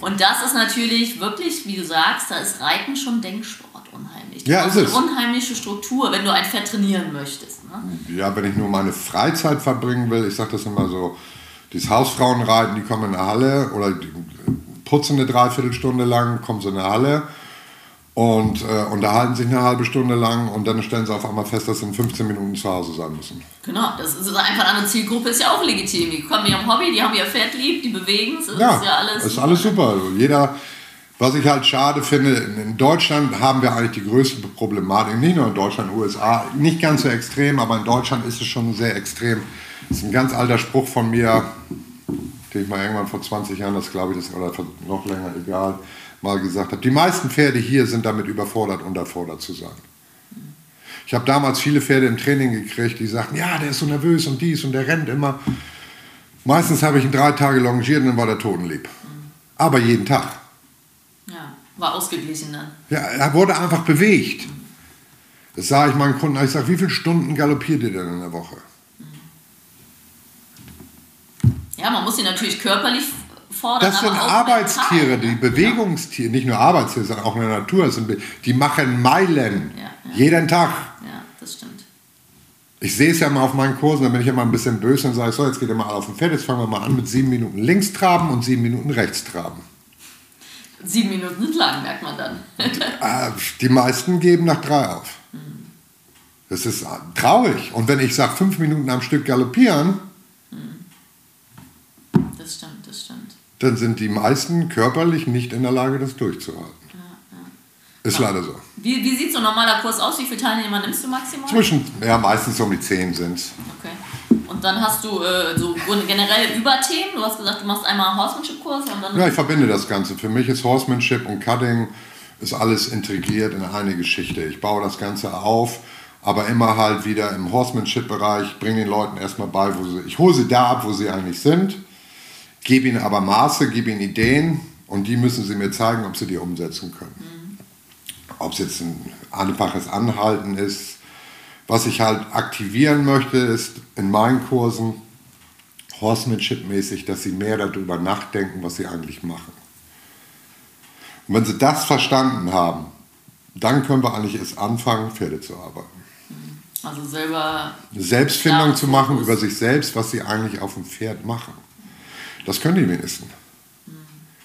[0.00, 4.46] und das ist natürlich wirklich, wie du sagst, da ist Reiten schon Denksport unheimlich.
[4.46, 4.94] Ja, ist es.
[4.94, 7.64] Eine unheimliche Struktur, wenn du ein Pferd trainieren möchtest.
[7.64, 8.16] Ne?
[8.16, 11.16] Ja, wenn ich nur meine Freizeit verbringen will, ich sage das immer so,
[11.72, 13.94] dieses Hausfrauenreiten, die kommen in eine Halle oder
[14.84, 17.22] putzen eine Dreiviertelstunde lang, kommen sie in eine Halle
[18.14, 21.66] und äh, unterhalten sich eine halbe Stunde lang und dann stellen sie auf einmal fest,
[21.66, 23.42] dass sie in 15 Minuten zu Hause sein müssen.
[23.64, 26.10] Genau, das ist einfach eine Zielgruppe, ist ja auch legitim.
[26.10, 28.96] Die kommen ihrem Hobby, die haben ihr Pferd lieb, die bewegen es, ja, ist ja
[28.98, 29.24] alles.
[29.24, 29.42] Ist super.
[29.46, 29.88] alles super.
[29.88, 30.54] Also jeder,
[31.18, 35.46] Was ich halt schade finde, in Deutschland haben wir eigentlich die größte Problematik, nicht nur
[35.46, 39.40] in Deutschland, USA, nicht ganz so extrem, aber in Deutschland ist es schon sehr extrem.
[39.88, 41.44] Das ist ein ganz alter Spruch von mir,
[42.52, 44.52] den ich mal irgendwann vor 20 Jahren, das glaube ich, das, oder
[44.88, 45.78] noch länger, egal,
[46.24, 46.82] mal gesagt habe.
[46.82, 49.76] Die meisten Pferde hier sind damit überfordert, unterfordert zu sein.
[51.06, 54.26] Ich habe damals viele Pferde im Training gekriegt, die sagten, ja, der ist so nervös
[54.26, 55.38] und dies und der rennt immer.
[56.44, 58.88] Meistens habe ich ihn drei Tage longiert und dann war der totenlieb.
[59.56, 60.40] Aber jeden Tag.
[61.26, 62.70] Ja, war ausgeglichen dann.
[62.88, 64.48] Ja, er wurde einfach bewegt.
[65.56, 68.32] Das sage ich meinen Kunden, ich sage, wie viele Stunden galoppiert ihr denn in der
[68.32, 68.56] Woche?
[71.76, 73.04] Ja, man muss sie natürlich körperlich
[73.54, 73.90] fordern.
[73.90, 77.90] Das sind Arbeitstiere, die Bewegungstiere, nicht nur Arbeitstiere, sondern auch in der Natur.
[78.44, 79.72] Die machen Meilen.
[80.14, 80.70] Jeden Tag.
[81.02, 81.84] Ja, das stimmt.
[82.80, 85.08] Ich sehe es ja mal auf meinen Kursen, da bin ich immer ein bisschen böse
[85.08, 86.94] und sage, so, jetzt geht ihr mal auf den Pferd, jetzt fangen wir mal an
[86.94, 89.62] mit sieben Minuten links traben und sieben Minuten rechts traben.
[90.84, 92.40] Sieben Minuten sind lang, merkt man dann.
[92.58, 95.14] Äh, die meisten geben nach drei auf.
[96.50, 97.72] Das ist traurig.
[97.72, 99.98] Und wenn ich sage, fünf Minuten am Stück galoppieren,
[102.36, 103.34] das stimmt, das stimmt.
[103.64, 106.84] Dann sind die meisten körperlich nicht in der Lage, das durchzuhalten.
[108.02, 108.28] Ist ja.
[108.28, 108.54] leider so.
[108.76, 110.18] Wie, wie sieht so ein normaler Kurs aus?
[110.18, 111.48] Wie viele Teilnehmer nimmst du maximal?
[111.48, 113.52] Zwischen, ja, meistens um die 10 sind es.
[113.80, 113.94] Okay.
[114.46, 115.74] Und dann hast du äh, so
[116.06, 117.14] generell Überthemen.
[117.16, 119.18] Du hast gesagt, du machst einmal Horsemanship-Kurs und dann.
[119.18, 120.16] Ja, ich verbinde das Ganze.
[120.16, 121.88] Für mich ist Horsemanship und Cutting
[122.40, 124.42] ist alles integriert in eine Geschichte.
[124.42, 125.78] Ich baue das Ganze auf,
[126.20, 130.00] aber immer halt wieder im Horsemanship-Bereich, bringe den Leuten erstmal bei, wo sie.
[130.06, 131.76] Ich hole sie da ab, wo sie eigentlich sind,
[132.64, 136.26] gebe ihnen aber Maße, gebe ihnen Ideen und die müssen sie mir zeigen, ob sie
[136.26, 137.14] die umsetzen können.
[137.18, 137.44] Mhm
[138.38, 140.98] ob es jetzt ein einfaches Anhalten ist.
[141.66, 144.94] Was ich halt aktivieren möchte, ist in meinen Kursen
[146.00, 149.52] Horsemanship-mäßig, dass sie mehr darüber nachdenken, was sie eigentlich machen.
[151.26, 152.86] Und wenn sie das verstanden haben,
[153.54, 155.86] dann können wir eigentlich erst anfangen, Pferde zu arbeiten.
[156.82, 157.74] Also selber.
[157.96, 161.54] Selbstfindung zu machen über sich selbst, was sie eigentlich auf dem Pferd machen.
[162.44, 163.30] Das können die wenigsten.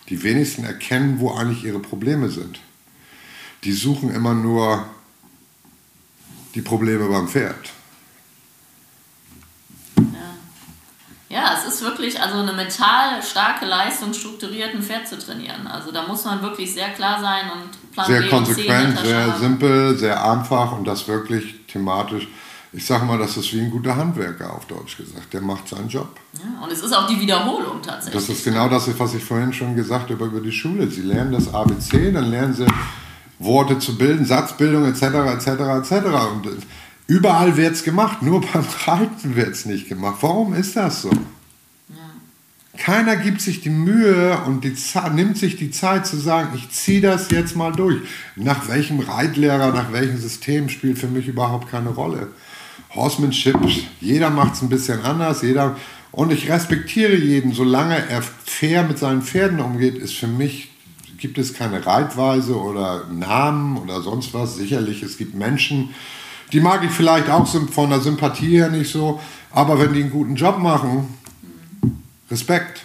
[0.09, 2.59] Die wenigsten erkennen, wo eigentlich ihre Probleme sind
[3.63, 4.85] die suchen immer nur
[6.55, 7.69] die Probleme beim Pferd.
[11.29, 11.53] Ja.
[11.53, 15.67] es ist wirklich also eine mental starke Leistung, strukturiert ein Pferd zu trainieren.
[15.67, 19.97] Also da muss man wirklich sehr klar sein und Plan Sehr B konsequent, sehr simpel,
[19.97, 22.27] sehr einfach und das wirklich thematisch.
[22.71, 25.33] Ich sage mal, das ist wie ein guter Handwerker auf Deutsch gesagt.
[25.33, 26.15] Der macht seinen Job.
[26.33, 28.27] Ja, und es ist auch die Wiederholung tatsächlich.
[28.27, 30.87] Das ist genau das, was ich vorhin schon gesagt habe über die Schule.
[30.89, 32.67] Sie lernen das ABC, dann lernen sie
[33.39, 35.01] Worte zu bilden, Satzbildung etc.
[35.01, 35.47] etc.
[35.47, 35.91] etc.
[36.31, 36.47] Und
[37.07, 40.17] überall wird es gemacht, nur beim Reiten wird es nicht gemacht.
[40.21, 41.11] Warum ist das so?
[42.77, 44.73] Keiner gibt sich die Mühe und die
[45.13, 47.99] nimmt sich die Zeit zu sagen, ich ziehe das jetzt mal durch.
[48.37, 52.29] Nach welchem Reitlehrer, nach welchem System spielt für mich überhaupt keine Rolle.
[52.95, 53.57] Horsemanship,
[54.01, 55.75] jeder macht es ein bisschen anders, jeder
[56.11, 60.69] und ich respektiere jeden, solange er fair mit seinen Pferden umgeht, ist für mich
[61.17, 64.55] gibt es keine Reitweise oder Namen oder sonst was.
[64.55, 65.93] Sicherlich, es gibt Menschen,
[66.51, 69.19] die mag ich vielleicht auch von der Sympathie her nicht so,
[69.51, 71.13] aber wenn die einen guten Job machen,
[72.31, 72.83] Respekt.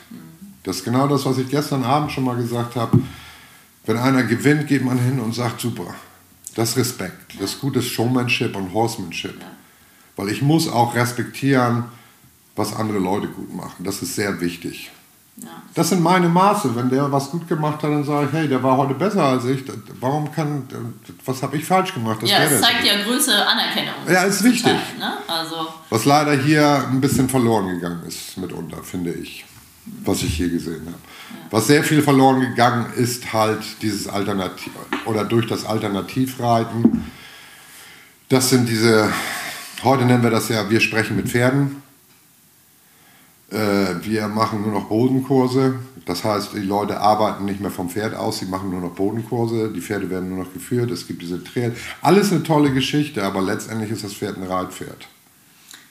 [0.64, 2.98] Das ist genau das, was ich gestern Abend schon mal gesagt habe.
[3.86, 5.94] Wenn einer gewinnt, geht man hin und sagt, super.
[6.54, 7.34] Das ist Respekt.
[7.38, 9.34] Das ist gutes Showmanship und Horsemanship.
[10.16, 11.84] Weil ich muss auch respektieren,
[12.56, 13.84] was andere Leute gut machen.
[13.84, 14.90] Das ist sehr wichtig.
[15.36, 15.48] Ja.
[15.74, 16.76] Das sind meine Maße.
[16.76, 19.44] Wenn der was gut gemacht hat, dann sage ich, hey, der war heute besser als
[19.46, 19.64] ich.
[20.00, 20.68] Warum kann,
[21.24, 22.22] was habe ich falsch gemacht?
[22.22, 23.94] Das ja, es zeigt ja Größe, Anerkennung.
[24.08, 24.62] Ja, ist wichtig.
[24.62, 25.18] Teil, ne?
[25.26, 29.44] also was leider hier ein bisschen verloren gegangen ist mitunter, finde ich,
[30.04, 30.90] was ich hier gesehen habe.
[30.90, 31.46] Ja.
[31.50, 34.72] Was sehr viel verloren gegangen ist, halt dieses Alternativ
[35.04, 37.10] oder durch das Alternativreiten.
[38.28, 39.12] Das sind diese,
[39.84, 41.82] heute nennen wir das ja, wir sprechen mit Pferden
[43.54, 45.78] äh, wir machen nur noch Bodenkurse.
[46.06, 49.70] Das heißt, die Leute arbeiten nicht mehr vom Pferd aus, sie machen nur noch Bodenkurse.
[49.72, 50.90] Die Pferde werden nur noch geführt.
[50.90, 51.74] Es gibt diese Trail.
[52.02, 55.06] Alles eine tolle Geschichte, aber letztendlich ist das Pferd ein Reitpferd.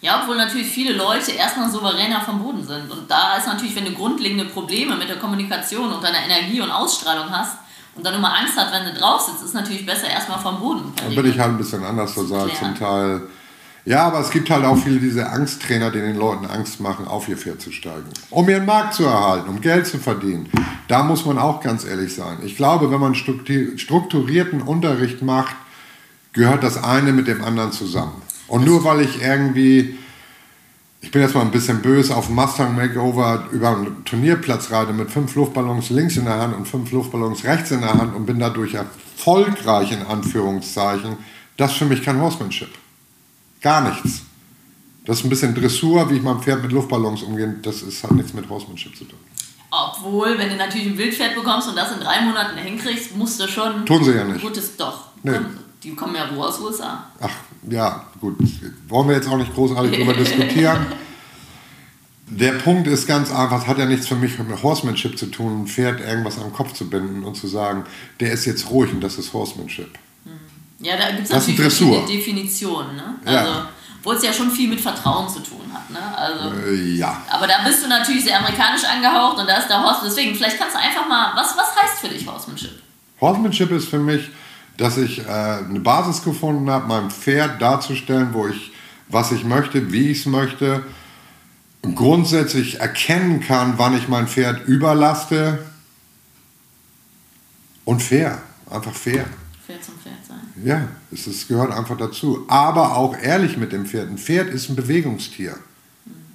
[0.02, 2.91] Ja, obwohl natürlich viele Leute erstmal souveräner vom Boden sind.
[2.91, 6.70] Und da ist natürlich, wenn du grundlegende Probleme mit der Kommunikation und deiner Energie und
[6.70, 7.57] Ausstrahlung hast
[7.95, 10.91] und dann immer Angst hast, wenn du drauf sitzt, ist natürlich besser erstmal vom Boden.
[10.98, 12.52] Da bin ich halt ein bisschen anders sagen.
[12.60, 13.22] Zum Teil
[13.86, 17.28] ja, aber es gibt halt auch viele diese Angsttrainer, die den Leuten Angst machen, auf
[17.28, 18.10] ihr Pferd zu steigen.
[18.30, 20.50] Um ihren Markt zu erhalten, um Geld zu verdienen.
[20.88, 22.38] Da muss man auch ganz ehrlich sein.
[22.44, 25.56] Ich glaube, wenn man strukturierten Unterricht macht,
[26.32, 28.22] gehört das eine mit dem anderen zusammen.
[28.48, 29.98] Und nur weil ich irgendwie
[31.04, 35.12] ich bin jetzt mal ein bisschen böse, auf Mustang Makeover über einen Turnierplatz reite mit
[35.12, 38.40] fünf Luftballons links in der Hand und fünf Luftballons rechts in der Hand und bin
[38.40, 41.18] dadurch erfolgreich in Anführungszeichen,
[41.58, 42.70] das ist für mich kein Horsemanship.
[43.64, 44.22] Gar nichts.
[45.06, 47.56] Das ist ein bisschen Dressur, wie ich mit dem Pferd mit Luftballons umgehe.
[47.61, 49.19] Das ist, hat nichts mit Horsemanship zu tun.
[49.72, 53.48] Obwohl, wenn du natürlich ein Wildpferd bekommst und das in drei Monaten hinkriegst, musst du
[53.48, 53.85] schon.
[53.85, 54.41] Tun sie ja nicht.
[54.41, 55.07] Gutes doch.
[55.23, 55.40] Nee.
[55.81, 57.06] Die kommen ja wo aus USA.
[57.19, 57.31] Ach,
[57.69, 58.38] ja, gut.
[58.88, 60.85] Wollen wir jetzt auch nicht großartig darüber diskutieren.
[62.27, 65.64] Der Punkt ist ganz einfach, es hat ja nichts für mich mit Horsemanship zu tun,
[65.64, 67.84] ein Pferd irgendwas am Kopf zu binden und zu sagen,
[68.19, 69.90] der ist jetzt ruhig und das ist Horsemanship.
[70.84, 72.06] Ja, da gibt es natürlich Dressur.
[72.06, 72.96] Definitionen.
[72.96, 73.16] Ne?
[73.26, 73.40] Ja.
[73.40, 73.54] Also,
[74.04, 75.90] wo es ja schon viel mit Vertrauen zu tun hat.
[75.90, 76.18] Ne?
[76.18, 77.22] Also, Äh, ja.
[77.30, 80.02] Aber da bist du natürlich sehr amerikanisch angehaucht und da ist der Horse.
[80.06, 82.82] Deswegen, vielleicht kannst du einfach mal, was, was heißt für dich Horsemanship?
[83.22, 84.30] Horsemanship ist für mich,
[84.76, 88.74] dass ich äh, eine Basis gefunden habe, meinem Pferd darzustellen, wo ich,
[89.08, 90.84] was ich möchte, wie ich es möchte.
[91.82, 95.60] Und grundsätzlich erkennen kann, wann ich mein Pferd überlaste.
[97.86, 99.26] Und fair, einfach fair.
[99.65, 100.40] Pferd zum Pferd sein.
[100.64, 102.45] Ja, es ist, gehört einfach dazu.
[102.49, 104.10] Aber auch ehrlich mit dem Pferd.
[104.10, 105.56] Ein Pferd ist ein Bewegungstier.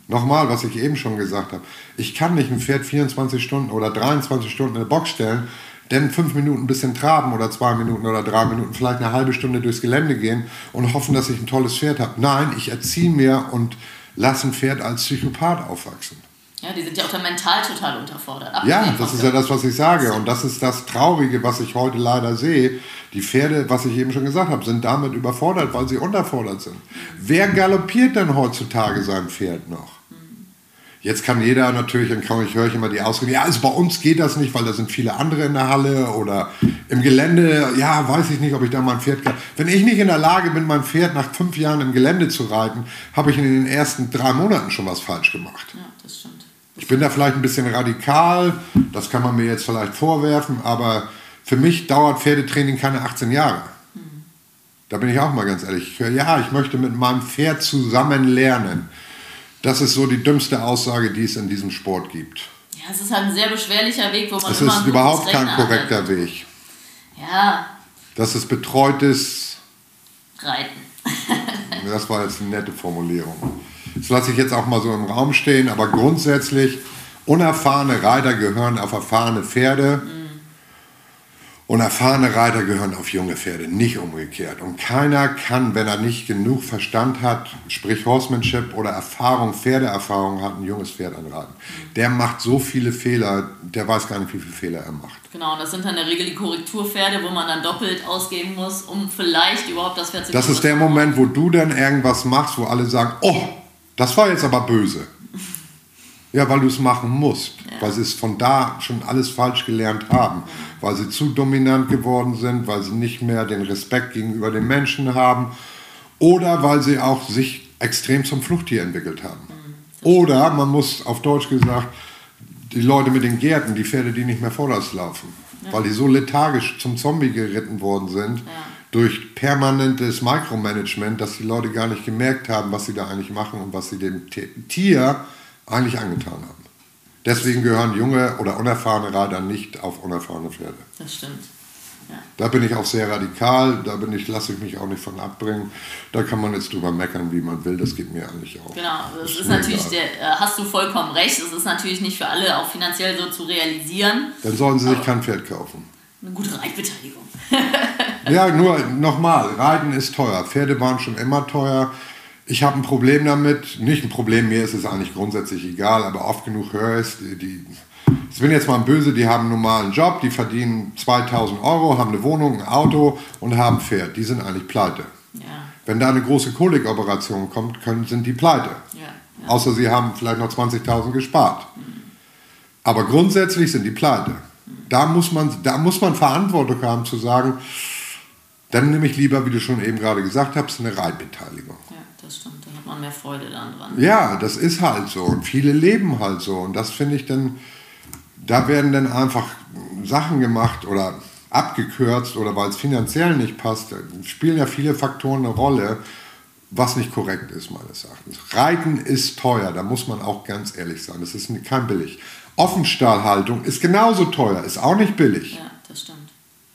[0.07, 1.63] Nochmal, was ich eben schon gesagt habe.
[1.99, 5.49] Ich kann nicht ein Pferd 24 Stunden oder 23 Stunden in eine Box stellen,
[5.91, 9.35] denn fünf Minuten ein bisschen traben oder zwei Minuten oder drei Minuten, vielleicht eine halbe
[9.35, 12.19] Stunde durchs Gelände gehen und hoffen, dass ich ein tolles Pferd habe.
[12.19, 13.77] Nein, ich erziehe mir und
[14.17, 16.17] lasse ein Pferd als Psychopath aufwachsen.
[16.63, 18.53] Ja, die sind ja auch dann mental total unterfordert.
[18.67, 20.13] Ja, das ist ja das, was ich sage.
[20.13, 22.81] Und das ist das Traurige, was ich heute leider sehe.
[23.13, 26.77] Die Pferde, was ich eben schon gesagt habe, sind damit überfordert, weil sie unterfordert sind.
[27.19, 29.99] Wer galoppiert denn heutzutage sein Pferd noch?
[31.01, 33.69] Jetzt kann jeder natürlich, dann kann ich, höre ich immer die Ausrede, ja, also bei
[33.69, 36.51] uns geht das nicht, weil da sind viele andere in der Halle oder
[36.89, 39.35] im Gelände, ja, weiß ich nicht, ob ich da mein Pferd kann.
[39.57, 42.45] Wenn ich nicht in der Lage bin, mein Pferd nach fünf Jahren im Gelände zu
[42.45, 45.69] reiten, habe ich in den ersten drei Monaten schon was falsch gemacht.
[45.73, 46.38] Ja, das stimmt.
[46.79, 48.55] Ich bin da vielleicht ein bisschen radikal,
[48.93, 51.09] das kann man mir jetzt vielleicht vorwerfen, aber
[51.45, 53.63] für mich dauert Pferdetraining keine 18 Jahre.
[54.89, 55.99] Da bin ich auch mal ganz ehrlich.
[55.99, 58.89] Ja, ich möchte mit meinem Pferd zusammen lernen.
[59.63, 62.43] Das ist so die dümmste Aussage, die es in diesem Sport gibt.
[62.77, 65.99] Ja, es ist halt ein sehr beschwerlicher Weg, wo man Es ist überhaupt kein korrekter
[65.99, 66.09] arbeitet.
[66.09, 66.47] Weg.
[67.21, 67.67] Ja,
[68.15, 69.57] Das ist betreutes,
[70.41, 70.81] reiten.
[71.87, 73.61] das war jetzt eine nette Formulierung.
[73.99, 76.79] Das lasse ich jetzt auch mal so im Raum stehen, aber grundsätzlich,
[77.27, 80.03] unerfahrene Reiter gehören auf erfahrene Pferde.
[81.69, 84.63] Und erfahrene Reiter gehören auf junge Pferde, nicht umgekehrt.
[84.63, 90.57] Und keiner kann, wenn er nicht genug Verstand hat, sprich Horsemanship oder Erfahrung, Pferdeerfahrung hat,
[90.57, 91.53] ein junges Pferd anreiten.
[91.95, 95.31] Der macht so viele Fehler, der weiß gar nicht, wie viele Fehler er macht.
[95.31, 98.55] Genau, und das sind dann in der Regel die Korrekturpferde, wo man dann doppelt ausgeben
[98.55, 102.25] muss, um vielleicht überhaupt das Pferd zu Das ist der Moment, wo du dann irgendwas
[102.25, 103.47] machst, wo alle sagen, oh,
[103.99, 105.07] das war jetzt aber böse.
[106.33, 110.07] Ja, weil du es machen musst, weil sie es von da schon alles falsch gelernt
[110.11, 110.43] haben,
[110.81, 115.15] weil sie zu dominant geworden sind, weil sie nicht mehr den Respekt gegenüber den Menschen
[115.15, 115.53] haben
[116.19, 119.41] oder weil sie auch sich extrem zum Fluchttier entwickelt haben.
[120.03, 121.89] Oder man muss auf Deutsch gesagt,
[122.73, 125.33] die Leute mit den Gärten, die Pferde, die nicht mehr vorwärts laufen,
[125.73, 128.43] weil die so lethargisch zum Zombie geritten worden sind
[128.91, 133.61] durch permanentes Micromanagement, dass die Leute gar nicht gemerkt haben, was sie da eigentlich machen
[133.61, 135.25] und was sie dem Ti- Tier
[135.67, 136.65] eigentlich angetan haben.
[137.27, 140.75] Deswegen gehören junge oder unerfahrene Reiter nicht auf unerfahrene Pferde.
[140.99, 141.45] Das stimmt.
[142.09, 142.15] Ja.
[142.39, 145.21] Da bin ich auch sehr radikal, da bin ich, lasse ich mich auch nicht von
[145.21, 145.71] abbringen.
[146.11, 148.75] Da kann man jetzt drüber meckern, wie man will, das geht mir eigentlich auch.
[148.75, 152.17] Genau, das ist, mir natürlich, der, äh, hast du vollkommen recht, das ist natürlich nicht
[152.17, 154.33] für alle auch finanziell so zu realisieren.
[154.43, 155.85] Dann sollen sie sich kein Pferd kaufen.
[156.23, 157.23] Eine gute Reitbeteiligung.
[158.31, 160.45] Ja, nur nochmal, Reiten ist teuer.
[160.45, 161.93] Pferde waren schon immer teuer.
[162.45, 166.27] Ich habe ein Problem damit, nicht ein Problem, mir ist es eigentlich grundsätzlich egal, aber
[166.29, 167.67] oft genug höre ich es, die, die,
[168.31, 172.11] ich bin jetzt mal böse, die haben einen normalen Job, die verdienen 2000 Euro, haben
[172.11, 174.15] eine Wohnung, ein Auto und haben ein Pferd.
[174.17, 175.05] Die sind eigentlich pleite.
[175.35, 175.45] Ja,
[175.87, 178.71] Wenn da eine große Kolikoperation kommt, können, sind die pleite.
[178.93, 179.01] ja,
[179.43, 179.49] ja.
[179.49, 181.67] Außer sie haben vielleicht noch 20.000 gespart.
[182.83, 184.33] Aber grundsätzlich sind die pleite.
[184.89, 187.55] Da muss, man, da muss man Verantwortung haben zu sagen,
[188.71, 191.77] dann nehme ich lieber, wie du schon eben gerade gesagt hast, eine Reitbeteiligung.
[191.91, 192.67] ja, das stimmt.
[192.67, 193.93] Da hat man mehr Freude dann dran.
[193.99, 195.25] Ja, das ist halt so.
[195.25, 196.59] Und viele leben halt so.
[196.59, 197.59] Und das finde ich dann,
[198.37, 199.47] da werden dann einfach
[200.05, 201.21] Sachen gemacht oder
[201.51, 205.99] abgekürzt oder weil es finanziell nicht passt, da spielen ja viele Faktoren eine Rolle,
[206.71, 208.39] was nicht korrekt ist, meines Erachtens.
[208.53, 211.17] Reiten ist teuer, da muss man auch ganz ehrlich sein.
[211.21, 212.19] Das ist kein billig.
[212.59, 215.55] Offenstahlhaltung ist genauso teuer, ist auch nicht billig.
[215.55, 216.19] Ja, das stimmt.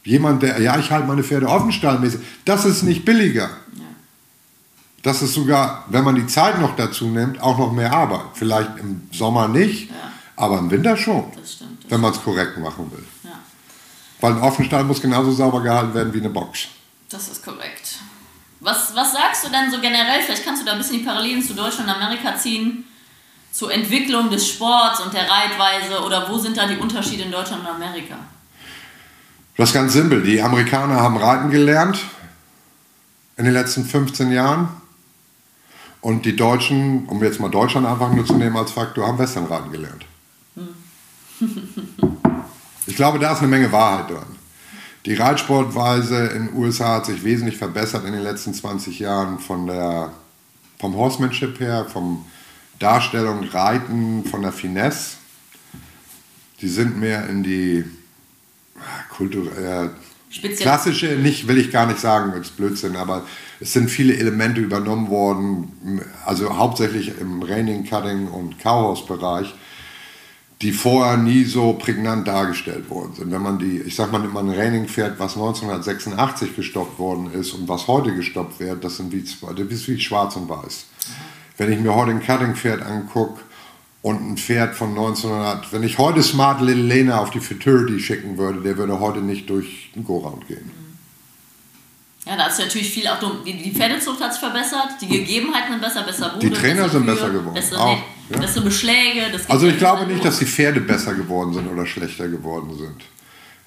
[0.05, 3.49] Jemand, der, ja, ich halte meine Pferde offenstahlmäßig, das ist nicht billiger.
[3.77, 3.85] Ja.
[5.01, 8.26] Das ist sogar, wenn man die Zeit noch dazu nimmt, auch noch mehr Arbeit.
[8.34, 9.95] Vielleicht im Sommer nicht, ja.
[10.38, 11.26] aber im Winter schon.
[11.35, 13.03] Das stimmt, das wenn man es korrekt machen will.
[13.23, 13.31] Ja.
[14.22, 16.68] Weil ein Offenstall muss genauso sauber gehalten werden wie eine Box.
[17.10, 17.97] Das ist korrekt.
[18.61, 20.22] Was, was sagst du denn so generell?
[20.22, 22.85] Vielleicht kannst du da ein bisschen die Parallelen zu Deutschland und Amerika ziehen.
[23.53, 27.61] Zur Entwicklung des Sports und der Reitweise oder wo sind da die Unterschiede in Deutschland
[27.61, 28.15] und Amerika?
[29.55, 30.23] Das ist ganz simpel.
[30.23, 31.99] Die Amerikaner haben Reiten gelernt
[33.38, 34.69] in den letzten 15 Jahren.
[36.01, 39.71] Und die Deutschen, um jetzt mal Deutschland einfach nur zu nehmen als Faktor, haben Westernreiten
[39.71, 40.03] gelernt.
[42.88, 44.35] ich glaube, da ist eine Menge Wahrheit dran.
[45.05, 49.67] Die Reitsportweise in den USA hat sich wesentlich verbessert in den letzten 20 Jahren von
[49.67, 50.11] der,
[50.80, 52.25] vom Horsemanship her, vom
[52.84, 55.15] Darstellung, Reiten, von der Finesse.
[56.60, 57.85] Die sind mehr in die
[59.15, 59.89] Kultur, äh,
[60.57, 63.23] klassische, nicht will ich gar nicht sagen, ist Blödsinn, aber
[63.61, 69.53] es sind viele Elemente übernommen worden, also hauptsächlich im Reining, Cutting und Cowhouse-Bereich,
[70.61, 73.31] die vorher nie so prägnant dargestellt worden sind.
[73.31, 77.68] Wenn man die, ich sag mal, man ein Reining-Pferd, was 1986 gestoppt worden ist und
[77.69, 80.85] was heute gestoppt wird, das sind wie, das ist wie schwarz und weiß.
[81.57, 83.39] Wenn ich mir heute ein Cutting-Pferd angucke,
[84.03, 88.38] und ein Pferd von 1900, wenn ich heute Smart Little Lena auf die Futurity schicken
[88.38, 90.69] würde, der würde heute nicht durch den Go-Round gehen.
[92.25, 96.03] Ja, da ist natürlich viel auch, die, Pferdezucht hat sich verbessert, die Gegebenheiten sind besser,
[96.03, 97.53] besser Bude, Die Trainer sind besser geworden.
[97.53, 97.97] Bessere, auch,
[98.30, 98.39] ja.
[98.39, 99.23] bessere Beschläge.
[99.47, 103.03] also ich glaube nicht, dass die Pferde besser geworden sind oder schlechter geworden sind.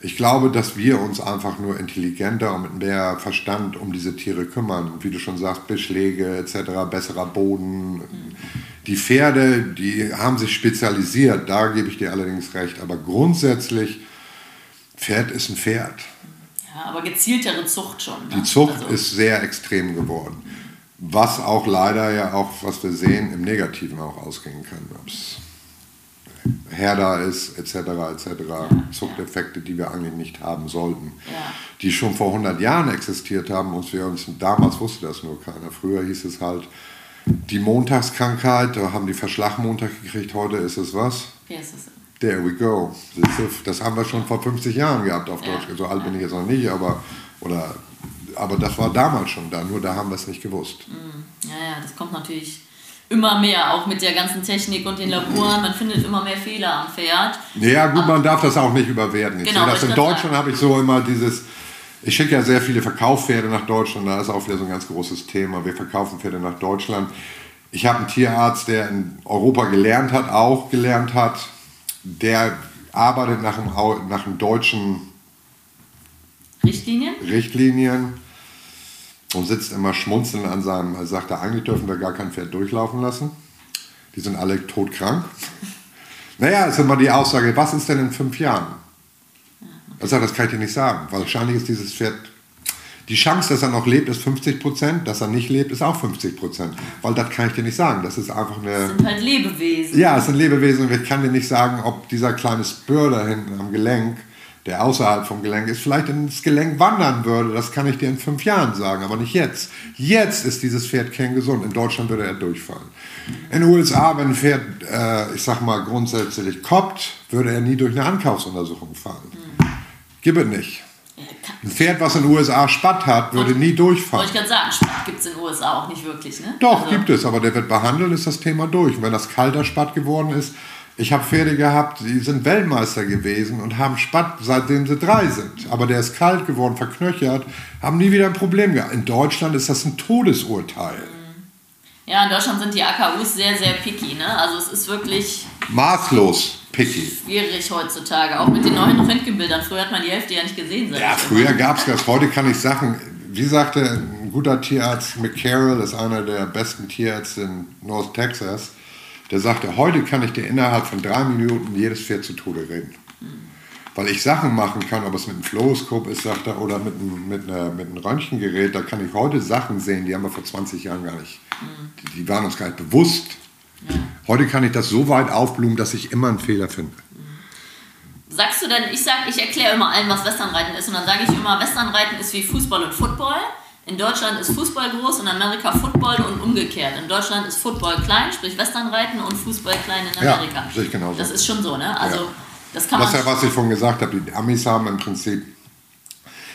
[0.01, 4.45] Ich glaube, dass wir uns einfach nur intelligenter und mit mehr Verstand um diese Tiere
[4.45, 4.93] kümmern.
[5.01, 8.03] Wie du schon sagst, Beschläge etc., besserer Boden.
[8.87, 12.81] Die Pferde, die haben sich spezialisiert, da gebe ich dir allerdings recht.
[12.81, 14.01] Aber grundsätzlich,
[14.97, 15.95] Pferd ist ein Pferd.
[16.75, 18.29] Ja, aber gezieltere Zucht schon.
[18.29, 18.37] Ne?
[18.37, 18.89] Die Zucht also.
[18.89, 20.43] ist sehr extrem geworden.
[20.99, 24.79] Was auch leider ja auch, was wir sehen, im Negativen auch ausgehen kann.
[24.95, 25.37] Ob es
[26.71, 31.13] Herder ist, etc., etc., ja, Zuchteffekte, die wir eigentlich nicht haben sollten.
[31.27, 31.53] Ja.
[31.81, 35.71] Die schon vor 100 Jahren existiert haben und wir uns, damals wusste das nur keiner.
[35.71, 36.67] Früher hieß es halt,
[37.27, 41.29] die Montagskrankheit, da haben die Verschlagmontag gekriegt, heute ist es was?
[41.49, 41.87] Wie ist es?
[42.21, 42.95] There we go.
[43.65, 45.67] Das haben wir schon vor 50 Jahren gehabt auf Deutsch.
[45.77, 47.03] So alt bin ich jetzt noch nicht, aber,
[47.41, 47.75] oder,
[48.35, 50.87] aber das war damals schon da, nur da haben wir es nicht gewusst.
[50.89, 52.63] Mm, ja, ja, das kommt natürlich
[53.09, 55.63] immer mehr, auch mit der ganzen Technik und den Laboren.
[55.63, 57.39] Man findet immer mehr Fehler am Pferd.
[57.55, 59.41] Ja, gut, man darf das auch nicht überwerten.
[59.41, 61.45] Ich genau, das in Deutschland habe ich so immer dieses
[62.07, 64.87] ich schicke ja sehr viele Verkaufspferde nach Deutschland, da ist auch wieder so ein ganz
[64.87, 65.65] großes Thema.
[65.65, 67.11] Wir verkaufen Pferde nach Deutschland.
[67.73, 71.49] Ich habe einen Tierarzt, der in Europa gelernt hat, auch gelernt hat.
[72.05, 72.57] Der
[72.93, 73.67] arbeitet nach dem,
[74.09, 75.01] nach dem deutschen
[76.65, 77.15] Richtlinien?
[77.29, 78.15] Richtlinien
[79.35, 83.03] und sitzt immer schmunzelnd an seinem, er sagt, eigentlich dürfen wir gar kein Pferd durchlaufen
[83.03, 83.31] lassen.
[84.15, 85.25] Die sind alle todkrank.
[86.39, 88.67] naja, ist immer die Aussage, was ist denn in fünf Jahren?
[89.99, 91.09] Er sagt, das kann ich dir nicht sagen.
[91.11, 92.15] Wahrscheinlich ist dieses Pferd,
[93.09, 95.99] die Chance, dass er noch lebt, ist 50 Prozent, dass er nicht lebt, ist auch
[95.99, 96.75] 50 Prozent.
[97.03, 98.03] Weil das kann ich dir nicht sagen.
[98.03, 98.71] Das ist einfach eine.
[98.71, 99.99] Das sind halt Lebewesen.
[99.99, 103.27] Ja, es sind Lebewesen und ich kann dir nicht sagen, ob dieser kleine Spür da
[103.27, 104.17] hinten am Gelenk,
[104.67, 107.53] der außerhalb vom Gelenk ist, vielleicht ins Gelenk wandern würde.
[107.53, 109.71] Das kann ich dir in fünf Jahren sagen, aber nicht jetzt.
[109.97, 111.65] Jetzt ist dieses Pferd kerngesund.
[111.65, 112.89] In Deutschland würde er durchfallen.
[113.51, 117.77] In den USA, wenn ein Pferd, äh, ich sag mal, grundsätzlich koppt, würde er nie
[117.77, 119.17] durch eine Ankaufsuntersuchung fallen.
[119.33, 119.65] Mhm.
[120.21, 120.83] Gibt es nicht.
[121.63, 124.27] Ein Pferd, was in den USA Spatt hat, würde und, nie durchfahren.
[124.27, 126.55] Wollte ich gerade sagen, Spatt gibt es in den USA auch nicht wirklich, ne?
[126.61, 126.91] Doch, also.
[126.91, 128.97] gibt es, aber der wird behandelt, ist das Thema durch.
[128.97, 130.55] Und wenn das kalter Spatt geworden ist,
[130.97, 135.71] ich habe Pferde gehabt, die sind Weltmeister gewesen und haben Spatt, seitdem sie drei sind.
[135.71, 137.45] Aber der ist kalt geworden, verknöchert,
[137.83, 138.95] haben nie wieder ein Problem gehabt.
[138.95, 141.03] In Deutschland ist das ein Todesurteil.
[142.07, 144.15] Ja, in Deutschland sind die AKUs sehr, sehr picky.
[144.15, 144.27] Ne?
[144.27, 145.47] Also es ist wirklich...
[145.69, 147.11] Maßlos picky.
[147.25, 149.63] Schwierig heutzutage, auch mit den neuen Röntgenbildern.
[149.63, 150.95] Früher hat man die Hälfte ja nicht gesehen.
[150.95, 152.07] Ja, früher gab es das.
[152.07, 153.01] Heute kann ich Sachen,
[153.33, 158.71] wie sagte ein guter Tierarzt, McCarroll ist einer der besten Tierärzte in North Texas,
[159.31, 162.95] der sagte, heute kann ich dir innerhalb von drei Minuten jedes Pferd zu Tode reden.
[163.95, 166.95] Weil ich Sachen machen kann, ob es mit einem Fluoroskop ist, sagt er, oder mit
[166.95, 170.31] einem, mit, einer, mit einem Röntgengerät, da kann ich heute Sachen sehen, die haben wir
[170.31, 171.41] vor 20 Jahren gar nicht.
[172.03, 173.27] Die, die waren uns gar nicht bewusst.
[174.29, 176.93] Heute kann ich das so weit aufblumen, dass ich immer einen Fehler finde.
[178.29, 181.21] Sagst du denn, ich sag, ich erkläre immer allen, was Westernreiten ist und dann sage
[181.23, 183.41] ich immer, Westernreiten ist wie Fußball und Football.
[183.87, 186.99] In Deutschland ist Fußball groß und in Amerika Football und umgekehrt.
[187.01, 190.65] In Deutschland ist Football klein, sprich Westernreiten und Fußball klein in Amerika.
[190.75, 191.17] Ja, ich genauso.
[191.17, 191.99] Das ist schon so, ne?
[191.99, 192.33] Also, ja.
[192.75, 193.07] das kann man.
[193.07, 194.21] Das ist ja, was ich vorhin gesagt habe.
[194.21, 195.41] Die Amis haben im Prinzip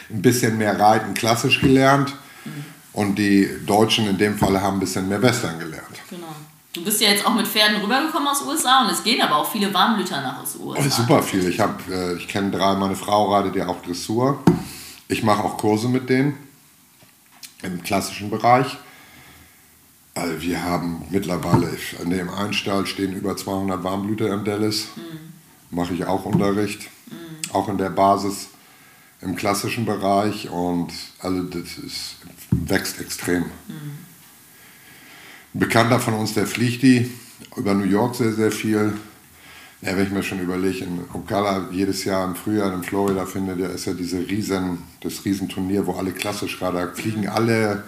[0.10, 2.14] ein bisschen mehr Reiten klassisch gelernt.
[2.44, 6.02] Mhm Und die Deutschen in dem Fall haben ein bisschen mehr Western gelernt.
[6.10, 6.36] Genau.
[6.74, 9.50] Du bist ja jetzt auch mit Pferden rübergekommen aus USA und es gehen aber auch
[9.50, 10.82] viele Warmblüter nach aus USA.
[10.86, 11.48] Oh, super viel.
[11.48, 14.44] Ich, hab, äh, ich kenne drei, meine Frau reitet ja auch Dressur.
[15.08, 16.51] Ich mache auch Kurse mit denen
[17.64, 18.78] im klassischen Bereich.
[20.14, 21.70] Also wir haben mittlerweile,
[22.02, 24.88] an dem Einstall stehen über 200 Warmblüter in Dallas.
[24.96, 25.76] Mhm.
[25.76, 27.54] Mache ich auch Unterricht, mhm.
[27.54, 28.50] auch in der Basis
[29.22, 32.16] im klassischen Bereich und also das ist,
[32.50, 33.44] wächst extrem.
[33.44, 33.98] Mhm.
[35.54, 37.12] Ein Bekannter von uns, der fliegt die
[37.56, 38.98] über New York sehr, sehr viel.
[39.82, 43.60] Ja, wenn ich mir schon überlege, in Ocala jedes Jahr im Frühjahr in Florida findet,
[43.60, 47.84] ja, ist ja diese Riesen, das Riesenturnier, wo alle klassisch gerade fliegen, alle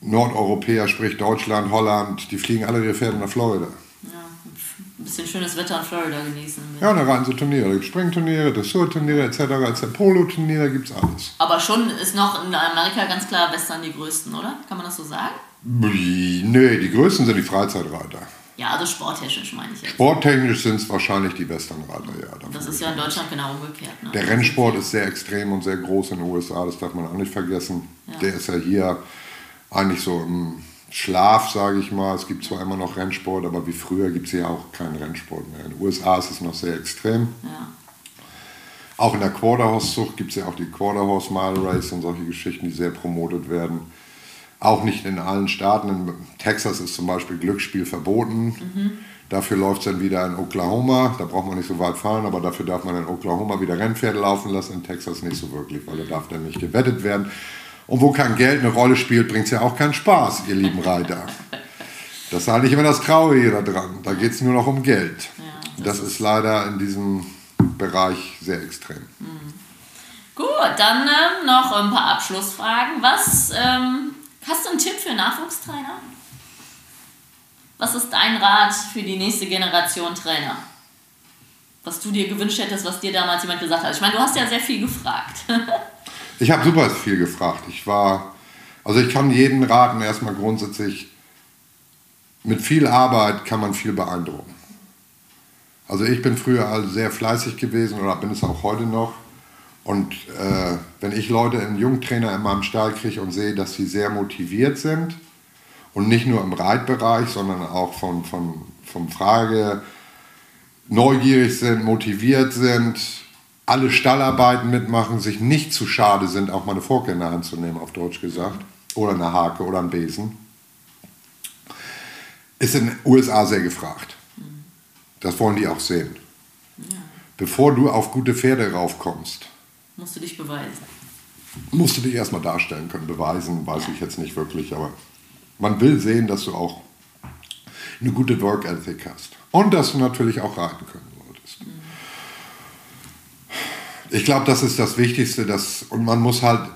[0.00, 3.66] Nordeuropäer, sprich Deutschland, Holland, die fliegen alle ihre Pferde nach Florida.
[4.04, 4.10] Ja,
[4.98, 6.62] ein bisschen schönes Wetter in Florida genießen.
[6.80, 7.66] Ja, da reiten so Turniere.
[7.66, 9.40] Da gibt Springturniere, Dressurturniere etc.
[9.40, 9.86] etc.
[9.92, 11.34] Polo-Turniere gibt es alles.
[11.38, 14.54] Aber schon ist noch in Amerika ganz klar Western die größten, oder?
[14.68, 15.34] Kann man das so sagen?
[15.64, 18.20] Nee, die größten sind die Freizeitreiter.
[18.58, 19.92] Ja, also sporttechnisch meine ich jetzt.
[19.92, 22.48] Sporttechnisch sind es wahrscheinlich die Westernreiter, ja.
[22.52, 24.02] Das ist ja in Deutschland genau umgekehrt.
[24.02, 24.10] Ne?
[24.10, 27.12] Der Rennsport ist sehr extrem und sehr groß in den USA, das darf man auch
[27.12, 27.88] nicht vergessen.
[28.08, 28.18] Ja.
[28.18, 28.98] Der ist ja hier
[29.70, 32.16] eigentlich so im Schlaf, sage ich mal.
[32.16, 35.48] Es gibt zwar immer noch Rennsport, aber wie früher gibt es hier auch keinen Rennsport
[35.52, 35.64] mehr.
[35.64, 37.28] In den USA ist es noch sehr extrem.
[37.44, 37.68] Ja.
[38.96, 42.66] Auch in der Quarterhorse-Zucht gibt es ja auch die Quarterhorse Mile Race und solche Geschichten,
[42.66, 43.92] die sehr promotet werden.
[44.60, 45.88] Auch nicht in allen Staaten.
[45.88, 48.46] In Texas ist zum Beispiel Glücksspiel verboten.
[48.46, 48.90] Mhm.
[49.28, 51.14] Dafür läuft es dann wieder in Oklahoma.
[51.18, 54.18] Da braucht man nicht so weit fahren, aber dafür darf man in Oklahoma wieder Rennpferde
[54.18, 54.72] laufen lassen.
[54.72, 57.30] In Texas nicht so wirklich, weil da darf dann nicht gewettet werden.
[57.86, 60.80] Und wo kein Geld eine Rolle spielt, bringt es ja auch keinen Spaß, ihr lieben
[60.80, 61.26] Reiter.
[62.30, 64.00] Das ist eigentlich immer das Traurige da dran.
[64.02, 65.28] Da geht es nur noch um Geld.
[65.38, 65.44] Ja,
[65.78, 67.24] das, das ist leider in diesem
[67.78, 68.98] Bereich sehr extrem.
[69.18, 69.54] Mhm.
[70.34, 73.02] Gut, dann ähm, noch ein paar Abschlussfragen.
[73.02, 74.10] Was ähm,
[74.48, 75.98] Hast du einen Tipp für Nachwuchstrainer?
[77.76, 80.56] Was ist dein Rat für die nächste Generation Trainer?
[81.84, 83.94] Was du dir gewünscht hättest, was dir damals jemand gesagt hat.
[83.94, 85.44] Ich meine, du hast ja sehr viel gefragt.
[86.38, 87.64] ich habe super viel gefragt.
[87.68, 88.34] Ich war,
[88.84, 91.08] also ich kann jeden raten, erstmal grundsätzlich,
[92.42, 94.54] mit viel Arbeit kann man viel beeindrucken.
[95.86, 99.12] Also ich bin früher sehr fleißig gewesen oder bin es auch heute noch.
[99.88, 103.86] Und äh, wenn ich Leute, einen Jungtrainer in meinem Stall kriege und sehe, dass sie
[103.86, 105.16] sehr motiviert sind
[105.94, 109.80] und nicht nur im Reitbereich, sondern auch von, von, von Frage
[110.88, 113.00] neugierig sind, motiviert sind,
[113.64, 117.46] alle Stallarbeiten mitmachen, sich nicht zu schade sind, auch mal eine Forke in der Hand
[117.46, 118.62] zu nehmen, auf Deutsch gesagt,
[118.94, 120.36] oder eine Hake oder einen Besen,
[122.58, 124.16] ist in den USA sehr gefragt.
[125.20, 126.14] Das wollen die auch sehen.
[126.76, 126.98] Ja.
[127.38, 129.47] Bevor du auf gute Pferde raufkommst,
[129.98, 130.84] Musst du dich beweisen.
[131.72, 133.08] Musst du dich erstmal darstellen können.
[133.08, 133.94] Beweisen weiß ja.
[133.94, 134.92] ich jetzt nicht wirklich, aber
[135.58, 136.82] man will sehen, dass du auch
[138.00, 139.32] eine gute Work Ethic hast.
[139.50, 141.66] Und dass du natürlich auch reiten können solltest.
[141.66, 141.80] Mhm.
[144.10, 145.44] Ich glaube, das ist das Wichtigste.
[145.46, 146.70] Dass, und man muss halt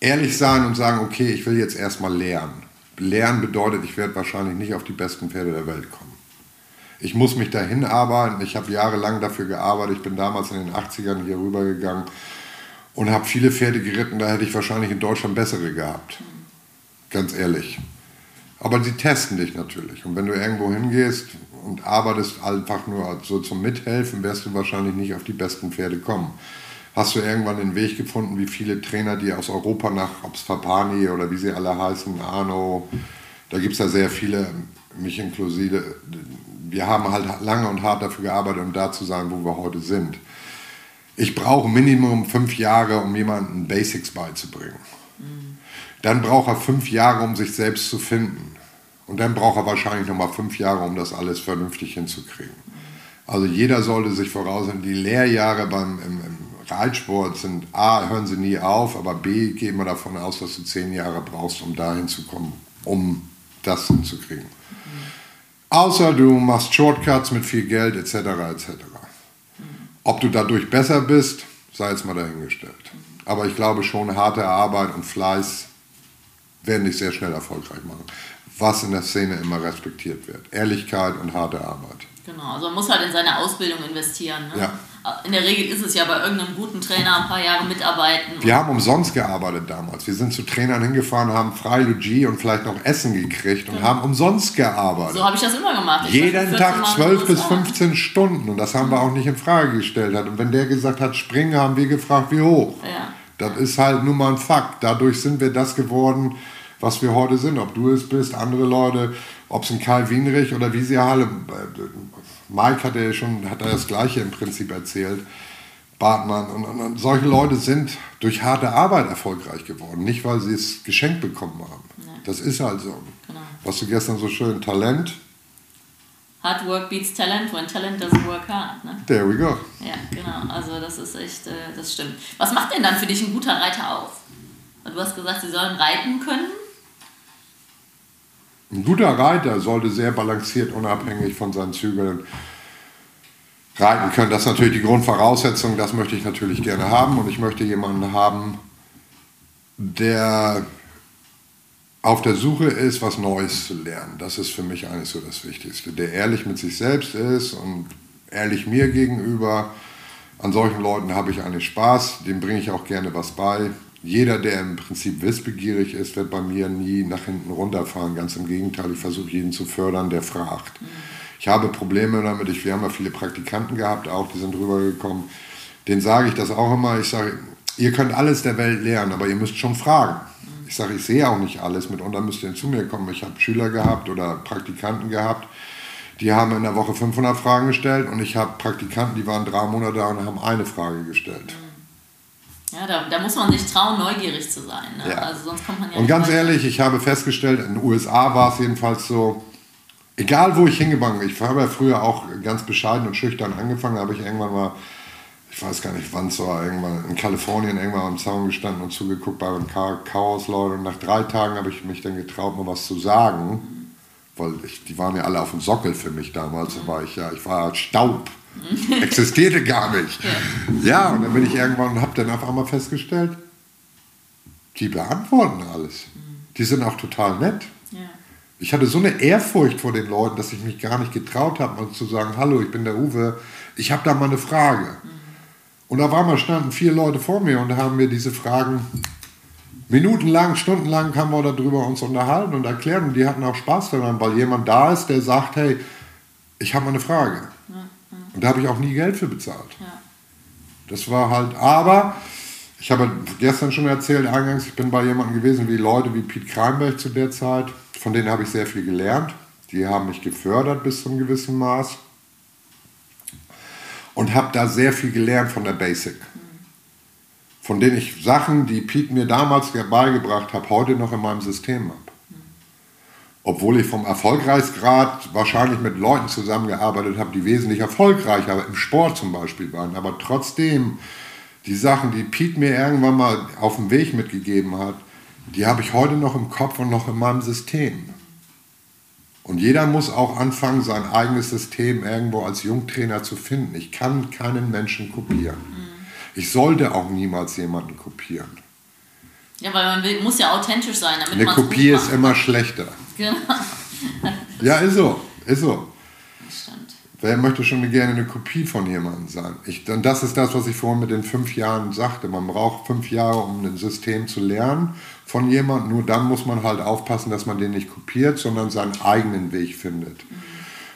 [0.00, 2.64] ehrlich sein und sagen, okay, ich will jetzt erstmal lernen.
[2.98, 6.09] Lernen bedeutet, ich werde wahrscheinlich nicht auf die besten Pferde der Welt kommen
[7.00, 8.42] ich muss mich dahin arbeiten.
[8.42, 9.96] Ich habe jahrelang dafür gearbeitet.
[9.96, 12.04] Ich bin damals in den 80ern hier rübergegangen
[12.94, 14.18] und habe viele Pferde geritten.
[14.18, 16.18] Da hätte ich wahrscheinlich in Deutschland bessere gehabt.
[17.08, 17.78] Ganz ehrlich.
[18.58, 20.04] Aber sie testen dich natürlich.
[20.04, 21.28] Und wenn du irgendwo hingehst
[21.64, 25.98] und arbeitest einfach nur so zum Mithelfen, wirst du wahrscheinlich nicht auf die besten Pferde
[25.98, 26.30] kommen.
[26.94, 31.30] Hast du irgendwann den Weg gefunden, wie viele Trainer, die aus Europa nach, ob oder
[31.30, 32.88] wie sie alle heißen, Arno,
[33.48, 34.46] da gibt es ja sehr viele,
[34.98, 35.96] mich inklusive,
[36.70, 39.80] wir haben halt lange und hart dafür gearbeitet, um da zu sein, wo wir heute
[39.80, 40.18] sind.
[41.16, 44.78] Ich brauche Minimum fünf Jahre, um jemanden Basics beizubringen.
[46.02, 48.56] Dann braucht er fünf Jahre, um sich selbst zu finden.
[49.06, 52.54] Und dann braucht er wahrscheinlich nochmal fünf Jahre, um das alles vernünftig hinzukriegen.
[53.26, 56.38] Also jeder sollte sich voraussetzen, die Lehrjahre beim, im, im
[56.68, 60.62] Reitsport sind A, hören sie nie auf, aber B, gehen wir davon aus, dass du
[60.62, 62.52] zehn Jahre brauchst, um dahin zu kommen,
[62.84, 63.28] um
[63.62, 64.46] das hinzukriegen.
[65.70, 68.14] Außer du machst Shortcuts mit viel Geld etc.
[68.50, 68.70] etc.
[70.02, 72.74] Ob du dadurch besser bist, sei jetzt mal dahingestellt.
[73.24, 75.66] Aber ich glaube schon, harte Arbeit und Fleiß
[76.64, 78.04] werden dich sehr schnell erfolgreich machen.
[78.58, 80.52] Was in der Szene immer respektiert wird.
[80.52, 82.06] Ehrlichkeit und harte Arbeit.
[82.26, 84.48] Genau, also man muss halt in seine Ausbildung investieren.
[84.48, 84.60] Ne?
[84.60, 84.72] Ja.
[85.24, 88.32] In der Regel ist es ja bei irgendeinem guten Trainer ein paar Jahre mitarbeiten.
[88.40, 90.06] Wir haben umsonst gearbeitet damals.
[90.06, 93.82] Wir sind zu Trainern hingefahren, haben Freilogie und vielleicht noch Essen gekriegt und ja.
[93.82, 95.16] haben umsonst gearbeitet.
[95.16, 96.06] So habe ich das immer gemacht.
[96.06, 99.78] Ich Jeden Tag 12 bis 15 Stunden und das haben wir auch nicht in Frage
[99.78, 100.14] gestellt.
[100.14, 102.74] Und wenn der gesagt hat, springen, haben wir gefragt, wie hoch.
[102.82, 103.08] Ja.
[103.38, 104.84] Das ist halt nun mal ein Fakt.
[104.84, 106.36] Dadurch sind wir das geworden,
[106.78, 107.58] was wir heute sind.
[107.58, 109.14] Ob du es bist, andere Leute,
[109.48, 111.26] ob es ein Karl Wienrich oder wie sie alle.
[112.50, 115.20] Mike hat ja schon hat das Gleiche im Prinzip erzählt.
[115.98, 117.90] Bartmann und, und, und, solche Leute sind
[118.20, 121.84] durch harte Arbeit erfolgreich geworden, nicht weil sie es geschenkt bekommen haben.
[121.98, 122.12] Ja.
[122.24, 122.94] Das ist halt so.
[123.26, 123.40] Genau.
[123.64, 125.14] Was du gestern so schön Talent.
[126.42, 128.82] Hard work beats talent when talent doesn't work hard.
[128.82, 128.96] Ne?
[129.06, 129.58] There we go.
[129.78, 130.50] Ja, genau.
[130.50, 132.14] Also das ist echt, äh, das stimmt.
[132.38, 134.10] Was macht denn dann für dich ein guter Reiter aus?
[134.84, 136.46] Du hast gesagt, sie sollen reiten können.
[138.72, 142.20] Ein guter Reiter sollte sehr balanciert, unabhängig von seinen Zügeln
[143.76, 144.30] reiten können.
[144.30, 148.12] Das ist natürlich die Grundvoraussetzung, das möchte ich natürlich gerne haben und ich möchte jemanden
[148.12, 148.58] haben,
[149.76, 150.64] der
[152.02, 154.16] auf der Suche ist, was Neues zu lernen.
[154.18, 155.92] Das ist für mich eigentlich so das Wichtigste.
[155.92, 157.86] Der ehrlich mit sich selbst ist und
[158.30, 159.70] ehrlich mir gegenüber.
[160.38, 163.70] An solchen Leuten habe ich eigentlich Spaß, dem bringe ich auch gerne was bei.
[164.02, 168.14] Jeder, der im Prinzip wissbegierig ist, wird bei mir nie nach hinten runterfahren.
[168.14, 170.80] Ganz im Gegenteil, ich versuche jeden zu fördern, der fragt.
[170.80, 170.86] Mhm.
[171.38, 175.24] Ich habe Probleme damit, ich, wir haben ja viele Praktikanten gehabt, auch die sind rübergekommen.
[175.88, 177.00] Den sage ich das auch immer.
[177.00, 177.38] Ich sage,
[177.78, 180.20] ihr könnt alles der Welt lernen, aber ihr müsst schon fragen.
[180.66, 181.90] Ich sage, ich sehe auch nicht alles.
[181.90, 183.08] Mitunter müsst ihr zu mir kommen.
[183.10, 185.48] Ich habe Schüler gehabt oder Praktikanten gehabt,
[186.20, 189.66] die haben in der Woche 500 Fragen gestellt und ich habe Praktikanten, die waren drei
[189.66, 191.54] Monate da und haben eine Frage gestellt.
[192.72, 194.96] Ja, da, da muss man sich trauen, neugierig zu sein.
[194.96, 195.10] Ne?
[195.10, 195.16] Ja.
[195.16, 196.38] Also sonst kommt man ja Und ganz weiter.
[196.38, 199.44] ehrlich, ich habe festgestellt, in den USA war es jedenfalls so,
[200.16, 203.96] egal wo ich hingegangen bin, ich habe ja früher auch ganz bescheiden und schüchtern angefangen,
[203.96, 204.72] da habe ich irgendwann mal
[205.50, 208.92] ich weiß gar nicht wann es war, irgendwann in Kalifornien irgendwann am Zaun gestanden und
[208.92, 210.74] zugeguckt bei den Chaos Leute.
[210.74, 213.92] Und nach drei Tagen habe ich mich dann getraut, mal was zu sagen,
[214.36, 216.76] weil ich, die waren ja alle auf dem Sockel für mich damals.
[216.76, 218.30] Da war ich ja, ich war Staub,
[219.02, 220.18] existierte gar nicht.
[220.82, 223.36] Ja, und dann bin ich irgendwann und habe dann auf einmal festgestellt,
[224.76, 226.06] die beantworten alles.
[226.56, 227.66] Die sind auch total nett.
[228.58, 231.80] Ich hatte so eine Ehrfurcht vor den Leuten, dass ich mich gar nicht getraut habe,
[231.80, 233.40] mal zu sagen, hallo, ich bin der Uwe,
[233.76, 234.98] ich habe da mal eine Frage.
[235.88, 238.86] Und auf einmal standen vier Leute vor mir und haben mir diese Fragen
[239.88, 244.20] minutenlang, stundenlang haben wir darüber uns unterhalten und erklärt und die hatten auch Spaß daran,
[244.20, 245.78] weil jemand da ist, der sagt, hey,
[246.58, 247.48] ich habe mal eine Frage.
[248.34, 249.70] Und da habe ich auch nie Geld für bezahlt.
[249.80, 250.00] Ja.
[250.88, 252.16] Das war halt, aber
[252.80, 256.48] ich habe gestern schon erzählt, eingangs, ich bin bei jemandem gewesen, wie Leute wie Piet
[256.48, 257.66] Kreinberg zu der Zeit,
[257.98, 259.34] von denen habe ich sehr viel gelernt.
[259.70, 261.98] Die haben mich gefördert bis zu einem gewissen Maß
[264.14, 266.16] und habe da sehr viel gelernt von der Basic.
[267.62, 271.90] Von denen ich Sachen, die Pete mir damals beigebracht hat, heute noch in meinem System
[271.90, 272.09] habe.
[273.42, 279.32] Obwohl ich vom Erfolgreichsgrad wahrscheinlich mit Leuten zusammengearbeitet habe, die wesentlich erfolgreicher im Sport zum
[279.32, 279.96] Beispiel waren.
[279.96, 280.98] Aber trotzdem,
[281.64, 284.94] die Sachen, die Pete mir irgendwann mal auf dem Weg mitgegeben hat,
[285.54, 288.10] die habe ich heute noch im Kopf und noch in meinem System.
[289.42, 293.74] Und jeder muss auch anfangen, sein eigenes System irgendwo als Jungtrainer zu finden.
[293.74, 295.56] Ich kann keinen Menschen kopieren.
[295.56, 295.90] Mhm.
[296.34, 298.50] Ich sollte auch niemals jemanden kopieren.
[299.60, 301.18] Ja, weil man will, muss ja authentisch sein.
[301.24, 302.88] Damit Eine Kopie ist immer schlechter.
[303.20, 303.36] Genau.
[304.62, 305.20] ja, ist so.
[305.44, 305.88] Ist so.
[307.20, 309.56] Wer möchte schon gerne eine Kopie von jemandem sein?
[309.66, 312.28] Ich, und das ist das, was ich vorhin mit den fünf Jahren sagte.
[312.28, 314.94] Man braucht fünf Jahre, um ein System zu lernen
[315.26, 315.90] von jemandem.
[315.90, 319.76] Nur dann muss man halt aufpassen, dass man den nicht kopiert, sondern seinen eigenen Weg
[319.76, 320.24] findet.
[320.30, 320.49] Mhm.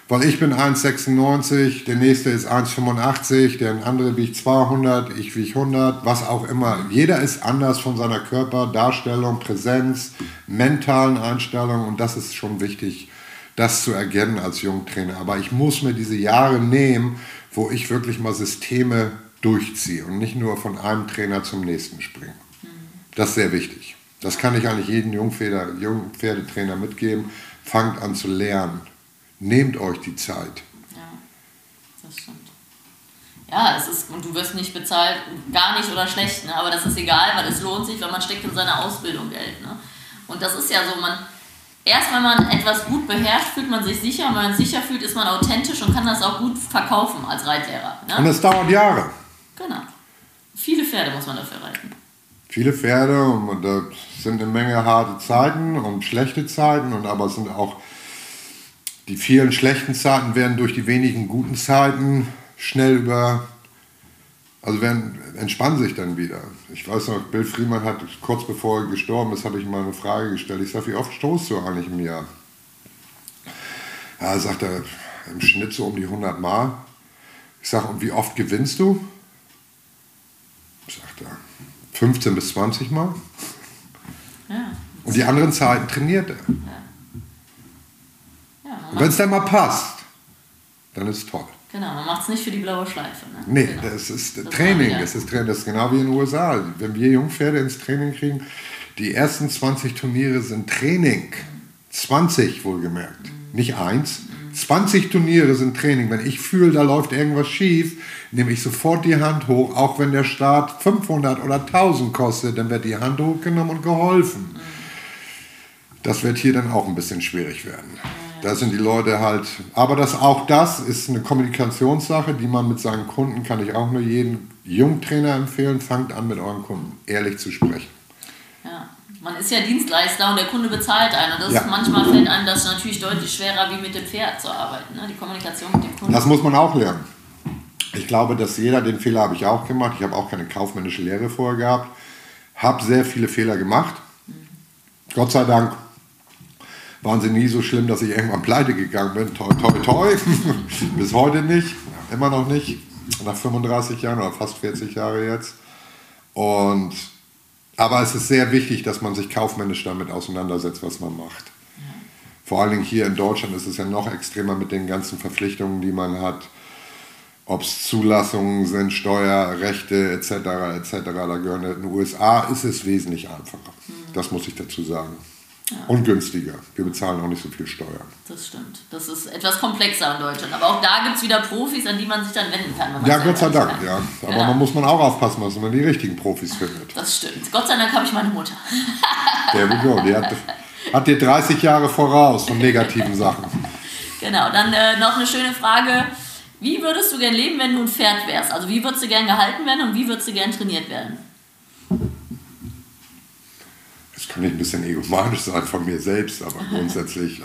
[0.08, 6.04] Weil ich bin 1,96, der nächste ist 1,85, der andere wiegt 200, ich wiege 100,
[6.04, 6.86] was auch immer.
[6.90, 10.12] Jeder ist anders von seiner Körperdarstellung, Präsenz,
[10.46, 13.08] mentalen Einstellung und das ist schon wichtig
[13.56, 15.16] das zu erkennen als Jungtrainer.
[15.18, 17.20] Aber ich muss mir diese Jahre nehmen,
[17.52, 19.12] wo ich wirklich mal Systeme
[19.42, 22.34] durchziehe und nicht nur von einem Trainer zum nächsten springe.
[23.14, 23.96] Das ist sehr wichtig.
[24.20, 27.26] Das kann ich eigentlich jedem Jungpferde, Jungpferdetrainer mitgeben.
[27.62, 28.80] Fangt an zu lernen.
[29.44, 30.62] Nehmt euch die Zeit.
[30.96, 31.02] Ja,
[32.02, 32.48] das stimmt.
[33.50, 35.18] Ja, es ist, und du wirst nicht bezahlt,
[35.52, 36.56] gar nicht oder schlecht, ne?
[36.56, 39.60] aber das ist egal, weil es lohnt sich, weil man steckt in seiner Ausbildung Geld.
[39.60, 39.76] Ne?
[40.28, 41.18] Und das ist ja so, man,
[41.84, 44.28] erst wenn man etwas gut beherrscht, fühlt man sich sicher.
[44.28, 47.22] Und wenn man sich sicher fühlt, ist man authentisch und kann das auch gut verkaufen
[47.26, 47.98] als Reitlehrer.
[48.08, 48.16] Ne?
[48.16, 49.10] Und es dauert Jahre.
[49.56, 49.82] Genau.
[50.54, 51.92] Viele Pferde muss man dafür reiten.
[52.48, 53.82] Viele Pferde und da
[54.18, 57.76] sind eine Menge harte Zeiten und schlechte Zeiten und aber es sind auch
[59.08, 63.48] die vielen schlechten Zeiten werden durch die wenigen guten Zeiten schnell über
[64.64, 66.40] also werden, entspannen sich dann wieder.
[66.72, 69.82] Ich weiß noch, Bill Friemann hat kurz bevor er gestorben ist, habe ich ihm mal
[69.82, 70.62] eine Frage gestellt.
[70.62, 72.24] Ich sage, wie oft stoßt du eigentlich im Jahr?
[74.18, 74.82] Ja, sagt er,
[75.30, 76.72] im Schnitt so um die 100 Mal.
[77.60, 79.04] Ich sage, und wie oft gewinnst du?
[80.88, 81.36] Sagt er,
[81.92, 83.14] 15 bis 20 Mal.
[84.48, 84.72] Ja.
[85.04, 86.36] Und die anderen Zeiten trainiert er.
[86.36, 86.73] Ja, man
[88.92, 89.98] Und wenn es dann mal passt,
[90.94, 91.44] dann ist es toll.
[91.72, 93.26] genau, man macht es nicht für die blaue Schleife.
[93.26, 93.44] Ne?
[93.46, 93.82] Nee, genau.
[93.82, 94.90] das ist Das Training.
[94.98, 95.46] Das ist Training.
[95.48, 96.62] Das ist genau wie in den USA.
[96.78, 98.46] Wenn wir Jungpferde ins Training kriegen,
[98.98, 101.32] die ersten 20 Turniere sind Training.
[101.90, 103.30] 20 wohlgemerkt.
[103.52, 104.22] Nicht eins.
[104.54, 106.10] 20 Turniere sind Training.
[106.10, 107.96] Wenn ich fühle, da läuft irgendwas schief,
[108.30, 112.70] nehme ich sofort die Hand hoch, auch wenn der Start 500 oder 1000 kostet, dann
[112.70, 114.54] wird die Hand hochgenommen und geholfen.
[116.04, 117.98] Das wird hier dann auch ein bisschen schwierig werden.
[118.44, 122.78] Da sind die Leute halt, aber das, auch das ist eine Kommunikationssache, die man mit
[122.78, 127.38] seinen Kunden, kann ich auch nur jedem Jungtrainer empfehlen, fangt an mit euren Kunden ehrlich
[127.38, 127.88] zu sprechen.
[128.62, 128.86] Ja.
[129.22, 131.32] Man ist ja Dienstleister und der Kunde bezahlt einen.
[131.32, 131.60] Und das Ja.
[131.60, 134.94] ist, manchmal fällt einem das natürlich deutlich schwerer, wie mit dem Pferd zu arbeiten.
[134.94, 135.06] Ne?
[135.08, 136.12] Die Kommunikation mit dem Kunden.
[136.12, 137.00] Das muss man auch lernen.
[137.94, 139.94] Ich glaube, dass jeder, den Fehler habe ich auch gemacht.
[139.96, 141.88] Ich habe auch keine kaufmännische Lehre vorher gehabt.
[142.56, 143.94] Habe sehr viele Fehler gemacht.
[145.14, 145.72] Gott sei Dank
[147.04, 149.34] waren sie nie so schlimm, dass ich irgendwann pleite gegangen bin.
[149.34, 150.16] Toi, toi, toi.
[150.96, 151.76] Bis heute nicht.
[152.10, 152.78] Immer noch nicht.
[153.24, 155.54] Nach 35 Jahren oder fast 40 Jahre jetzt.
[156.32, 156.94] Und,
[157.76, 161.44] aber es ist sehr wichtig, dass man sich kaufmännisch damit auseinandersetzt, was man macht.
[162.44, 165.82] Vor allen Dingen hier in Deutschland ist es ja noch extremer mit den ganzen Verpflichtungen,
[165.82, 166.48] die man hat.
[167.46, 170.30] Ob es Zulassungen sind, Steuerrechte etc.
[170.76, 171.04] etc.
[171.04, 173.74] Da gehören in den USA ist es wesentlich einfacher.
[174.14, 175.14] Das muss ich dazu sagen.
[175.88, 176.52] Und günstiger.
[176.74, 178.04] Wir bezahlen auch nicht so viel Steuern.
[178.28, 178.80] Das stimmt.
[178.90, 180.52] Das ist etwas komplexer in Deutschland.
[180.52, 183.02] Aber auch da gibt es wieder Profis, an die man sich dann wenden kann.
[183.06, 183.86] Ja, Gott sei Dank, kann.
[183.86, 183.96] ja.
[184.22, 184.44] Aber Genau.
[184.44, 186.94] man muss man auch aufpassen, dass man die richtigen Profis findet.
[186.94, 187.50] Das stimmt.
[187.50, 188.52] Gott sei Dank habe ich meine Mutter.
[189.54, 189.98] Der we go.
[190.06, 190.26] Die hat,
[190.92, 193.44] hat dir 30 Jahre voraus von negativen Sachen.
[194.20, 196.04] Genau, dann äh, noch eine schöne Frage.
[196.60, 198.52] Wie würdest du gern leben, wenn du ein Pferd wärst?
[198.52, 201.16] Also wie würdest du gern gehalten werden und wie würdest du gern trainiert werden?
[204.26, 207.40] Das kann ich ein bisschen egomanisch sein von mir selbst, aber grundsätzlich.
[207.40, 207.44] äh,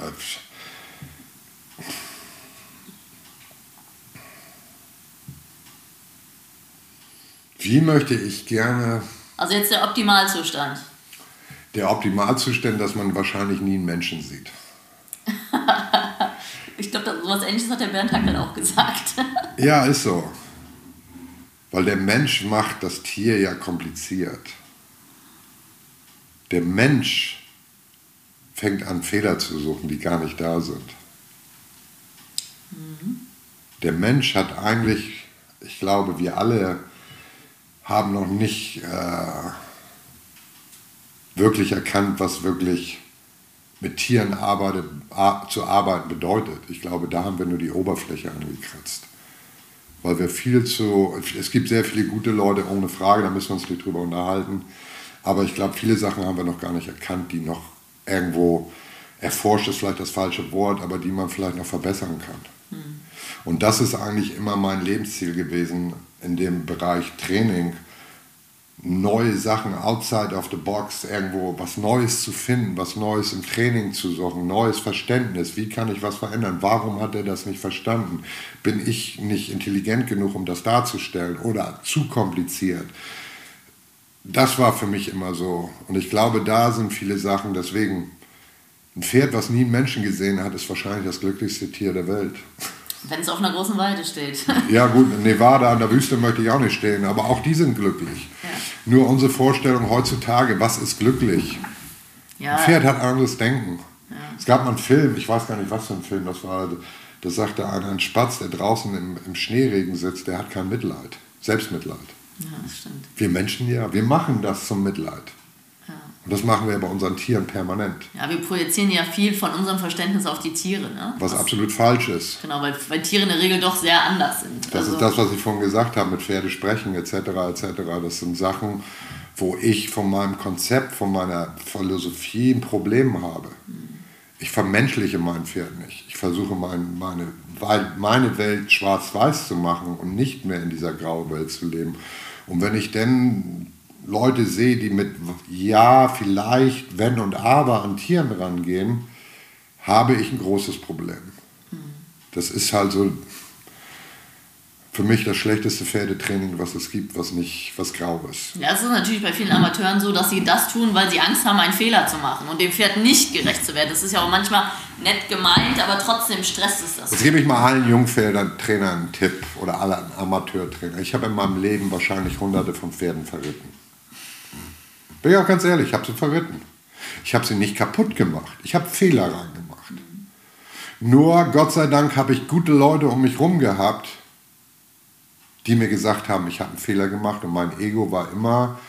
[7.59, 9.01] Wie möchte ich gerne
[9.37, 10.79] Also jetzt der Optimalzustand.
[11.75, 14.49] der Optimalzustand, dass man wahrscheinlich nie einen Menschen sieht?
[16.77, 19.13] Ich glaube, so was ähnliches hat der Bernd Hackel auch gesagt.
[19.57, 20.31] Ja, ist so.
[21.71, 24.39] Weil der Mensch macht das Tier ja kompliziert.
[26.51, 27.43] Der Mensch
[28.53, 30.83] fängt an, Fehler zu suchen, die gar nicht da sind.
[33.83, 35.25] Der Mensch hat eigentlich,
[35.61, 36.79] ich glaube, wir alle
[37.83, 39.51] haben noch nicht äh,
[41.35, 42.99] wirklich erkannt, was wirklich
[43.79, 44.85] mit Tieren arbeitet,
[45.49, 46.59] zu arbeiten bedeutet.
[46.67, 49.05] Ich glaube, da haben wir nur die Oberfläche angekratzt.
[50.03, 53.55] Weil wir viel zu, es gibt sehr viele gute Leute, ohne Frage, da müssen wir
[53.55, 54.63] uns nicht drüber unterhalten.
[55.23, 57.61] Aber ich glaube, viele Sachen haben wir noch gar nicht erkannt, die noch
[58.05, 58.71] irgendwo,
[59.19, 62.79] erforscht ist vielleicht das falsche Wort, aber die man vielleicht noch verbessern kann.
[63.45, 67.73] Und das ist eigentlich immer mein Lebensziel gewesen in dem Bereich Training,
[68.81, 73.93] neue Sachen outside of the box, irgendwo was Neues zu finden, was Neues im Training
[73.93, 75.57] zu suchen, neues Verständnis.
[75.57, 76.57] Wie kann ich was verändern?
[76.61, 78.23] Warum hat er das nicht verstanden?
[78.63, 82.85] Bin ich nicht intelligent genug, um das darzustellen oder zu kompliziert?
[84.31, 85.69] Das war für mich immer so.
[85.87, 88.11] Und ich glaube, da sind viele Sachen, deswegen,
[88.95, 92.35] ein Pferd, was nie einen Menschen gesehen hat, ist wahrscheinlich das glücklichste Tier der Welt.
[93.03, 94.45] Wenn es auf einer großen Weide steht.
[94.69, 97.53] Ja gut, in Nevada in der Wüste möchte ich auch nicht stehen, aber auch die
[97.53, 98.27] sind glücklich.
[98.43, 98.49] Ja.
[98.85, 101.57] Nur unsere Vorstellung heutzutage, was ist glücklich?
[102.37, 103.79] Ja, Ein Pferd hat anderes Denken.
[104.37, 106.69] Es gab mal einen Film, ich weiß gar nicht, was für ein Film das war,
[107.21, 111.17] da sagte einer, ein Spatz, der draußen im, im Schneeregen sitzt, der hat kein Mitleid,
[111.41, 111.97] Selbstmitleid.
[112.39, 113.05] Ja, das stimmt.
[113.15, 115.23] Wir Menschen ja, wir machen das zum Mitleid.
[115.87, 115.95] Ja.
[116.25, 119.79] Und das machen wir bei unseren Tieren permanent, ja, wir projizieren ja viel von unserem
[119.79, 120.89] Verständnis auf die Tiere.
[120.89, 121.13] Ne?
[121.19, 122.41] was absolut falsch ist.
[122.41, 124.73] Genau, weil, weil Tiere in der Regel doch sehr anders sind.
[124.73, 127.13] Das ist das, was ich vorhin gesagt habe, mit Pferde sprechen etc.
[127.13, 127.63] etc.
[128.01, 128.83] Das sind Sachen,
[129.39, 133.49] wo ich von meinem Konzept, von meiner Philosophie ein Problem habe.
[134.41, 136.05] Ich vermenschliche mein Pferd nicht.
[136.07, 137.27] Ich versuche mein, meine,
[137.97, 141.95] meine Welt schwarz-weiß zu machen und nicht mehr in dieser grauen Welt zu leben.
[142.49, 143.67] Und wenn ich dann
[144.05, 145.15] Leute sehe, die mit
[145.49, 149.05] Ja, vielleicht, Wenn und Aber an Tieren rangehen,
[149.83, 151.21] habe ich ein großes Problem.
[152.31, 153.11] Das ist halt so
[154.91, 158.55] für mich das schlechteste Pferdetraining, was es gibt, was nicht, was grau ist.
[158.55, 161.45] Ja, es ist natürlich bei vielen Amateuren so, dass sie das tun, weil sie Angst
[161.45, 163.89] haben, einen Fehler zu machen und dem Pferd nicht gerecht zu werden.
[163.89, 164.63] Das ist ja auch manchmal
[165.03, 167.11] nett gemeint, aber trotzdem stresst es das.
[167.11, 170.99] Jetzt gebe ich mal allen Jungpferdetrainern einen Tipp oder allen Amateurtrainern.
[171.01, 173.69] Ich habe in meinem Leben wahrscheinlich hunderte von Pferden verritten.
[175.21, 176.61] Bin ich auch ganz ehrlich, ich habe sie verritten.
[177.23, 178.57] Ich habe sie nicht kaputt gemacht.
[178.63, 179.91] Ich habe Fehler reingemacht.
[179.91, 180.27] Mhm.
[180.99, 184.07] Nur, Gott sei Dank, habe ich gute Leute um mich herum gehabt,
[185.69, 188.79] die mir gesagt haben, ich habe einen Fehler gemacht und mein Ego war immer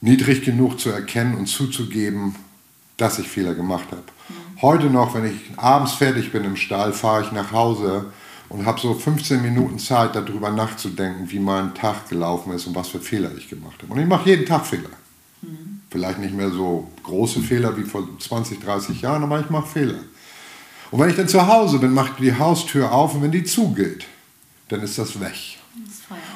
[0.00, 2.36] niedrig genug zu erkennen und zuzugeben,
[2.96, 4.04] dass ich Fehler gemacht habe.
[4.28, 4.62] Mhm.
[4.62, 8.12] Heute noch, wenn ich abends fertig bin im Stall, fahre ich nach Hause
[8.48, 12.88] und habe so 15 Minuten Zeit, darüber nachzudenken, wie mein Tag gelaufen ist und was
[12.88, 13.92] für Fehler ich gemacht habe.
[13.92, 14.90] Und ich mache jeden Tag Fehler.
[15.42, 15.80] Mhm.
[15.90, 19.98] Vielleicht nicht mehr so große Fehler wie vor 20, 30 Jahren, aber ich mache Fehler.
[20.92, 23.42] Und wenn ich dann zu Hause bin, mache ich die Haustür auf und wenn die
[23.42, 24.06] zugeht,
[24.68, 25.58] dann ist das weg.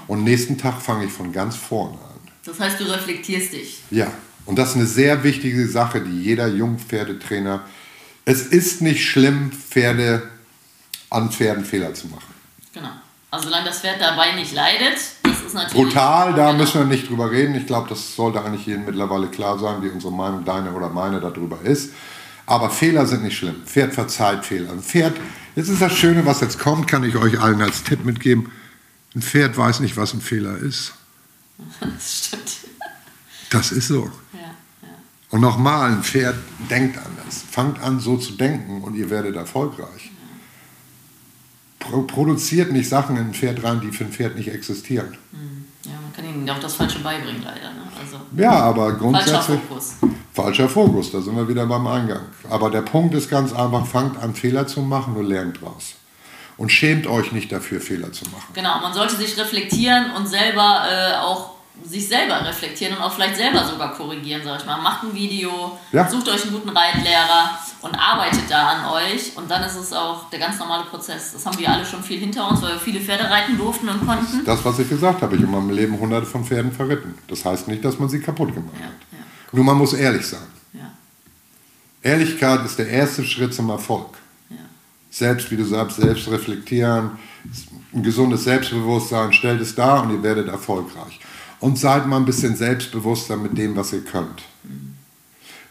[0.07, 2.21] Und nächsten Tag fange ich von ganz vorne an.
[2.45, 3.81] Das heißt, du reflektierst dich.
[3.91, 4.13] Ja,
[4.47, 7.65] und das ist eine sehr wichtige Sache, die jeder Jungpferdetrainer.
[8.25, 10.23] Es ist nicht schlimm, Pferde
[11.11, 12.35] an Pferden Fehler zu machen.
[12.73, 12.89] Genau.
[13.31, 15.73] Also solange das Pferd dabei nicht leidet, das ist natürlich.
[15.73, 16.59] Brutal, da genau.
[16.59, 17.55] müssen wir nicht drüber reden.
[17.55, 21.21] Ich glaube, das sollte eigentlich jedem mittlerweile klar sein, wie unsere Meinung, deine oder meine,
[21.21, 21.93] darüber ist.
[22.45, 23.63] Aber Fehler sind nicht schlimm.
[23.65, 24.75] Pferd verzeiht Fehler.
[24.79, 25.17] Pferd,
[25.57, 28.51] jetzt ist das Schöne, was jetzt kommt, kann ich euch allen als Tipp mitgeben.
[29.15, 30.95] Ein Pferd weiß nicht, was ein Fehler ist.
[31.81, 32.57] Das stimmt.
[33.51, 34.11] Das ist so.
[34.33, 34.89] Ja, ja.
[35.31, 36.37] Und nochmal, ein Pferd
[36.71, 37.43] denkt anders.
[37.51, 40.11] Fangt an, so zu denken und ihr werdet erfolgreich.
[41.79, 45.17] Pro produziert nicht Sachen in ein Pferd rein, die für ein Pferd nicht existieren.
[45.33, 45.67] Hm.
[45.85, 47.73] Ja, man kann ihnen auch das Falsche beibringen, leider.
[47.73, 47.83] Ne?
[48.01, 49.35] Also, ja, aber grundsätzlich.
[49.35, 49.95] Falscher Fokus.
[50.33, 52.23] Falscher Fokus, da sind wir wieder beim Eingang.
[52.49, 55.97] Aber der Punkt ist ganz einfach: fangt an, Fehler zu machen und lernt draus
[56.57, 58.53] und schämt euch nicht dafür, Fehler zu machen.
[58.55, 61.53] Genau, man sollte sich reflektieren und selber äh, auch
[61.85, 64.81] sich selber reflektieren und auch vielleicht selber sogar korrigieren, sag ich mal.
[64.81, 66.09] Macht ein Video, ja.
[66.09, 70.29] sucht euch einen guten Reitlehrer und arbeitet da an euch und dann ist es auch
[70.31, 71.33] der ganz normale Prozess.
[71.33, 74.07] Das haben wir alle schon viel hinter uns, weil wir viele Pferde reiten durften und
[74.07, 74.45] konnten.
[74.45, 77.19] Das, was ich gesagt habe, ich habe in meinem Leben hunderte von Pferden verritten.
[77.27, 78.93] Das heißt nicht, dass man sie kaputt gemacht ja, hat.
[79.11, 79.19] Ja.
[79.53, 80.47] Nur man muss ehrlich sein.
[82.03, 84.09] Ehrlichkeit ist der erste Schritt zum Erfolg.
[85.13, 87.11] Selbst, wie du sagst, selbst reflektieren,
[87.93, 91.21] ein gesundes Selbstbewusstsein, stellt es dar und ihr werdet erfolgreich
[91.61, 94.43] und seid mal ein bisschen selbstbewusster mit dem, was ihr könnt.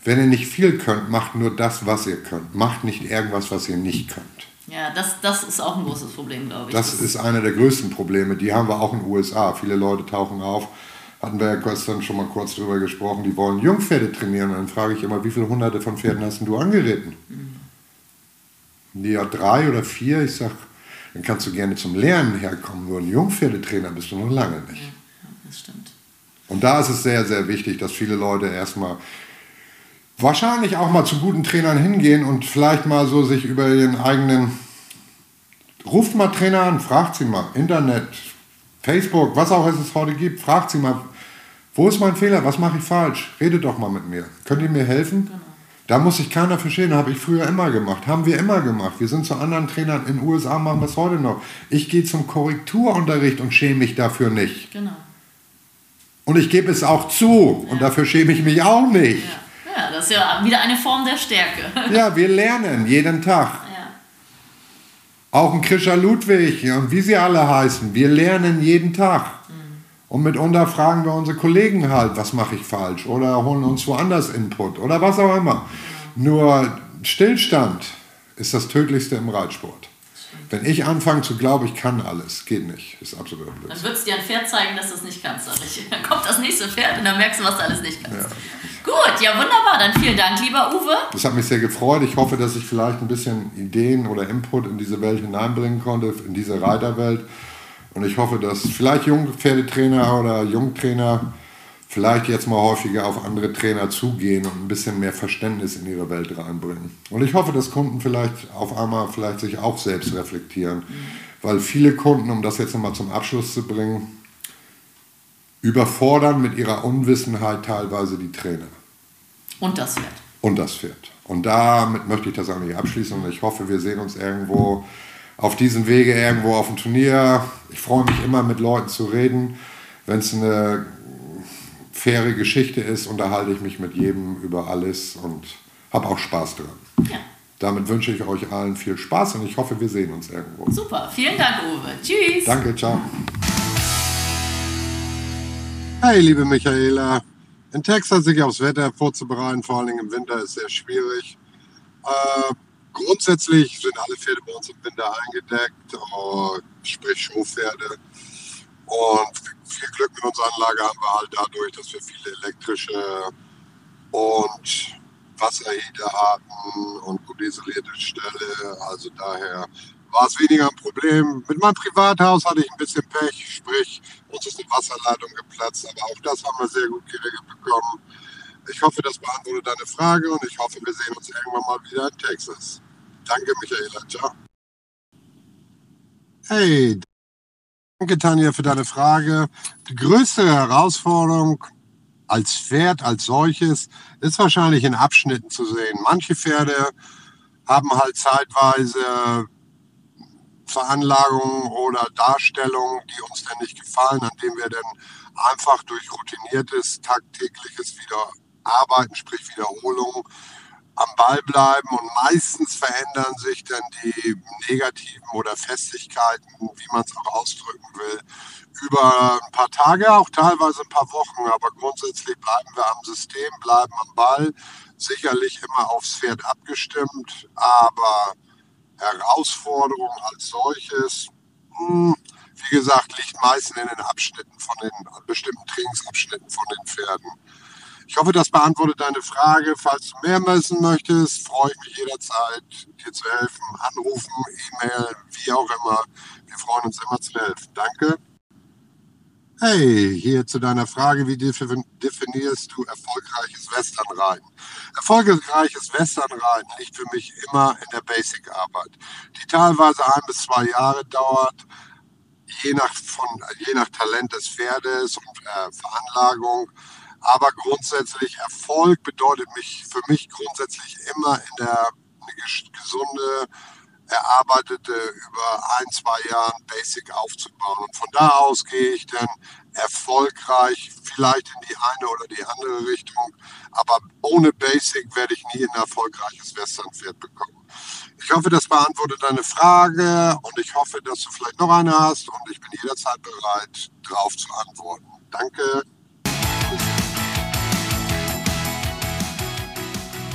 [0.03, 2.53] Wenn ihr nicht viel könnt, macht nur das, was ihr könnt.
[2.53, 4.27] Macht nicht irgendwas, was ihr nicht könnt.
[4.67, 6.75] Ja, das, das ist auch ein großes Problem, glaube ich.
[6.75, 8.35] Das, das ist einer der größten Probleme.
[8.35, 9.53] Die haben wir auch in den USA.
[9.53, 10.67] Viele Leute tauchen auf.
[11.19, 13.23] Hatten wir ja gestern schon mal kurz drüber gesprochen.
[13.23, 14.51] Die wollen Jungpferde trainieren.
[14.51, 17.15] Und dann frage ich immer, wie viele hunderte von Pferden hast du angeritten?
[17.27, 17.60] Mhm.
[18.93, 20.21] Ja, drei oder vier.
[20.23, 20.55] Ich sage,
[21.13, 22.87] dann kannst du gerne zum Lernen herkommen.
[22.87, 24.81] Nur ein Jungpferdetrainer bist du noch lange nicht.
[24.81, 24.91] Ja
[25.51, 25.91] das stimmt.
[26.47, 28.97] Und da ist es sehr, sehr wichtig, dass viele Leute erstmal
[30.17, 34.51] wahrscheinlich auch mal zu guten Trainern hingehen und vielleicht mal so sich über ihren eigenen.
[35.85, 37.45] Ruft mal Trainer an, fragt sie mal.
[37.53, 38.07] Internet,
[38.81, 41.01] Facebook, was auch es heute gibt, fragt sie mal,
[41.73, 43.33] wo ist mein Fehler, was mache ich falsch?
[43.39, 44.25] Redet doch mal mit mir.
[44.45, 45.27] Könnt ihr mir helfen?
[45.27, 45.39] Genau.
[45.91, 48.93] Da muss sich keiner verstehen, habe ich früher immer gemacht, haben wir immer gemacht.
[48.99, 51.41] Wir sind zu anderen Trainern in den USA, machen wir es heute noch.
[51.69, 54.71] Ich gehe zum Korrekturunterricht und schäme mich dafür nicht.
[54.71, 54.95] Genau.
[56.23, 57.67] Und ich gebe es auch zu.
[57.69, 59.21] Und dafür schäme ich mich auch nicht.
[59.65, 59.83] Ja.
[59.83, 59.91] ja.
[59.91, 61.63] das ist ja wieder eine Form der Stärke.
[61.93, 63.49] Ja, wir lernen jeden Tag.
[63.49, 63.89] Ja.
[65.31, 67.93] Auch ein Krischer Ludwig und wie sie alle heißen.
[67.93, 69.25] Wir lernen jeden Tag.
[70.11, 73.05] Und mitunter fragen wir unsere Kollegen halt, was mache ich falsch?
[73.05, 75.65] Oder holen uns woanders Input oder was auch immer.
[76.17, 76.69] Nur
[77.01, 77.85] Stillstand
[78.35, 79.87] ist das Tödlichste im Reitsport.
[80.49, 83.01] Wenn ich anfange zu glauben, ich kann alles, geht nicht.
[83.01, 83.69] Ist absolut Blödsinn.
[83.69, 85.47] Dann wird es dir ein Pferd zeigen, dass du es nicht kannst.
[85.47, 88.19] Dann kommt das nächste Pferd und dann merkst du, was du alles nicht kannst.
[88.19, 88.35] Ja.
[88.83, 89.79] Gut, ja wunderbar.
[89.79, 90.97] Dann vielen Dank, lieber Uwe.
[91.13, 92.03] Das hat mich sehr gefreut.
[92.03, 96.13] Ich hoffe, dass ich vielleicht ein bisschen Ideen oder Input in diese Welt hineinbringen konnte,
[96.27, 97.21] in diese Reiterwelt.
[97.93, 101.33] Und ich hoffe, dass vielleicht Jungpferdetrainer oder Jungtrainer
[101.91, 106.09] vielleicht jetzt mal häufiger auf andere Trainer zugehen und ein bisschen mehr Verständnis in ihre
[106.09, 106.89] Welt reinbringen.
[107.09, 110.83] Und ich hoffe, dass Kunden vielleicht auf einmal vielleicht sich auch selbst reflektieren, mhm.
[111.41, 114.07] weil viele Kunden, um das jetzt nochmal zum Abschluss zu bringen,
[115.61, 118.67] überfordern mit ihrer Unwissenheit teilweise die Trainer.
[119.59, 120.13] Und das Pferd.
[120.39, 121.11] Und das Pferd.
[121.25, 124.85] Und damit möchte ich das eigentlich abschließen und ich hoffe, wir sehen uns irgendwo
[125.41, 127.43] auf diesem Wege irgendwo auf dem Turnier.
[127.71, 129.57] Ich freue mich immer mit Leuten zu reden.
[130.05, 130.85] Wenn es eine
[131.91, 135.45] faire Geschichte ist, unterhalte ich mich mit jedem über alles und
[135.91, 137.09] habe auch Spaß dran.
[137.09, 137.17] Ja.
[137.59, 140.69] Damit wünsche ich euch allen viel Spaß und ich hoffe, wir sehen uns irgendwo.
[140.71, 141.91] Super, vielen Dank, Uwe.
[142.01, 142.45] Tschüss.
[142.45, 142.99] Danke, ciao.
[146.01, 147.21] Hey, liebe Michaela.
[147.73, 151.37] In Texas sich aufs Wetter vorzubereiten, vor allem im Winter, ist sehr schwierig.
[152.03, 152.53] Äh,
[152.93, 157.97] grundsätzlich sind alle Pferde bei uns im Winter eingedeckt, äh, sprich Showpferde.
[158.85, 163.31] Und viel Glück mit unserer Anlage haben wir halt dadurch, dass wir viele elektrische
[164.11, 165.01] und
[165.37, 168.77] Wasserheater hatten und gut isolierte Stelle.
[168.89, 169.67] Also daher
[170.11, 171.43] war es weniger ein Problem.
[171.47, 176.03] Mit meinem Privathaus hatte ich ein bisschen Pech, sprich, uns ist eine Wasserleitung geplatzt, aber
[176.05, 178.01] auch das haben wir sehr gut geregelt bekommen.
[178.69, 182.09] Ich hoffe, das beantwortet deine Frage und ich hoffe, wir sehen uns irgendwann mal wieder
[182.09, 182.81] in Texas.
[183.25, 184.07] Danke, Michaela.
[184.07, 184.31] Ciao.
[186.47, 186.99] Hey,
[187.99, 189.47] danke, Tanja, für deine Frage.
[189.87, 191.63] Die größte Herausforderung
[192.27, 193.89] als Pferd, als solches,
[194.21, 195.99] ist wahrscheinlich in Abschnitten zu sehen.
[196.03, 196.89] Manche Pferde
[197.67, 199.47] haben halt zeitweise
[200.65, 204.83] Veranlagungen oder Darstellungen, die uns dann nicht gefallen, an denen wir dann
[205.51, 207.93] einfach durch routiniertes, tagtägliches
[208.61, 210.27] Wiederarbeiten, sprich Wiederholung,
[210.95, 214.35] am Ball bleiben und meistens verändern sich dann die
[214.69, 218.21] negativen oder Festigkeiten, wie man es auch ausdrücken will,
[218.81, 223.51] über ein paar Tage, auch teilweise ein paar Wochen, aber grundsätzlich bleiben wir am System,
[223.61, 224.53] bleiben am Ball,
[224.97, 228.33] sicherlich immer aufs Pferd abgestimmt, aber
[228.97, 231.27] Herausforderung als solches,
[231.77, 232.15] hm,
[232.55, 234.91] wie gesagt, liegt meistens in den Abschnitten von den
[235.25, 237.31] bestimmten Trainingsabschnitten von den Pferden.
[238.11, 239.73] Ich hoffe, das beantwortet deine Frage.
[239.77, 242.61] Falls du mehr messen möchtest, freue ich mich jederzeit,
[242.99, 243.63] dir zu helfen.
[243.79, 244.33] Anrufen,
[244.73, 246.03] E-Mail, wie auch immer.
[246.45, 247.69] Wir freuen uns immer zu helfen.
[247.73, 248.17] Danke.
[249.61, 254.49] Hey, hier zu deiner Frage, wie definierst du erfolgreiches Westernreiten?
[254.93, 258.91] Erfolgreiches Westernreiten liegt für mich immer in der Basic-Arbeit,
[259.41, 261.65] die teilweise ein bis zwei Jahre dauert,
[262.61, 266.69] je nach, von, je nach Talent des Pferdes und äh, Veranlagung.
[267.21, 271.89] Aber grundsätzlich Erfolg bedeutet mich für mich grundsätzlich immer in der
[272.73, 273.47] gesunde
[274.11, 277.85] erarbeitete über ein, zwei Jahren Basic aufzubauen.
[277.85, 279.27] Und von da aus gehe ich dann
[279.73, 283.35] erfolgreich vielleicht in die eine oder die andere Richtung.
[283.71, 287.65] Aber ohne Basic werde ich nie ein erfolgreiches Westernpferd bekommen.
[288.21, 292.27] Ich hoffe, das beantwortet deine Frage und ich hoffe, dass du vielleicht noch eine hast
[292.27, 295.07] und ich bin jederzeit bereit, darauf zu antworten.
[295.31, 295.83] Danke.